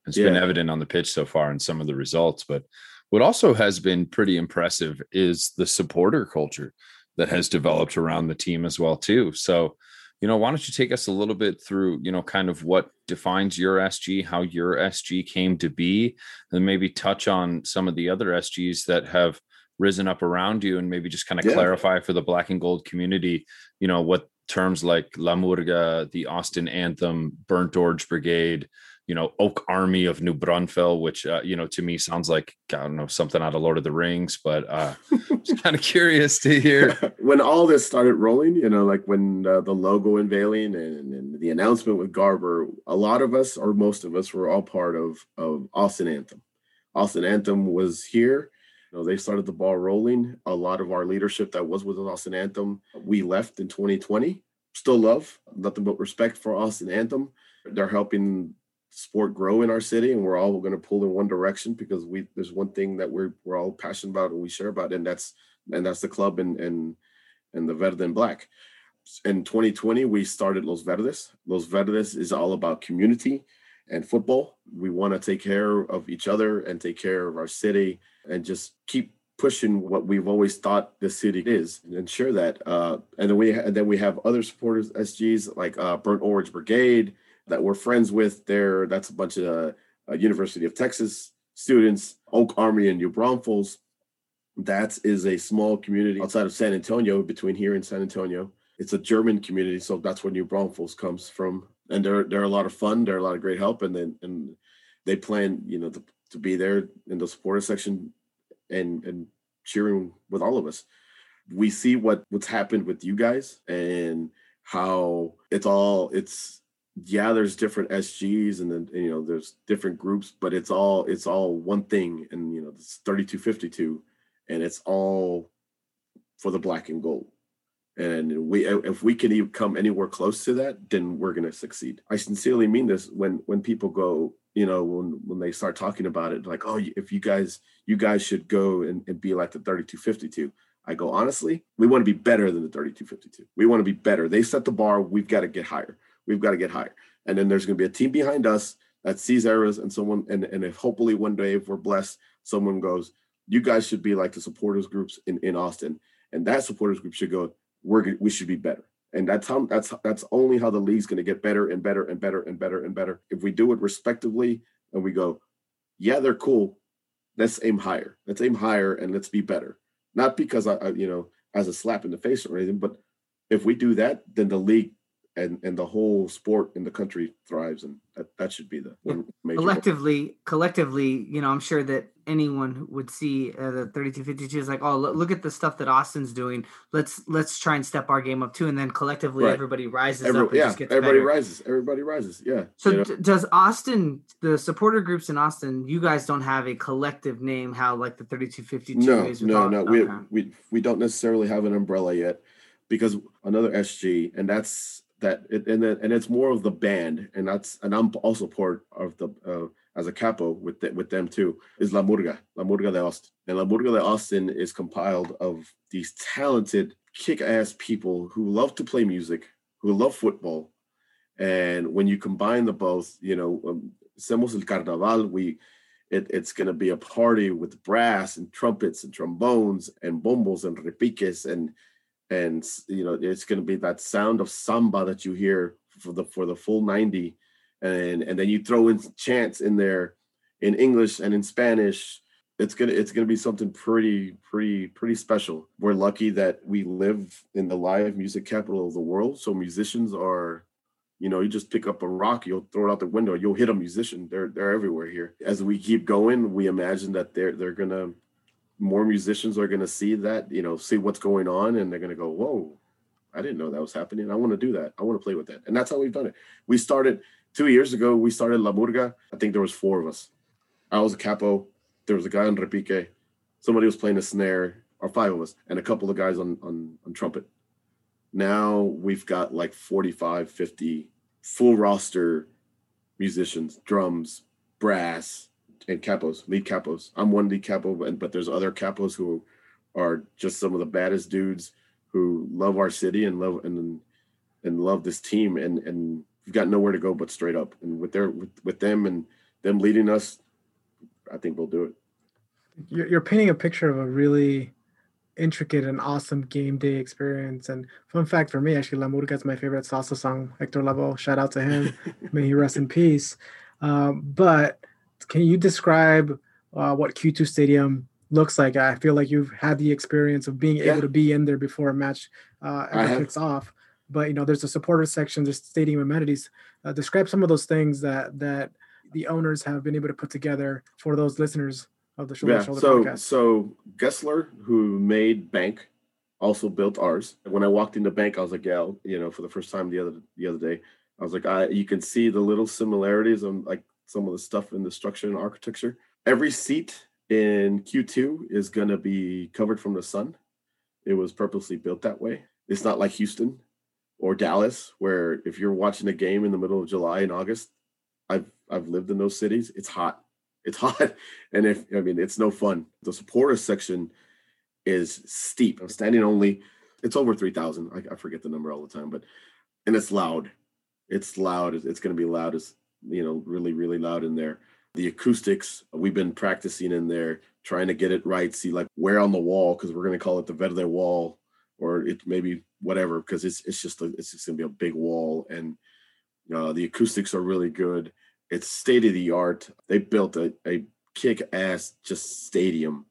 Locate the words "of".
1.81-1.87, 12.49-12.63, 17.87-17.95, 21.39-21.45, 30.05-30.21, 33.55-33.61, 33.79-33.83, 35.75-35.81, 43.23-43.33, 44.03-44.15, 44.95-45.17, 45.39-45.67, 50.81-50.91, 75.79-76.09, 77.27-77.37, 89.37-89.75, 90.65-90.73, 96.45-96.53, 102.65-102.73, 103.35-103.41, 110.57-110.67, 206.51-206.63, 208.91-209.15, 215.39-215.73, 234.41-234.49, 248.85-248.93, 270.01-270.07, 275.33-275.41, 276.09-276.17, 290.73-290.79, 303.89-303.97, 320.47-320.59, 327.43-327.49, 332.17-332.27, 344.25-344.31, 356.81-356.89, 389.05-389.13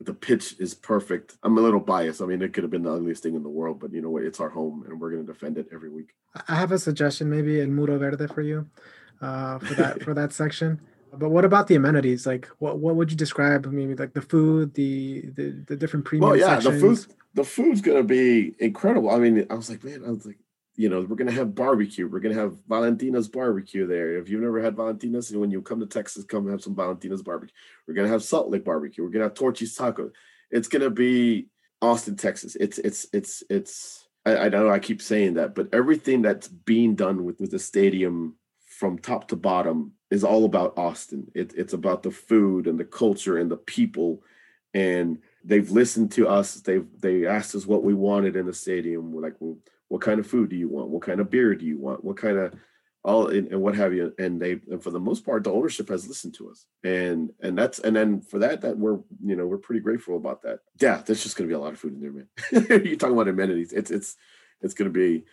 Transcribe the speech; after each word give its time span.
The 0.00 0.14
pitch 0.14 0.54
is 0.60 0.74
perfect. 0.74 1.36
I'm 1.42 1.58
a 1.58 1.60
little 1.60 1.80
biased. 1.80 2.22
I 2.22 2.26
mean, 2.26 2.40
it 2.40 2.52
could 2.52 2.62
have 2.62 2.70
been 2.70 2.84
the 2.84 2.92
ugliest 2.92 3.22
thing 3.22 3.34
in 3.34 3.42
the 3.42 3.48
world, 3.48 3.80
but 3.80 3.92
you 3.92 4.00
know 4.00 4.10
what? 4.10 4.22
It's 4.22 4.40
our 4.40 4.48
home, 4.48 4.84
and 4.88 5.00
we're 5.00 5.10
going 5.10 5.26
to 5.26 5.32
defend 5.32 5.58
it 5.58 5.68
every 5.72 5.90
week. 5.90 6.10
I 6.46 6.54
have 6.54 6.70
a 6.70 6.78
suggestion, 6.78 7.28
maybe 7.28 7.60
in 7.60 7.74
Muro 7.74 7.98
Verde 7.98 8.28
for 8.28 8.42
you, 8.42 8.68
uh, 9.20 9.58
for 9.58 9.74
that 9.74 10.02
for 10.02 10.14
that 10.14 10.32
section. 10.32 10.80
But 11.12 11.30
what 11.30 11.44
about 11.44 11.66
the 11.68 11.74
amenities? 11.74 12.26
Like, 12.26 12.46
what 12.58 12.78
what 12.78 12.96
would 12.96 13.10
you 13.10 13.16
describe? 13.16 13.66
Maybe 13.66 13.94
like 13.94 14.12
the 14.12 14.22
food, 14.22 14.74
the 14.74 15.30
the, 15.34 15.64
the 15.66 15.76
different 15.76 16.04
premium. 16.04 16.30
Well, 16.30 16.38
yeah, 16.38 16.58
sections. 16.58 16.80
the 16.80 16.80
food 16.80 17.14
the 17.34 17.44
food's 17.44 17.80
going 17.80 17.98
to 17.98 18.04
be 18.04 18.54
incredible. 18.58 19.10
I 19.10 19.18
mean, 19.18 19.46
I 19.48 19.54
was 19.54 19.70
like, 19.70 19.84
man, 19.84 20.02
I 20.04 20.10
was 20.10 20.26
like, 20.26 20.38
you 20.76 20.88
know, 20.88 21.00
we're 21.00 21.16
going 21.16 21.28
to 21.28 21.34
have 21.34 21.54
barbecue. 21.54 22.08
We're 22.08 22.20
going 22.20 22.34
to 22.34 22.40
have 22.40 22.56
Valentina's 22.68 23.28
barbecue 23.28 23.86
there. 23.86 24.16
If 24.16 24.28
you've 24.28 24.42
never 24.42 24.62
had 24.62 24.76
Valentina's, 24.76 25.34
when 25.34 25.50
you 25.50 25.62
come 25.62 25.80
to 25.80 25.86
Texas, 25.86 26.24
come 26.24 26.50
have 26.50 26.62
some 26.62 26.74
Valentina's 26.74 27.22
barbecue. 27.22 27.54
We're 27.86 27.94
going 27.94 28.06
to 28.06 28.12
have 28.12 28.22
Salt 28.22 28.48
Lick 28.48 28.64
barbecue. 28.64 29.04
We're 29.04 29.10
going 29.10 29.20
to 29.20 29.26
have 29.26 29.34
Torchy's 29.34 29.74
taco. 29.74 30.10
It's 30.50 30.68
going 30.68 30.82
to 30.82 30.90
be 30.90 31.48
Austin, 31.82 32.16
Texas. 32.16 32.56
It's 32.56 32.78
it's 32.78 33.06
it's 33.12 33.42
it's. 33.50 34.08
I, 34.24 34.36
I 34.36 34.48
know 34.48 34.68
I 34.68 34.78
keep 34.78 35.00
saying 35.00 35.34
that, 35.34 35.54
but 35.54 35.68
everything 35.72 36.22
that's 36.22 36.48
being 36.48 36.94
done 36.94 37.24
with 37.24 37.40
with 37.40 37.50
the 37.50 37.58
stadium 37.58 38.36
from 38.78 38.96
top 38.96 39.26
to 39.26 39.36
bottom 39.36 39.92
is 40.08 40.22
all 40.22 40.44
about 40.44 40.78
Austin. 40.78 41.28
It, 41.34 41.52
it's 41.56 41.72
about 41.72 42.04
the 42.04 42.12
food 42.12 42.68
and 42.68 42.78
the 42.78 42.84
culture 42.84 43.36
and 43.36 43.50
the 43.50 43.56
people, 43.56 44.22
and 44.72 45.18
they've 45.44 45.68
listened 45.68 46.12
to 46.12 46.28
us. 46.28 46.54
They've 46.54 46.86
they 47.00 47.26
asked 47.26 47.56
us 47.56 47.66
what 47.66 47.82
we 47.82 47.92
wanted 47.92 48.36
in 48.36 48.46
the 48.46 48.54
stadium. 48.54 49.10
We're 49.10 49.22
like, 49.22 49.34
well, 49.40 49.58
what 49.88 50.00
kind 50.00 50.20
of 50.20 50.28
food 50.28 50.50
do 50.50 50.56
you 50.56 50.68
want? 50.68 50.90
What 50.90 51.02
kind 51.02 51.18
of 51.18 51.28
beer 51.28 51.56
do 51.56 51.66
you 51.66 51.76
want? 51.76 52.04
What 52.04 52.18
kind 52.18 52.38
of 52.38 52.54
all 53.02 53.26
and, 53.26 53.48
and 53.48 53.60
what 53.60 53.74
have 53.74 53.92
you? 53.92 54.14
And 54.16 54.40
they 54.40 54.60
and 54.70 54.80
for 54.80 54.90
the 54.90 55.00
most 55.00 55.26
part, 55.26 55.42
the 55.42 55.52
ownership 55.52 55.88
has 55.88 56.06
listened 56.06 56.34
to 56.34 56.48
us, 56.48 56.64
and 56.84 57.32
and 57.40 57.58
that's 57.58 57.80
and 57.80 57.96
then 57.96 58.20
for 58.20 58.38
that, 58.38 58.60
that 58.60 58.78
we're 58.78 59.00
you 59.24 59.34
know 59.34 59.46
we're 59.48 59.58
pretty 59.58 59.80
grateful 59.80 60.16
about 60.16 60.42
that. 60.42 60.60
Yeah, 60.80 61.02
there's 61.04 61.24
just 61.24 61.36
gonna 61.36 61.48
be 61.48 61.54
a 61.54 61.58
lot 61.58 61.72
of 61.72 61.80
food 61.80 61.94
in 61.94 62.00
there, 62.00 62.12
man. 62.12 62.28
You're 62.86 62.96
talking 62.96 63.14
about 63.16 63.26
amenities. 63.26 63.72
It's 63.72 63.90
it's 63.90 64.16
it's 64.60 64.74
gonna 64.74 64.90
be. 64.90 65.24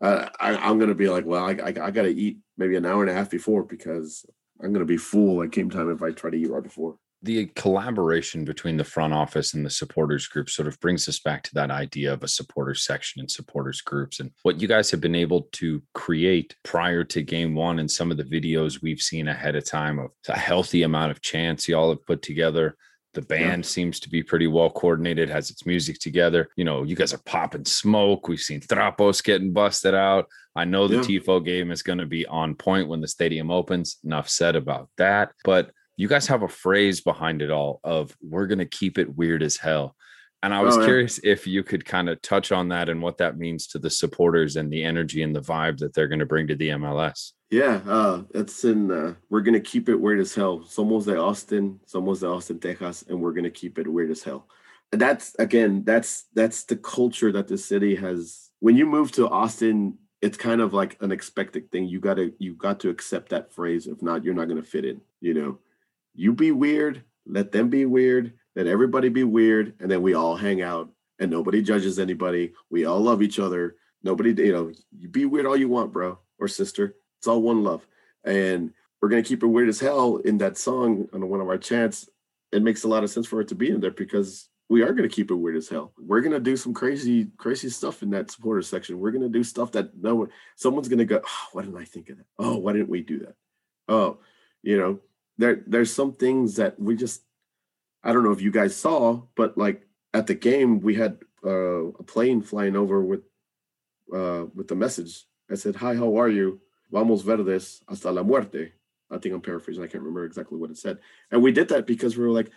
Uh, 0.00 0.30
I, 0.40 0.56
I'm 0.56 0.78
gonna 0.78 0.94
be 0.94 1.10
like, 1.10 1.26
well, 1.26 1.44
I, 1.44 1.52
I 1.52 1.66
I 1.68 1.90
gotta 1.90 2.08
eat 2.08 2.38
maybe 2.60 2.76
an 2.76 2.86
hour 2.86 3.02
and 3.02 3.10
a 3.10 3.14
half 3.14 3.30
before 3.30 3.64
because 3.64 4.24
I'm 4.62 4.72
gonna 4.72 4.84
be 4.84 4.96
full 4.98 5.42
at 5.42 5.50
game 5.50 5.70
time 5.70 5.90
if 5.90 6.02
I 6.02 6.12
try 6.12 6.30
to 6.30 6.36
eat 6.36 6.50
right 6.50 6.62
before. 6.62 6.96
the 7.22 7.46
collaboration 7.54 8.44
between 8.46 8.78
the 8.78 8.84
front 8.84 9.12
office 9.12 9.52
and 9.52 9.64
the 9.64 9.70
supporters 9.70 10.26
group 10.26 10.48
sort 10.48 10.66
of 10.68 10.80
brings 10.80 11.06
us 11.06 11.18
back 11.18 11.42
to 11.42 11.54
that 11.54 11.70
idea 11.70 12.10
of 12.12 12.22
a 12.22 12.28
supporters 12.28 12.82
section 12.84 13.20
and 13.20 13.30
supporters 13.30 13.82
groups 13.82 14.20
and 14.20 14.30
what 14.42 14.58
you 14.60 14.66
guys 14.66 14.90
have 14.90 15.02
been 15.02 15.14
able 15.14 15.42
to 15.52 15.82
create 15.92 16.54
prior 16.62 17.04
to 17.04 17.22
game 17.22 17.54
one 17.54 17.78
and 17.78 17.90
some 17.90 18.10
of 18.10 18.16
the 18.16 18.24
videos 18.24 18.80
we've 18.82 19.02
seen 19.02 19.28
ahead 19.28 19.54
of 19.54 19.64
time 19.64 19.98
of 19.98 20.10
a 20.28 20.38
healthy 20.38 20.82
amount 20.82 21.10
of 21.10 21.20
chants 21.20 21.68
y'all 21.68 21.90
have 21.90 22.06
put 22.06 22.22
together 22.22 22.74
the 23.14 23.22
band 23.22 23.66
seems 23.66 23.98
to 24.00 24.08
be 24.08 24.22
pretty 24.22 24.46
well 24.46 24.70
coordinated 24.70 25.28
has 25.28 25.50
its 25.50 25.66
music 25.66 25.98
together. 25.98 26.48
You 26.56 26.64
know 26.64 26.82
you 26.84 26.94
guys 26.96 27.12
are 27.14 27.20
popping 27.24 27.64
smoke. 27.64 28.28
We've 28.28 28.38
seen 28.38 28.60
trapos 28.60 29.22
getting 29.22 29.52
busted 29.52 29.94
out. 29.94 30.26
I 30.54 30.64
know 30.64 30.86
the 30.88 30.96
Yeah. 30.96 31.02
tifo 31.20 31.44
game 31.44 31.70
is 31.70 31.82
going 31.82 31.98
to 31.98 32.06
be 32.06 32.26
on 32.26 32.54
point 32.54 32.88
when 32.88 33.00
the 33.00 33.08
stadium 33.08 33.50
opens. 33.50 33.98
Enough 34.04 34.28
said 34.28 34.56
about 34.56 34.88
that. 34.98 35.32
But 35.44 35.70
you 35.96 36.08
guys 36.08 36.26
have 36.28 36.42
a 36.42 36.48
phrase 36.48 37.00
behind 37.00 37.42
it 37.42 37.50
all 37.50 37.80
of 37.84 38.16
we're 38.22 38.46
going 38.46 38.58
to 38.58 38.64
keep 38.66 38.98
it 38.98 39.16
weird 39.16 39.42
as 39.42 39.56
hell. 39.56 39.96
And 40.42 40.54
i 40.54 40.62
was 40.62 40.76
Oh, 40.76 40.80
yeah. 40.80 40.86
curious 40.86 41.20
if 41.22 41.46
you 41.46 41.62
could 41.62 41.84
kind 41.84 42.08
of 42.08 42.22
touch 42.22 42.50
on 42.52 42.68
that 42.68 42.88
and 42.88 43.02
what 43.02 43.18
that 43.18 43.36
means 43.36 43.66
to 43.68 43.78
the 43.78 43.90
supporters 43.90 44.56
and 44.56 44.72
the 44.72 44.82
energy 44.82 45.22
and 45.22 45.36
the 45.36 45.42
vibe 45.42 45.76
that 45.78 45.92
they're 45.92 46.08
going 46.08 46.20
to 46.20 46.26
bring 46.26 46.46
to 46.48 46.56
the 46.56 46.68
mls 46.70 47.32
Yeah, 47.50 47.80
uh, 47.86 48.22
it's 48.32 48.64
in. 48.64 48.92
Uh, 48.92 49.14
we're 49.28 49.40
gonna 49.40 49.60
keep 49.60 49.88
it 49.88 49.96
weird 49.96 50.20
as 50.20 50.34
hell. 50.34 50.60
Somos 50.60 51.04
de 51.04 51.18
Austin, 51.18 51.80
somos 51.84 52.20
de 52.20 52.28
Austin, 52.28 52.60
Texas, 52.60 53.04
and 53.08 53.20
we're 53.20 53.32
gonna 53.32 53.50
keep 53.50 53.76
it 53.78 53.88
weird 53.88 54.12
as 54.12 54.22
hell. 54.22 54.46
That's 54.92 55.34
again, 55.38 55.82
that's 55.84 56.26
that's 56.32 56.62
the 56.64 56.76
culture 56.76 57.32
that 57.32 57.48
the 57.48 57.58
city 57.58 57.96
has. 57.96 58.50
When 58.60 58.76
you 58.76 58.86
move 58.86 59.10
to 59.12 59.28
Austin, 59.28 59.98
it's 60.22 60.38
kind 60.38 60.60
of 60.60 60.72
like 60.72 60.96
an 61.02 61.10
expected 61.10 61.72
thing. 61.72 61.88
You 61.88 61.98
gotta 61.98 62.32
you 62.38 62.54
got 62.54 62.78
to 62.80 62.88
accept 62.88 63.30
that 63.30 63.52
phrase. 63.52 63.88
If 63.88 64.00
not, 64.00 64.22
you're 64.22 64.34
not 64.34 64.48
gonna 64.48 64.62
fit 64.62 64.84
in. 64.84 65.00
You 65.20 65.34
know, 65.34 65.58
you 66.14 66.32
be 66.32 66.52
weird, 66.52 67.02
let 67.26 67.50
them 67.50 67.68
be 67.68 67.84
weird, 67.84 68.32
let 68.54 68.68
everybody 68.68 69.08
be 69.08 69.24
weird, 69.24 69.74
and 69.80 69.90
then 69.90 70.02
we 70.02 70.14
all 70.14 70.36
hang 70.36 70.62
out, 70.62 70.90
and 71.18 71.32
nobody 71.32 71.62
judges 71.62 71.98
anybody. 71.98 72.52
We 72.70 72.84
all 72.84 73.00
love 73.00 73.22
each 73.22 73.40
other. 73.40 73.74
Nobody, 74.04 74.30
you 74.40 74.52
know, 74.52 74.72
you 74.96 75.08
be 75.08 75.24
weird 75.26 75.46
all 75.46 75.56
you 75.56 75.68
want, 75.68 75.92
bro 75.92 76.18
or 76.40 76.48
sister. 76.48 76.96
It's 77.20 77.28
all 77.28 77.42
one 77.42 77.62
love. 77.62 77.86
And 78.24 78.72
we're 79.00 79.10
gonna 79.10 79.22
keep 79.22 79.42
it 79.42 79.46
weird 79.46 79.68
as 79.68 79.78
hell 79.78 80.16
in 80.16 80.38
that 80.38 80.56
song 80.56 81.06
on 81.12 81.28
one 81.28 81.42
of 81.42 81.48
our 81.48 81.58
chants. 81.58 82.08
It 82.50 82.62
makes 82.62 82.84
a 82.84 82.88
lot 82.88 83.04
of 83.04 83.10
sense 83.10 83.26
for 83.26 83.42
it 83.42 83.48
to 83.48 83.54
be 83.54 83.68
in 83.68 83.80
there 83.80 83.90
because 83.90 84.48
we 84.70 84.82
are 84.82 84.94
gonna 84.94 85.08
keep 85.08 85.30
it 85.30 85.34
weird 85.34 85.56
as 85.56 85.68
hell. 85.68 85.92
We're 85.98 86.22
gonna 86.22 86.40
do 86.40 86.56
some 86.56 86.72
crazy, 86.72 87.26
crazy 87.36 87.68
stuff 87.68 88.02
in 88.02 88.10
that 88.10 88.30
supporter 88.30 88.62
section. 88.62 88.98
We're 88.98 89.10
gonna 89.10 89.28
do 89.28 89.44
stuff 89.44 89.72
that 89.72 89.94
no 90.00 90.14
one 90.14 90.28
someone's 90.56 90.88
gonna 90.88 91.04
go, 91.04 91.20
oh, 91.22 91.46
why 91.52 91.62
didn't 91.62 91.76
I 91.76 91.84
think 91.84 92.08
of 92.08 92.16
that? 92.16 92.26
Oh, 92.38 92.56
why 92.56 92.72
didn't 92.72 92.88
we 92.88 93.02
do 93.02 93.18
that? 93.18 93.34
Oh, 93.86 94.18
you 94.62 94.78
know, 94.78 95.00
there 95.36 95.62
there's 95.66 95.92
some 95.92 96.14
things 96.14 96.56
that 96.56 96.80
we 96.80 96.96
just 96.96 97.22
I 98.02 98.14
don't 98.14 98.24
know 98.24 98.32
if 98.32 98.40
you 98.40 98.50
guys 98.50 98.74
saw, 98.74 99.22
but 99.36 99.58
like 99.58 99.86
at 100.14 100.26
the 100.26 100.34
game, 100.34 100.80
we 100.80 100.94
had 100.94 101.18
uh, 101.44 101.86
a 101.86 102.02
plane 102.02 102.40
flying 102.40 102.76
over 102.76 103.02
with 103.02 103.24
uh, 104.10 104.46
with 104.54 104.68
the 104.68 104.74
message. 104.74 105.26
I 105.50 105.54
said, 105.54 105.76
"Hi, 105.76 105.94
how 105.94 106.16
are 106.16 106.28
you? 106.28 106.60
Vamos 106.90 107.22
verdes 107.22 107.82
hasta 107.88 108.10
la 108.10 108.22
muerte." 108.22 108.72
I 109.10 109.18
think 109.18 109.34
I'm 109.34 109.40
paraphrasing. 109.40 109.82
I 109.82 109.88
can't 109.88 110.04
remember 110.04 110.24
exactly 110.24 110.56
what 110.56 110.70
it 110.70 110.78
said. 110.78 110.98
And 111.30 111.42
we 111.42 111.52
did 111.52 111.68
that 111.68 111.86
because 111.86 112.16
we 112.16 112.24
were 112.24 112.30
like, 112.30 112.50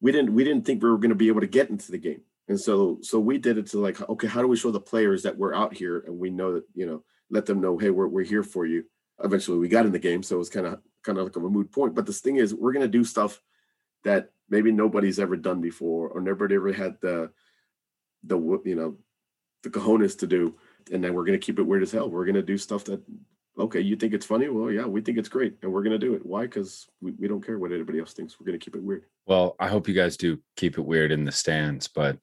we 0.00 0.10
didn't 0.10 0.32
we 0.32 0.44
didn't 0.44 0.64
think 0.64 0.82
we 0.82 0.90
were 0.90 0.98
going 0.98 1.10
to 1.10 1.14
be 1.14 1.28
able 1.28 1.40
to 1.40 1.46
get 1.46 1.70
into 1.70 1.90
the 1.90 1.98
game, 1.98 2.22
and 2.48 2.60
so 2.60 2.98
so 3.02 3.18
we 3.18 3.38
did 3.38 3.58
it 3.58 3.66
to 3.68 3.78
like, 3.78 4.00
okay, 4.08 4.28
how 4.28 4.40
do 4.40 4.48
we 4.48 4.56
show 4.56 4.70
the 4.70 4.80
players 4.80 5.22
that 5.24 5.36
we're 5.36 5.54
out 5.54 5.74
here 5.76 6.04
and 6.06 6.18
we 6.18 6.30
know 6.30 6.54
that 6.54 6.64
you 6.74 6.86
know 6.86 7.02
let 7.30 7.46
them 7.46 7.60
know, 7.60 7.76
hey, 7.76 7.90
we're 7.90 8.06
we're 8.06 8.24
here 8.24 8.42
for 8.42 8.64
you. 8.64 8.84
Eventually, 9.22 9.58
we 9.58 9.68
got 9.68 9.86
in 9.86 9.92
the 9.92 9.98
game, 9.98 10.22
so 10.22 10.36
it 10.36 10.38
was 10.38 10.50
kind 10.50 10.66
of 10.66 10.80
kind 11.02 11.18
of 11.18 11.24
like 11.24 11.36
a 11.36 11.40
moot 11.40 11.70
point. 11.72 11.94
But 11.94 12.06
this 12.06 12.20
thing 12.20 12.36
is, 12.36 12.54
we're 12.54 12.72
gonna 12.72 12.88
do 12.88 13.04
stuff 13.04 13.42
that 14.04 14.30
maybe 14.48 14.72
nobody's 14.72 15.18
ever 15.18 15.36
done 15.36 15.60
before, 15.60 16.08
or 16.08 16.20
nobody 16.20 16.54
ever 16.54 16.72
had 16.72 16.96
the 17.00 17.30
the 18.22 18.38
you 18.64 18.74
know 18.74 18.96
the 19.62 19.70
cojones 19.70 20.18
to 20.18 20.26
do, 20.26 20.56
and 20.92 21.02
then 21.02 21.14
we're 21.14 21.24
gonna 21.24 21.38
keep 21.38 21.58
it 21.58 21.64
weird 21.64 21.82
as 21.82 21.92
hell. 21.92 22.08
We're 22.08 22.26
gonna 22.26 22.42
do 22.42 22.56
stuff 22.56 22.84
that 22.84 23.02
okay, 23.58 23.80
you 23.80 23.96
think 23.96 24.14
it's 24.14 24.26
funny? 24.26 24.48
Well, 24.48 24.70
yeah, 24.70 24.86
we 24.86 25.00
think 25.00 25.18
it's 25.18 25.28
great, 25.28 25.56
and 25.62 25.72
we're 25.72 25.82
gonna 25.82 25.98
do 25.98 26.14
it. 26.14 26.24
Why? 26.24 26.42
Because 26.42 26.86
we, 27.00 27.12
we 27.12 27.28
don't 27.28 27.44
care 27.44 27.58
what 27.58 27.72
anybody 27.72 28.00
else 28.00 28.12
thinks. 28.12 28.38
We're 28.38 28.46
gonna 28.46 28.58
keep 28.58 28.76
it 28.76 28.82
weird. 28.82 29.04
Well, 29.26 29.56
I 29.58 29.68
hope 29.68 29.88
you 29.88 29.94
guys 29.94 30.16
do 30.16 30.38
keep 30.56 30.78
it 30.78 30.84
weird 30.84 31.12
in 31.12 31.24
the 31.24 31.32
stands, 31.32 31.88
but 31.88 32.18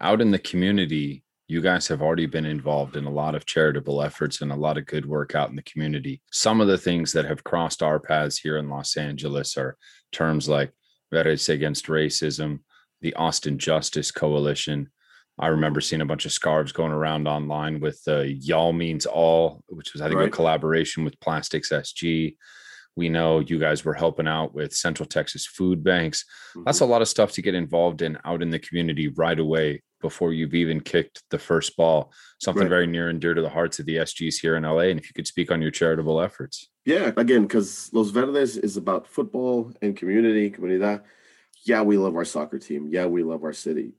out 0.00 0.20
in 0.20 0.30
the 0.30 0.38
community, 0.38 1.24
you 1.46 1.60
guys 1.60 1.86
have 1.88 2.00
already 2.00 2.26
been 2.26 2.46
involved 2.46 2.96
in 2.96 3.04
a 3.04 3.10
lot 3.10 3.34
of 3.34 3.44
charitable 3.44 4.02
efforts 4.02 4.40
and 4.40 4.50
a 4.50 4.56
lot 4.56 4.78
of 4.78 4.86
good 4.86 5.04
work 5.04 5.34
out 5.34 5.50
in 5.50 5.56
the 5.56 5.62
community. 5.62 6.22
Some 6.32 6.60
of 6.60 6.68
the 6.68 6.78
things 6.78 7.12
that 7.12 7.26
have 7.26 7.44
crossed 7.44 7.82
our 7.82 8.00
paths 8.00 8.38
here 8.38 8.56
in 8.56 8.70
Los 8.70 8.96
Angeles 8.96 9.56
are 9.56 9.76
terms 10.10 10.48
like 10.48 10.72
Verdes 11.12 11.48
Against 11.48 11.86
Racism, 11.86 12.60
the 13.02 13.14
Austin 13.14 13.58
Justice 13.58 14.10
Coalition. 14.10 14.90
I 15.38 15.48
remember 15.48 15.80
seeing 15.80 16.02
a 16.02 16.06
bunch 16.06 16.26
of 16.26 16.32
scarves 16.32 16.70
going 16.72 16.92
around 16.92 17.26
online 17.26 17.80
with 17.80 18.00
uh, 18.06 18.20
Y'all 18.20 18.72
Means 18.72 19.04
All, 19.06 19.62
which 19.68 19.92
was, 19.92 20.00
I 20.00 20.06
think, 20.08 20.18
Right. 20.20 20.28
a 20.28 20.30
collaboration 20.30 21.04
with 21.04 21.18
Plastics 21.20 21.70
SG. 21.72 22.36
We 22.96 23.08
know 23.08 23.40
you 23.40 23.58
guys 23.58 23.84
were 23.84 23.94
helping 23.94 24.28
out 24.28 24.54
with 24.54 24.72
Central 24.72 25.08
Texas 25.08 25.44
food 25.46 25.82
banks. 25.82 26.24
That's 26.64 26.78
Mm-hmm. 26.78 26.84
a 26.84 26.92
lot 26.92 27.02
of 27.02 27.08
stuff 27.08 27.32
to 27.32 27.42
get 27.42 27.54
involved 27.56 28.02
in 28.02 28.16
out 28.24 28.42
in 28.42 28.50
the 28.50 28.60
community 28.60 29.08
right 29.08 29.38
away 29.38 29.82
before 30.00 30.32
you've 30.32 30.54
even 30.54 30.78
kicked 30.80 31.22
the 31.30 31.38
first 31.38 31.76
ball. 31.76 32.12
Something 32.40 32.64
Right. 32.64 32.68
very 32.68 32.86
near 32.86 33.08
and 33.08 33.20
dear 33.20 33.34
to 33.34 33.42
the 33.42 33.48
hearts 33.48 33.80
of 33.80 33.86
the 33.86 33.96
SGs 33.96 34.36
here 34.40 34.54
in 34.54 34.62
LA. 34.64 34.90
And 34.90 35.00
if 35.00 35.08
you 35.08 35.14
could 35.14 35.26
speak 35.26 35.50
on 35.50 35.60
your 35.60 35.72
charitable 35.72 36.20
efforts. 36.20 36.68
Yeah, 36.84 37.10
again, 37.16 37.42
because 37.42 37.90
Los 37.92 38.10
Verdes 38.10 38.56
is 38.58 38.76
about 38.76 39.08
football 39.08 39.72
and 39.82 39.96
community, 39.96 40.50
comunidad. 40.52 41.02
Yeah, 41.64 41.82
we 41.82 41.96
love 41.96 42.14
our 42.14 42.26
soccer 42.26 42.58
team. 42.60 42.86
Yeah, 42.92 43.06
we 43.06 43.22
love 43.24 43.42
our 43.42 43.54
city, 43.54 43.94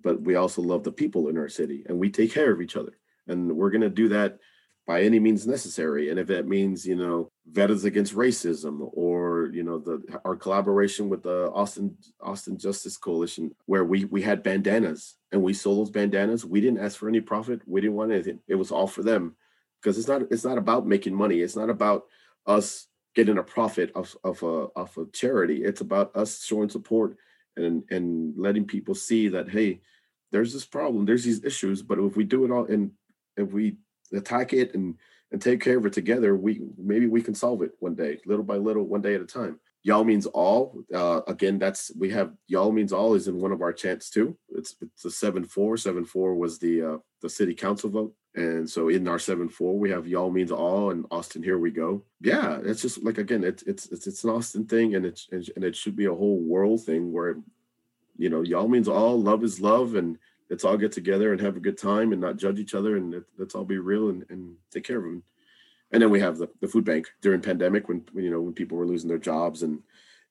but 0.00 0.20
we 0.22 0.34
also 0.34 0.62
love 0.62 0.84
the 0.84 0.92
people 0.92 1.28
in 1.28 1.36
our 1.36 1.48
city, 1.48 1.84
and 1.86 1.98
we 1.98 2.10
take 2.10 2.32
care 2.32 2.52
of 2.52 2.60
each 2.60 2.76
other. 2.76 2.98
And 3.26 3.56
we're 3.56 3.70
gonna 3.70 3.90
do 3.90 4.08
that 4.08 4.38
by 4.86 5.02
any 5.02 5.20
means 5.20 5.46
necessary. 5.46 6.10
And 6.10 6.18
if 6.18 6.26
that 6.26 6.48
means, 6.48 6.84
you 6.84 6.96
know, 6.96 7.30
Verdes 7.50 7.84
against 7.84 8.14
racism, 8.14 8.88
or 8.92 9.50
you 9.52 9.62
know, 9.62 9.78
the 9.78 10.02
our 10.24 10.36
collaboration 10.36 11.08
with 11.08 11.22
the 11.22 11.50
Austin 11.52 11.96
Austin 12.20 12.58
Justice 12.58 12.96
Coalition, 12.96 13.54
where 13.66 13.84
we 13.84 14.04
we 14.06 14.22
had 14.22 14.42
bandanas 14.42 15.16
and 15.30 15.42
we 15.42 15.54
sold 15.54 15.78
those 15.78 15.90
bandanas. 15.90 16.44
We 16.44 16.60
didn't 16.60 16.80
ask 16.80 16.98
for 16.98 17.08
any 17.08 17.20
profit. 17.20 17.62
We 17.66 17.80
didn't 17.80 17.96
want 17.96 18.12
anything. 18.12 18.40
It 18.48 18.56
was 18.56 18.70
all 18.70 18.86
for 18.86 19.02
them 19.02 19.36
because 19.80 19.98
it's 19.98 20.08
not 20.08 20.22
it's 20.30 20.44
not 20.44 20.58
about 20.58 20.86
making 20.86 21.14
money. 21.14 21.40
It's 21.40 21.56
not 21.56 21.70
about 21.70 22.04
us 22.46 22.86
getting 23.14 23.38
a 23.38 23.42
profit 23.42 23.92
of 23.94 24.16
of 24.24 24.42
a 24.42 24.68
of 24.76 24.96
a 24.96 25.06
charity. 25.12 25.64
It's 25.64 25.80
about 25.80 26.16
us 26.16 26.44
showing 26.44 26.68
support 26.68 27.16
and 27.56 27.84
and 27.90 28.34
letting 28.36 28.66
people 28.66 28.94
see 28.94 29.28
that 29.28 29.48
hey, 29.48 29.80
there's 30.30 30.52
this 30.52 30.64
problem, 30.64 31.04
there's 31.04 31.24
these 31.24 31.44
issues, 31.44 31.82
but 31.82 31.98
if 31.98 32.16
we 32.16 32.24
do 32.24 32.44
it 32.44 32.50
all 32.50 32.64
and 32.64 32.92
if 33.36 33.50
we 33.52 33.76
attack 34.12 34.52
it 34.52 34.74
and 34.74 34.96
and 35.30 35.40
take 35.40 35.62
care 35.62 35.78
of 35.78 35.86
it 35.86 35.92
together, 35.92 36.36
we 36.36 36.60
maybe 36.76 37.06
we 37.06 37.22
can 37.22 37.34
solve 37.34 37.62
it 37.62 37.72
one 37.78 37.94
day, 37.94 38.18
little 38.26 38.44
by 38.44 38.56
little, 38.56 38.84
one 38.84 39.00
day 39.00 39.14
at 39.14 39.22
a 39.22 39.26
time. 39.26 39.58
Y'all 39.84 40.04
means 40.04 40.26
all. 40.26 40.84
Uh, 40.94 41.22
again, 41.26 41.58
that's 41.58 41.90
we 41.98 42.10
have 42.10 42.32
y'all 42.46 42.70
means 42.70 42.92
all 42.92 43.14
is 43.14 43.26
in 43.26 43.40
one 43.40 43.50
of 43.50 43.62
our 43.62 43.72
chants 43.72 44.10
too. 44.10 44.36
It's 44.50 44.76
it's 44.80 45.04
a 45.04 45.10
seven 45.10 45.44
four. 45.44 45.76
Seven 45.76 46.04
four 46.04 46.36
was 46.36 46.58
the 46.60 46.82
uh, 46.82 46.96
the 47.20 47.28
city 47.28 47.52
council 47.52 47.90
vote, 47.90 48.14
and 48.36 48.68
so 48.70 48.88
in 48.88 49.08
our 49.08 49.18
seven 49.18 49.48
four 49.48 49.76
we 49.76 49.90
have 49.90 50.06
y'all 50.06 50.30
means 50.30 50.52
all 50.52 50.90
and 50.90 51.04
Austin. 51.10 51.42
Here 51.42 51.58
we 51.58 51.72
go. 51.72 52.04
Yeah, 52.20 52.60
it's 52.62 52.80
just 52.80 53.02
like 53.02 53.18
again, 53.18 53.42
it's 53.42 53.64
it's 53.64 53.86
it's, 53.86 54.06
it's 54.06 54.22
an 54.22 54.30
Austin 54.30 54.66
thing, 54.66 54.94
and 54.94 55.04
it's 55.04 55.26
and 55.32 55.64
it 55.64 55.74
should 55.74 55.96
be 55.96 56.06
a 56.06 56.14
whole 56.14 56.38
world 56.38 56.84
thing 56.84 57.12
where, 57.12 57.38
you 58.16 58.30
know, 58.30 58.42
y'all 58.42 58.68
means 58.68 58.86
all. 58.86 59.20
Love 59.20 59.42
is 59.42 59.60
love, 59.60 59.96
and 59.96 60.16
let's 60.48 60.64
all 60.64 60.76
get 60.76 60.92
together 60.92 61.32
and 61.32 61.40
have 61.40 61.56
a 61.56 61.60
good 61.60 61.78
time 61.78 62.12
and 62.12 62.20
not 62.20 62.36
judge 62.36 62.60
each 62.60 62.74
other, 62.74 62.96
and 62.96 63.12
let, 63.12 63.22
let's 63.36 63.56
all 63.56 63.64
be 63.64 63.78
real 63.78 64.10
and, 64.10 64.24
and 64.30 64.54
take 64.70 64.84
care 64.84 64.98
of 64.98 65.04
them 65.04 65.24
and 65.92 66.02
then 66.02 66.10
we 66.10 66.20
have 66.20 66.38
the, 66.38 66.48
the 66.60 66.68
food 66.68 66.84
bank 66.84 67.08
during 67.20 67.40
pandemic 67.40 67.88
when, 67.88 68.04
when 68.12 68.24
you 68.24 68.30
know 68.30 68.40
when 68.40 68.54
people 68.54 68.78
were 68.78 68.86
losing 68.86 69.08
their 69.08 69.18
jobs 69.18 69.62
and 69.62 69.80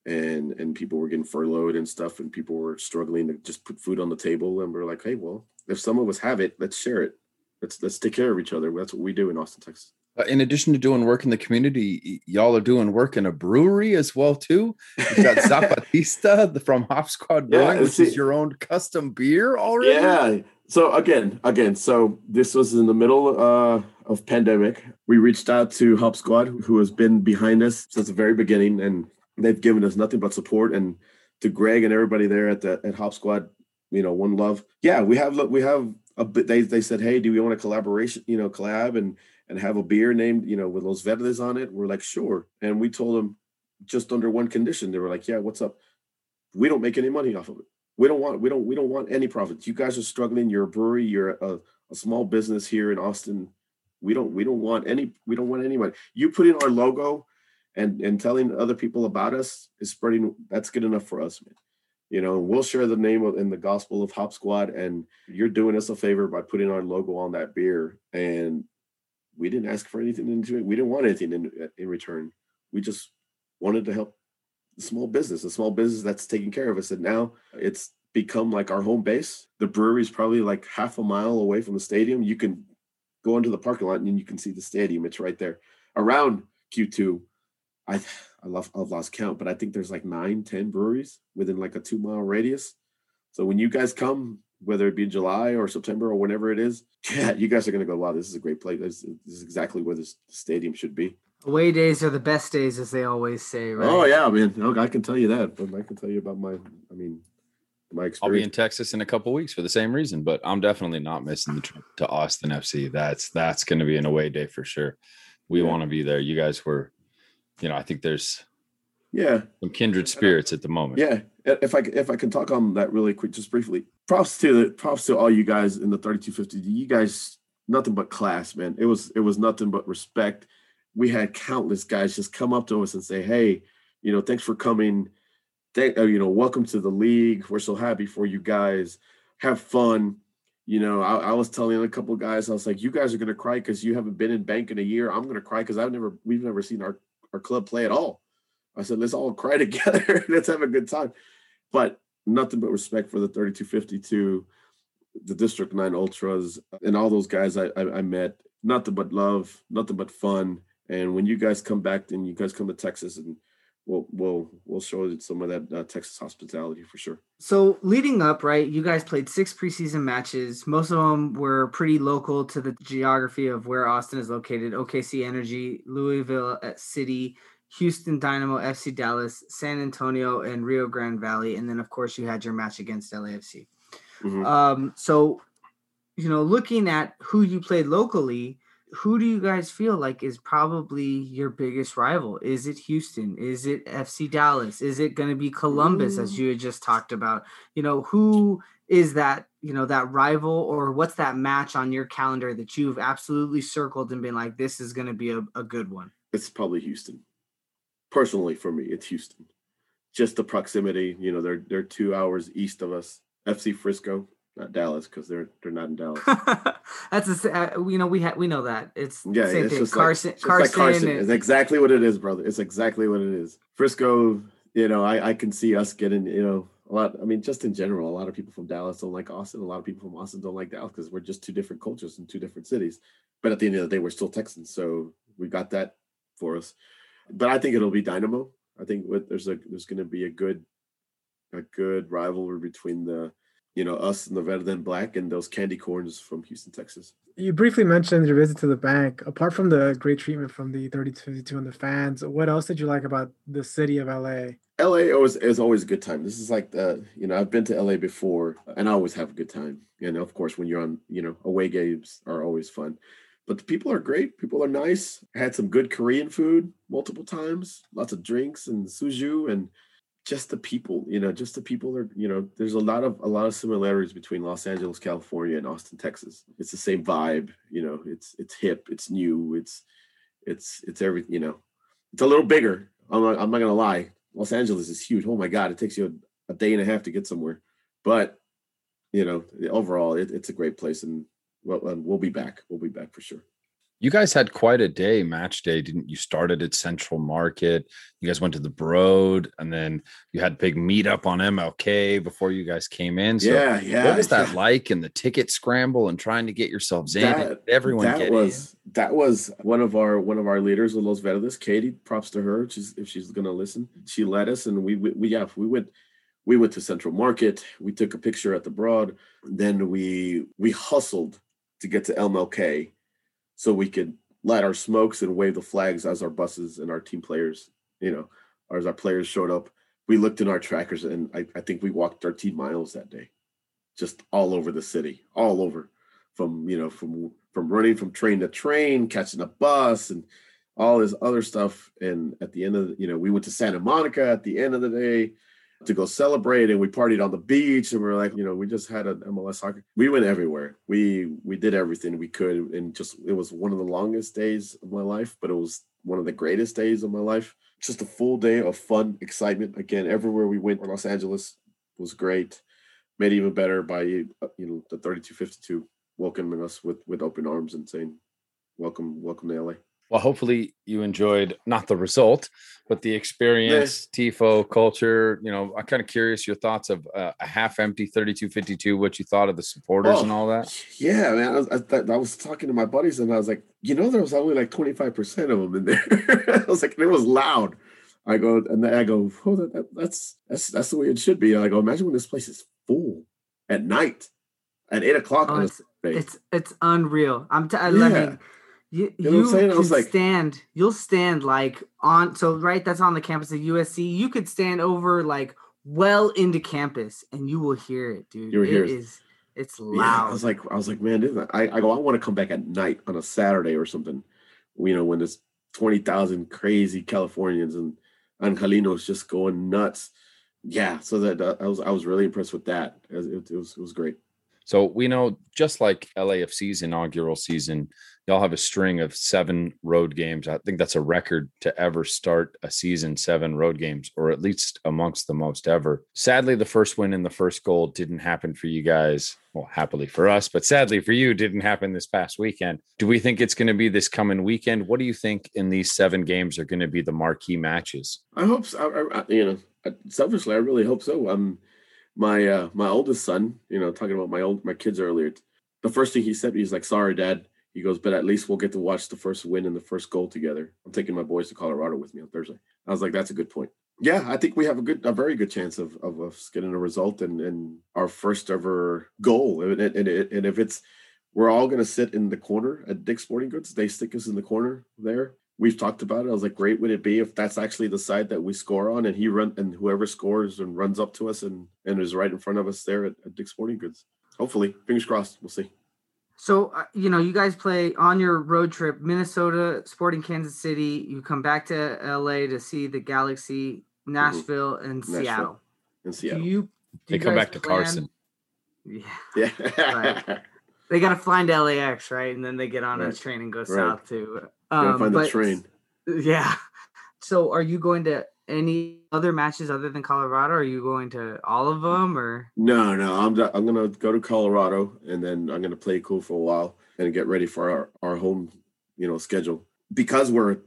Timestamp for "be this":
443.74-444.08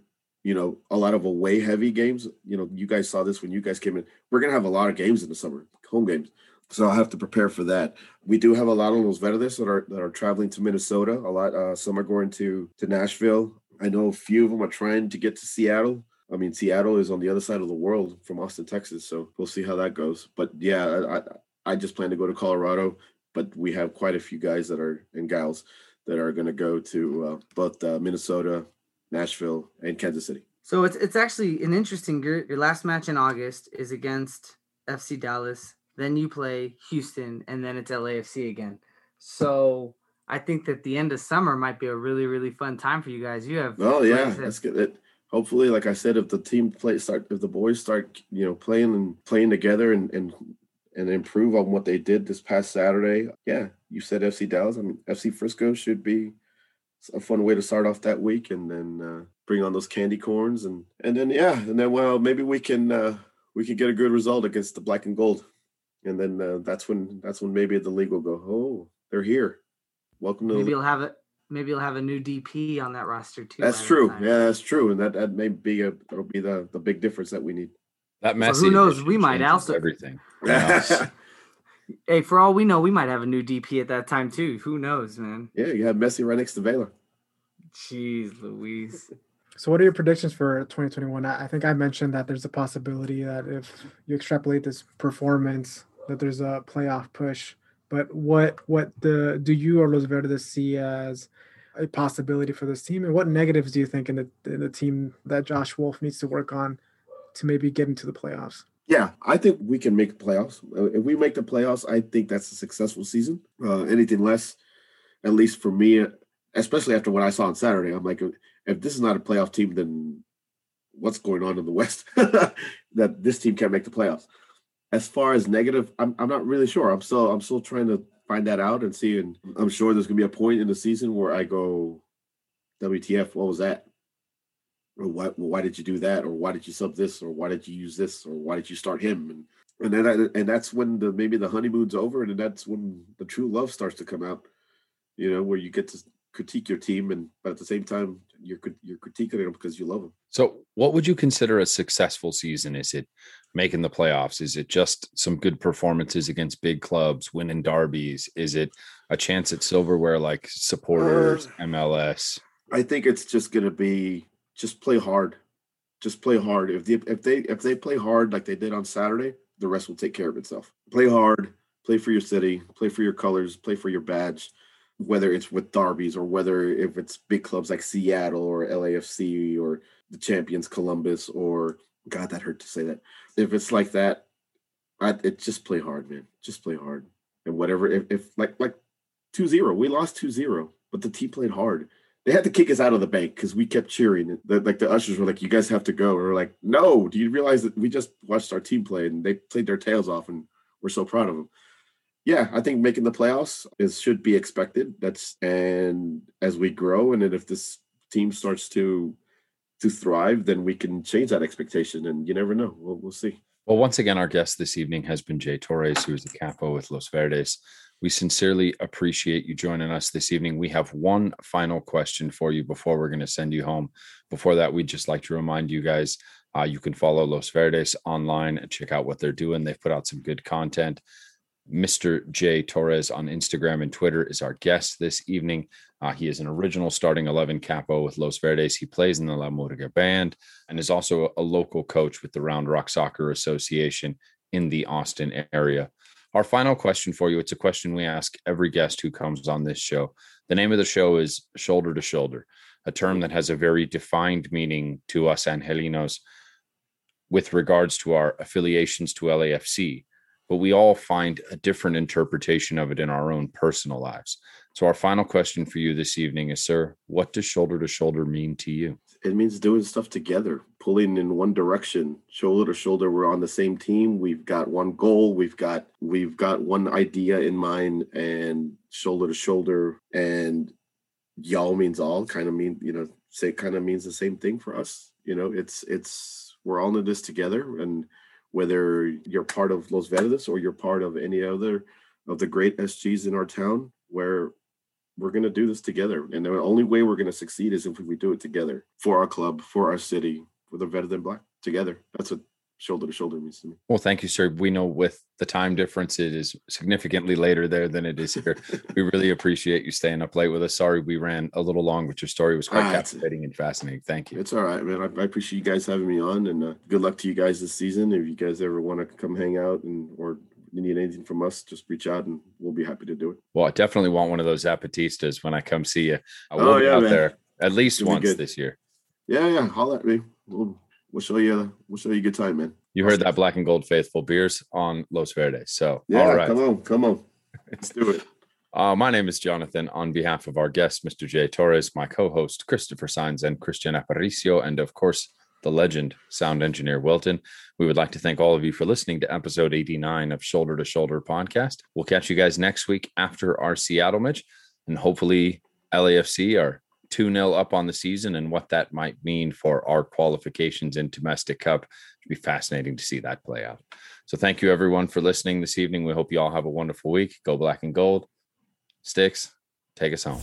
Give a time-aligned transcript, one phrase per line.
[0.43, 2.27] you know, a lot of away heavy games.
[2.47, 4.05] You know, you guys saw this when you guys came in.
[4.31, 6.31] We're gonna have a lot of games in the summer, home games.
[6.71, 7.95] So I have to prepare for that.
[8.25, 11.13] We do have a lot of those veterans that are that are traveling to Minnesota.
[11.13, 11.55] A lot.
[11.55, 13.53] Uh, some are going to to Nashville.
[13.81, 16.05] I know a few of them are trying to get to Seattle.
[16.33, 19.07] I mean, Seattle is on the other side of the world from Austin, Texas.
[19.07, 20.29] So we'll see how that goes.
[20.37, 21.23] But yeah, I, I,
[21.67, 22.97] I just plan to go to Colorado.
[23.35, 25.65] But we have quite a few guys that are and gals
[26.07, 28.67] that are going to go to uh, both uh, Minnesota,
[29.11, 30.43] Nashville, and Kansas City.
[30.63, 32.23] So it's it's actually an interesting.
[32.23, 34.57] Your, your last match in August is against
[34.89, 35.75] FC Dallas.
[35.97, 38.79] Then you play Houston, and then it's LAFC again.
[39.19, 39.95] So
[40.27, 43.11] I think that the end of summer might be a really really fun time for
[43.11, 43.47] you guys.
[43.47, 44.77] You have Oh yeah, that's good.
[44.77, 44.97] It,
[45.35, 48.55] hopefully, like I said, if the team play start, if the boys start, you know,
[48.55, 50.33] playing and playing together and and
[50.97, 53.29] and improve on what they did this past Saturday.
[53.45, 54.79] Yeah, you said FC Dallas.
[54.79, 56.33] I mean, FC Frisco should be
[57.13, 60.17] a fun way to start off that week, and then uh, bring on those candy
[60.17, 63.19] corns, and and then yeah, and then well, maybe we can uh,
[63.57, 65.45] we can get a good result against the black and gold,
[66.05, 69.59] and then uh, that's when that's when maybe the league will go, oh, they're here.
[70.21, 71.17] Welcome to the maybe you'll have it.
[71.51, 73.63] Maybe you'll have a new DP on that roster too.
[73.63, 74.09] That's true.
[74.09, 74.25] time.
[74.25, 77.31] Yeah, that's true, and that that may be a that'll be the the big difference
[77.31, 77.71] that we need.
[78.23, 80.21] That who knows, we might also- everything.
[82.07, 84.59] Hey, for all we know, we might have a new DP at that time too.
[84.65, 85.51] Who knows, man?
[85.55, 86.89] yeah, you have Messi right next to Vela.
[87.75, 89.13] Jeez, Louise.
[89.57, 91.27] So, what are your predictions for 2021?
[91.27, 93.71] I I think I mentioned that there's a possibility that if
[94.07, 97.55] you extrapolate this performance, that there's a playoff push.
[97.91, 101.29] But what what the do you or Los Verdes see as
[101.77, 104.69] a possibility for this team, and what negatives do you think in the in the
[104.69, 106.79] team that Josh Wolff needs to work on
[107.35, 108.65] to maybe get into the playoffs?
[108.87, 110.63] Yeah, I think we can make the playoffs.
[110.77, 113.41] Uh, If we make the playoffs, I think that's a successful season.
[113.63, 114.57] Uh, anything less,
[115.25, 116.05] at least for me,
[116.55, 118.21] especially after what I saw on Saturday, I'm like,
[118.67, 120.23] if this is not a playoff team, then
[120.93, 122.05] what's going on in the West?
[122.17, 124.27] that this team can't make the playoffs.
[124.93, 126.91] As far as negative, I'm I'm not really sure.
[126.91, 129.19] I'm still I'm still trying to find that out and see.
[129.19, 132.03] And I'm sure there's gonna be a point in the season where I go,
[132.83, 133.35] WTF?
[133.35, 133.87] What was that?
[134.97, 136.25] Or why why did you do that?
[136.25, 137.23] Or why did you sub this?
[137.23, 138.27] Or why did you use this?
[138.27, 139.31] Or why did you start him?
[139.31, 139.45] And
[139.81, 143.25] and then that, and that's when the maybe the honeymoon's over, and that's when the
[143.25, 144.47] true love starts to come out.
[145.17, 145.99] You know, where you get to
[146.33, 149.79] critique your team, and but at the same time, you're crit- you're critiquing them because
[149.79, 150.13] you love them.
[150.31, 152.77] So, what would you consider a successful season?
[152.77, 153.09] Is it
[153.55, 154.41] making the playoffs?
[154.41, 158.29] Is it just some good performances against big clubs, winning derbies?
[158.37, 158.71] Is it
[159.11, 162.41] a chance at silverware like supporters, Uh, MLS?
[162.73, 165.37] I think it's just gonna be just play hard,
[166.01, 166.71] just play hard.
[166.71, 169.89] If they if they if they play hard like they did on Saturday, the rest
[169.89, 170.73] will take care of itself.
[170.91, 171.55] Play hard,
[171.87, 174.51] play for your city, play for your colors, play for your badge.
[174.99, 179.83] Whether it's with derbies or whether if it's big clubs like Seattle or LAFC or
[180.11, 183.01] the champions Columbus or God that hurt to say that.
[183.37, 184.27] If it's like that,
[185.01, 186.27] I it just play hard, man.
[186.43, 187.07] Just play hard.
[187.45, 188.75] And whatever if, if like like
[189.35, 191.89] 2-0, we lost 2-0, but the team played hard
[192.25, 194.39] they had to kick us out of the Banc because we kept cheering.
[194.45, 197.07] The, like the ushers were like, "You guys have to go." And we're like, "No,
[197.09, 200.09] do you realize that we just watched our team play and they played their tails
[200.09, 200.45] off, and
[200.83, 201.51] we're so proud of them."
[202.25, 204.95] Yeah, I think making the playoffs is should be expected.
[204.99, 207.79] That's and as we grow, and then if this
[208.11, 209.15] team starts to
[209.81, 212.07] to thrive, then we can change that expectation.
[212.07, 212.75] And you never know.
[212.79, 213.43] We'll, we'll see.
[213.67, 216.75] Well, once again, our guest this evening has been Jay Torres, who is the capo
[216.75, 217.59] with Los Verdes.
[218.03, 220.59] We sincerely appreciate you joining us this evening.
[220.59, 223.91] We have one final question for you before we're going to send you home.
[224.29, 226.19] Before that, we'd just like to remind you guys
[226.57, 229.65] uh, you can follow Los Verdes online and check out what they're doing.
[229.65, 231.01] They've put out some good content.
[231.73, 232.31] Mr.
[232.31, 235.69] J Torres on Instagram and Twitter is our guest this evening.
[236.01, 238.77] Uh, he is an original starting 11 capo with Los Verdes.
[238.77, 240.37] He plays in the La Murga band
[240.69, 244.19] and is also a local coach with the Round Rock Soccer Association
[244.53, 245.91] in the Austin area.
[246.35, 249.65] Our final question for you it's a question we ask every guest who comes on
[249.65, 250.15] this show.
[250.49, 252.47] The name of the show is Shoulder to Shoulder,
[252.85, 256.19] a term that has a very defined meaning to us Angelinos
[257.31, 260.05] with regards to our affiliations to LAFC,
[260.49, 264.39] but we all find a different interpretation of it in our own personal lives.
[264.75, 268.25] So, our final question for you this evening is, sir, what does shoulder to shoulder
[268.25, 268.99] mean to you?
[269.25, 273.11] It means doing stuff together, pulling in one direction, shoulder to shoulder.
[273.11, 274.19] We're on the same team.
[274.19, 275.35] We've got one goal.
[275.35, 280.01] We've got we've got one idea in mind, and shoulder to shoulder.
[280.13, 280.73] And
[281.37, 282.27] y'all means all.
[282.27, 285.11] Kind of mean you know say kind of means the same thing for us.
[285.25, 288.07] You know, it's it's we're all in this together, and
[288.55, 291.85] whether you're part of Los Verdes or you're part of any other
[292.29, 294.53] of the great SGs in our town, where
[295.19, 296.29] we're going to do this together.
[296.33, 299.19] And the only way we're going to succeed is if we do it together for
[299.19, 302.01] our club, for our city, for the Verde Black together.
[302.17, 302.41] That's what
[302.79, 303.75] shoulder to shoulder means to me.
[303.89, 304.49] Well, thank you, sir.
[304.49, 308.57] We know with the time difference, it is significantly later there than it is here.
[308.97, 310.77] we really appreciate you staying up late with us.
[310.77, 314.03] Sorry we ran a little long, but your story was quite ah, captivating and fascinating.
[314.07, 314.41] Thank you.
[314.41, 315.01] It's all right, man.
[315.01, 317.61] I, I appreciate you guys having me on, and uh, good luck to you guys
[317.61, 318.13] this season.
[318.13, 320.39] If you guys ever want to come hang out and or
[320.73, 323.39] you need anything from us, just reach out and we'll be happy to do it.
[323.55, 326.19] Well, I definitely want one of those Zapatistas when I come see you.
[326.51, 327.11] I will oh, be yeah, out man.
[327.11, 328.79] there at least It'll once this year.
[329.27, 329.67] Yeah, yeah.
[329.69, 330.21] Holler at me.
[330.47, 330.79] We'll,
[331.15, 331.73] we'll show you.
[331.89, 332.73] We'll show you a good time, man.
[332.93, 335.71] You heard that black and gold faithful beers on Los Verdes.
[335.71, 336.49] So yeah, all right.
[336.49, 337.25] come on, come on.
[337.71, 338.25] Let's do it.
[338.77, 339.89] Uh, my name is Jonathan.
[339.91, 341.29] On behalf of our guest, Mr.
[341.29, 341.47] J.
[341.47, 345.33] Torres, my co-host Christopher Signs and Christian Aparicio, and of course
[345.63, 347.39] the legend sound engineer Wilton.
[347.79, 350.77] We would like to thank all of you for listening to episode 89 of Shoulder
[350.77, 351.85] to Shoulder podcast.
[351.95, 354.43] We'll catch you guys next week after our Seattle match,
[354.89, 355.63] and hopefully
[355.95, 356.83] LAFC are
[357.15, 361.09] 2 0 up on the season and what that might mean for our qualifications in
[361.11, 361.87] Domestic Cup.
[362.23, 363.79] It'd be fascinating to see that play out.
[364.27, 366.05] So thank you everyone for listening this evening.
[366.05, 367.37] We hope you all have a wonderful week.
[367.45, 368.27] Go black and gold.
[369.03, 369.53] Sticks,
[369.97, 370.41] Take us home.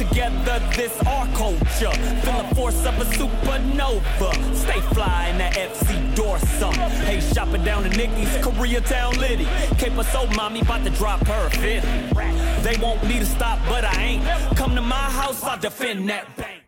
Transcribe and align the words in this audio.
To 0.00 0.06
together 0.06 0.58
this 0.76 0.98
our 1.02 1.26
culture. 1.34 1.92
Feel 2.22 2.42
the 2.42 2.54
force 2.54 2.86
of 2.86 2.98
a 2.98 3.04
supernova. 3.04 4.56
Stay 4.56 4.80
fly 4.94 5.28
in 5.28 5.36
that 5.36 5.54
FC 5.54 6.14
Dorsum. 6.14 6.72
Hey, 7.04 7.20
shopping 7.20 7.62
down 7.64 7.84
in 7.84 7.92
Nikki's 7.92 8.34
Koreatown 8.38 9.18
Liddy. 9.18 9.46
Cape 9.76 10.02
so 10.06 10.26
mommy 10.28 10.60
about 10.60 10.84
to 10.84 10.90
drop 10.90 11.26
her 11.26 11.50
fifth. 11.50 11.84
They 12.62 12.78
want 12.78 13.04
me 13.04 13.18
to 13.18 13.26
stop, 13.26 13.58
but 13.68 13.84
I 13.84 14.02
ain't. 14.02 14.56
Come 14.56 14.74
to 14.74 14.80
my 14.80 14.96
house, 14.96 15.42
I'll 15.44 15.58
defend 15.58 16.08
that. 16.08 16.50